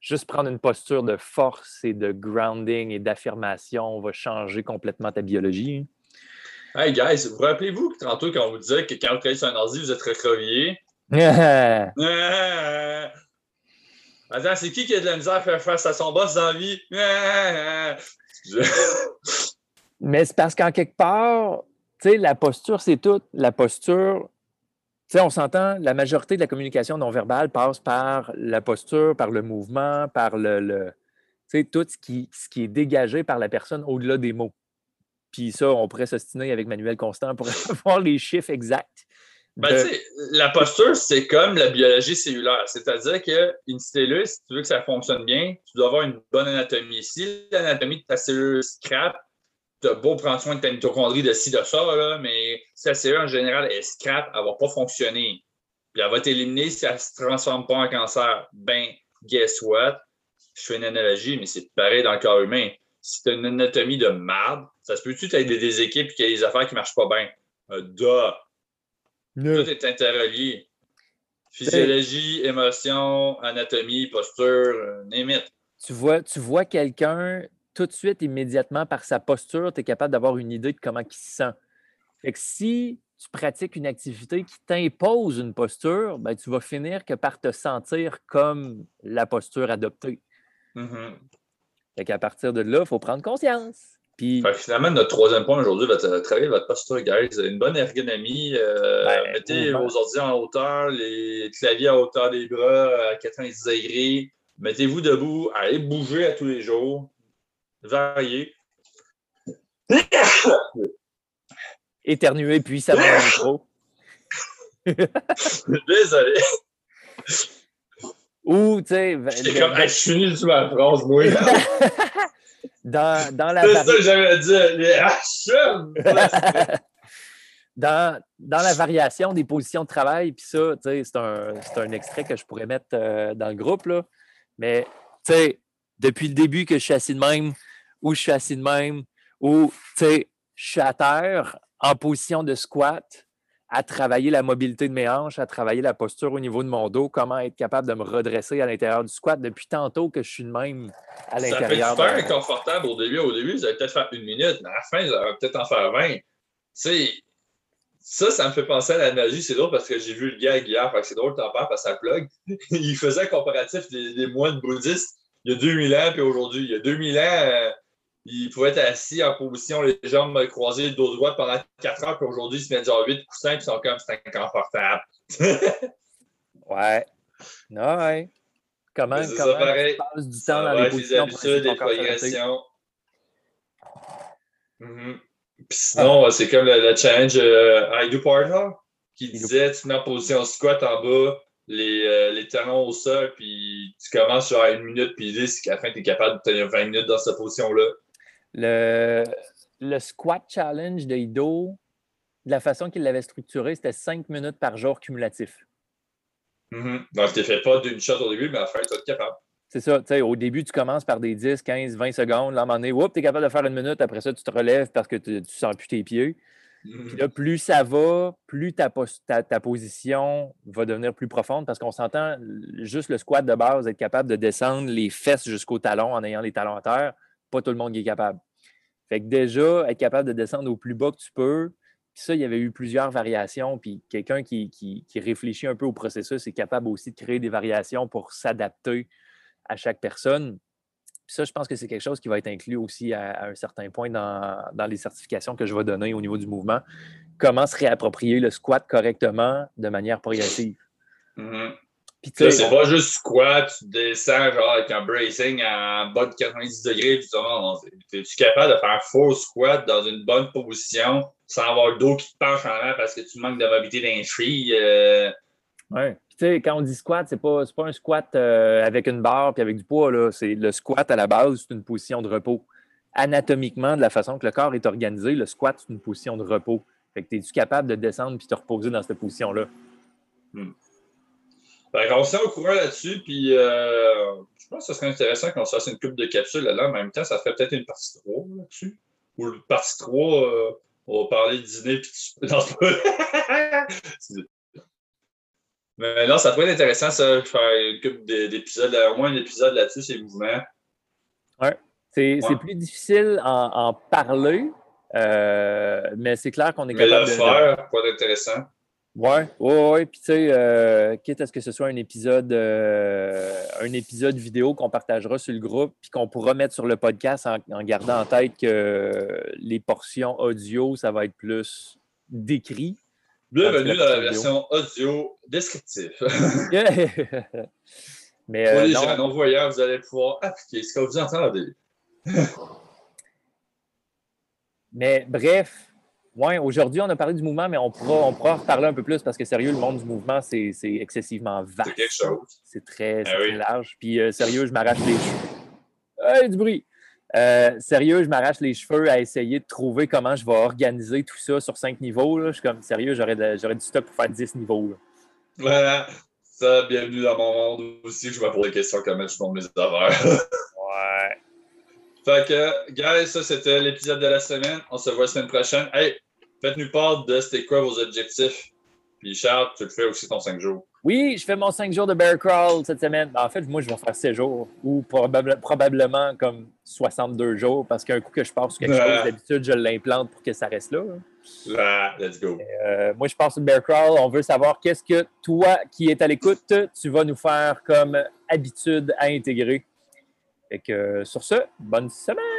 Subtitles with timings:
[0.00, 5.22] juste prendre une posture de force et de grounding et d'affirmation va changer complètement ta
[5.22, 5.86] biologie.
[6.76, 9.48] Hey guys, vous rappelez-vous que tantôt quand on vous disait que quand vous travaillez sur
[9.48, 10.78] un ordi, vous êtes recrovié?
[14.30, 16.52] Attends, c'est qui qui a de la misère à faire face à son boss dans
[16.52, 16.78] la vie?
[20.00, 21.62] Mais c'est parce qu'en quelque part,
[22.00, 23.22] tu sais, la posture, c'est tout.
[23.32, 24.28] La posture,
[25.08, 29.16] tu sais, on s'entend, la majorité de la communication non verbale passe par la posture,
[29.16, 30.92] par le mouvement, par le, le
[31.50, 34.52] tu sais, tout ce qui, ce qui est dégagé par la personne au-delà des mots.
[35.30, 39.06] Puis ça, on pourrait s'ostiner avec Manuel Constant pour avoir les chiffres exacts.
[39.58, 39.90] Ben,
[40.30, 42.62] la posture, c'est comme la biologie cellulaire.
[42.66, 46.46] C'est-à-dire qu'une cellule, si tu veux que ça fonctionne bien, tu dois avoir une bonne
[46.46, 47.02] anatomie.
[47.02, 49.16] Si l'anatomie de ta cellule scrap,
[49.82, 52.84] tu as beau prendre soin de ta mitochondrie de ci, de ça, là, mais si
[52.84, 55.44] ta cellule en général est scrap, elle ne va pas fonctionner.
[55.92, 58.46] Puis elle va t'éliminer si elle ne se transforme pas en cancer.
[58.52, 58.86] Ben,
[59.24, 60.00] guess what?
[60.54, 62.68] Je fais une analogie, mais c'est pareil dans le corps humain.
[63.00, 66.14] Si tu as une anatomie de marde, ça se peut-tu que tu des, équipes et
[66.14, 67.28] qu'il y a des affaires qui ne marchent pas bien?
[67.72, 67.82] Euh,
[69.42, 70.68] tout est interrelié.
[71.50, 75.36] Physiologie, émotion, anatomie, posture, limite.
[75.36, 77.42] Euh, tu vois, tu vois quelqu'un
[77.74, 81.00] tout de suite, immédiatement, par sa posture, tu es capable d'avoir une idée de comment
[81.00, 81.52] il se sent.
[82.22, 87.04] Fait que si tu pratiques une activité qui t'impose une posture, ben, tu vas finir
[87.04, 90.20] que par te sentir comme la posture adoptée.
[90.74, 91.14] Mm
[91.96, 95.94] Fait qu'à partir de là, il faut prendre conscience finalement, notre troisième point aujourd'hui va
[95.94, 97.28] être travailler votre posture, guys.
[97.38, 98.54] Une bonne ergonomie.
[98.56, 103.64] Euh, ben, mettez vos ordi en hauteur, les claviers à hauteur des bras à 90
[103.64, 104.32] degrés.
[104.58, 107.10] Mettez-vous debout, allez bouger à tous les jours.
[107.82, 108.54] Variez.
[112.04, 113.62] Éternuer puis ça va micro.
[114.86, 116.40] Désolé.
[118.44, 119.18] Ou, tu sais.
[119.36, 121.24] J'étais comme, je suis ma phrase, moi.
[122.84, 124.52] Dans, dans la C'est ça que j'avais dit,
[127.76, 132.44] dans la variation des positions de travail, puis ça, c'est un, un, extrait que je
[132.44, 134.02] pourrais mettre euh, dans le groupe, là.
[134.58, 134.86] mais
[135.98, 137.52] depuis le début que je suis assis de même,
[138.02, 139.02] ou je suis assis de même,
[139.40, 140.24] ou je
[140.56, 143.27] suis à terre en position de squat,
[143.70, 146.88] à travailler la mobilité de mes hanches, à travailler la posture au niveau de mon
[146.88, 150.30] dos, comment être capable de me redresser à l'intérieur du squat depuis tantôt que je
[150.30, 150.90] suis de même
[151.30, 151.96] à l'intérieur.
[151.96, 153.18] Ça fait super inconfortable au début.
[153.18, 155.56] Au début, vous allez peut-être faire une minute, mais à la fin, vous allez peut-être
[155.56, 156.16] en faire 20.
[158.00, 159.42] ça, ça me fait penser à la magie.
[159.42, 161.90] C'est drôle parce que j'ai vu le gars hier, c'est drôle t'en parles parce que
[161.90, 162.26] ça plug.
[162.70, 166.64] il faisait un comparatif des, des moines bouddhistes il y a 2000 ans puis aujourd'hui.
[166.64, 167.70] Il y a 2000 ans, euh,
[168.24, 172.18] il pouvait être assis en position, les jambes croisées, le dos droit pendant 4 heures,
[172.18, 175.02] puis aujourd'hui, ils se mettent genre 8 coussins, puis ils sont comme c'est inconfortable.
[176.66, 177.06] ouais.
[177.70, 178.30] Non, ouais.
[178.94, 179.92] Comment, comment ça, pareil.
[179.92, 182.58] tu passes du temps dans les positions les progressions.
[184.80, 185.18] Mm-hmm.
[185.68, 188.70] Puis sinon, c'est comme le, challenge euh, I Do Partner
[189.14, 193.32] qui disait tu mets en position squat en bas, les, euh, les talons au sol,
[193.36, 196.36] puis tu commences sur une minute, puis l'idée, c'est qu'à la fin, tu es capable
[196.36, 197.84] de tenir 20 minutes dans cette position-là.
[198.54, 199.24] Le,
[199.80, 201.78] le squat challenge de Ido,
[202.46, 205.66] de la façon qu'il l'avait structuré, c'était 5 minutes par jour cumulatif.
[206.70, 208.94] Mm Donc, tu ne fais pas d'une shot au début, mais à la fin, tu
[208.94, 209.36] être capable.
[209.68, 212.54] C'est ça, tu sais, au début, tu commences par des 10, 15, 20 secondes.
[212.54, 214.00] Là, à un moment donné, tu es capable de faire une minute.
[214.00, 216.36] Après ça, tu te relèves parce que tu ne sens plus tes pieds.
[216.84, 217.08] Mhm.
[217.08, 218.90] Puis là, plus ça va, plus ta,
[219.26, 222.36] ta, ta position va devenir plus profonde parce qu'on s'entend
[222.78, 226.40] juste le squat de base, être capable de descendre les fesses jusqu'au talon en ayant
[226.40, 227.12] les talons à terre.
[227.50, 228.38] Pas tout le monde qui est capable.
[229.08, 231.72] Fait que déjà, être capable de descendre au plus bas que tu peux,
[232.18, 233.78] puis ça, il y avait eu plusieurs variations.
[233.78, 238.08] Puis quelqu'un qui, réfléchit un peu au processus est capable aussi de créer des variations
[238.08, 239.08] pour s'adapter
[239.66, 240.58] à chaque personne.
[241.26, 243.54] Puis ça, je pense que c'est quelque chose qui va être inclus aussi à, un
[243.54, 246.80] certain point dans, dans, les certifications que je vais donner au niveau du mouvement.
[247.38, 250.76] Comment se réapproprier le squat correctement de manière progressive.
[251.36, 251.72] Mm-hmm.
[252.22, 256.82] Puis c'est pas juste squat, tu descends genre avec un bracing en bas de 90
[256.82, 257.28] degrés, puis
[258.10, 261.98] tu es-tu capable de faire un faux squat dans une bonne position sans avoir le
[261.98, 264.74] dos qui te penche en avant parce que tu manques de mobilité d'un cheville?
[264.74, 265.30] Euh...
[265.90, 266.12] Oui.
[266.30, 269.54] Tu sais, quand on dit squat, c'est pas, pas un squat euh, avec une barre
[269.54, 270.10] puis avec du poids.
[270.10, 270.30] Là.
[270.32, 272.64] C'est, le squat, à la base, c'est une position de repos.
[273.12, 276.42] Anatomiquement, de la façon que le corps est organisé, le squat, c'est une position de
[276.42, 276.84] repos.
[277.14, 279.66] Fait que es-tu capable de descendre puis te reposer dans cette position-là?
[280.52, 280.70] Hmm.
[281.94, 285.76] On se au courant là-dessus, puis euh, je pense que ce serait intéressant qu'on se
[285.76, 288.44] fasse une coupe de capsules là, En même temps, ça ferait peut-être une partie 3
[288.56, 288.98] là-dessus.
[289.38, 290.72] Ou une partie 3, euh,
[291.06, 292.10] on va parler de dîner puis
[292.42, 292.58] Non,
[295.98, 297.60] Mais non, ça pourrait être intéressant, ça, faire
[297.90, 300.60] une coupe d'épisodes, au moins un épisode là-dessus, ces mouvements.
[301.60, 301.70] Oui.
[302.12, 304.70] C'est plus difficile en, en parler,
[305.14, 308.64] euh, mais c'est clair qu'on est capable mais le faire, pourrait être intéressant.
[309.20, 310.06] Oui, oui, oui.
[310.06, 314.36] Puis, tu sais, euh, quitte à ce que ce soit un épisode, euh, un épisode
[314.36, 318.20] vidéo qu'on partagera sur le groupe, puis qu'on pourra mettre sur le podcast en, gardant
[318.20, 321.98] en tête que les portions audio, ça va être plus
[322.28, 322.96] décrit.
[323.50, 326.12] Bienvenue dans la version audio descriptive.
[328.46, 331.74] Mais, Pour euh, les gens non-voyants, vous allez pouvoir appliquer ce que vous entendez.
[334.92, 335.87] Mais bref,
[336.38, 338.94] oui, aujourd'hui, on a parlé du mouvement, mais on pourra, on pourra en reparler un
[338.94, 341.90] peu plus parce que, sérieux, le monde du mouvement, c'est excessivement vaste.
[341.90, 342.60] C'est quelque chose.
[342.62, 343.96] C'est très, ah large.
[343.98, 345.48] Puis, euh, sérieux, je m'arrache les cheveux.
[346.22, 346.86] Hey, du bruit!
[347.34, 351.36] Euh, sérieux, je m'arrache les cheveux à essayer de trouver comment je vais organiser tout
[351.38, 352.38] ça sur cinq niveaux.
[352.38, 352.48] Là.
[352.48, 354.94] Je suis comme, sérieux, j'aurais du stock pour faire dix niveaux.
[355.56, 356.06] Voilà.
[356.44, 358.30] Ça, bienvenue dans mon monde aussi.
[358.30, 360.24] Je vais poser des questions comment je monte mes affaires.
[360.24, 361.38] ouais.
[362.24, 364.80] Fait que, guys, ça, c'était l'épisode de la semaine.
[364.92, 365.88] On se voit la semaine prochaine.
[365.92, 366.14] Hey,
[366.60, 368.72] Faites-nous part de c'était quoi vos objectifs.
[369.20, 370.86] Puis Charles, tu le fais aussi ton 5 jours.
[371.02, 373.30] Oui, je fais mon 5 jours de bear crawl cette semaine.
[373.34, 378.20] En fait, moi, je vais faire 7 jours ou probablement comme 62 jours parce qu'un
[378.20, 381.02] coup que je passe sur quelque chose, d'habitude, je l'implante pour que ça reste là.
[381.76, 382.58] Ah, let's go.
[382.84, 384.18] Euh, moi, je passe sur le bear crawl.
[384.18, 388.16] On veut savoir qu'est-ce que toi qui es à l'écoute, tu vas nous faire comme
[388.48, 389.84] habitude à intégrer.
[390.68, 392.57] Fait que sur ce, bonne semaine!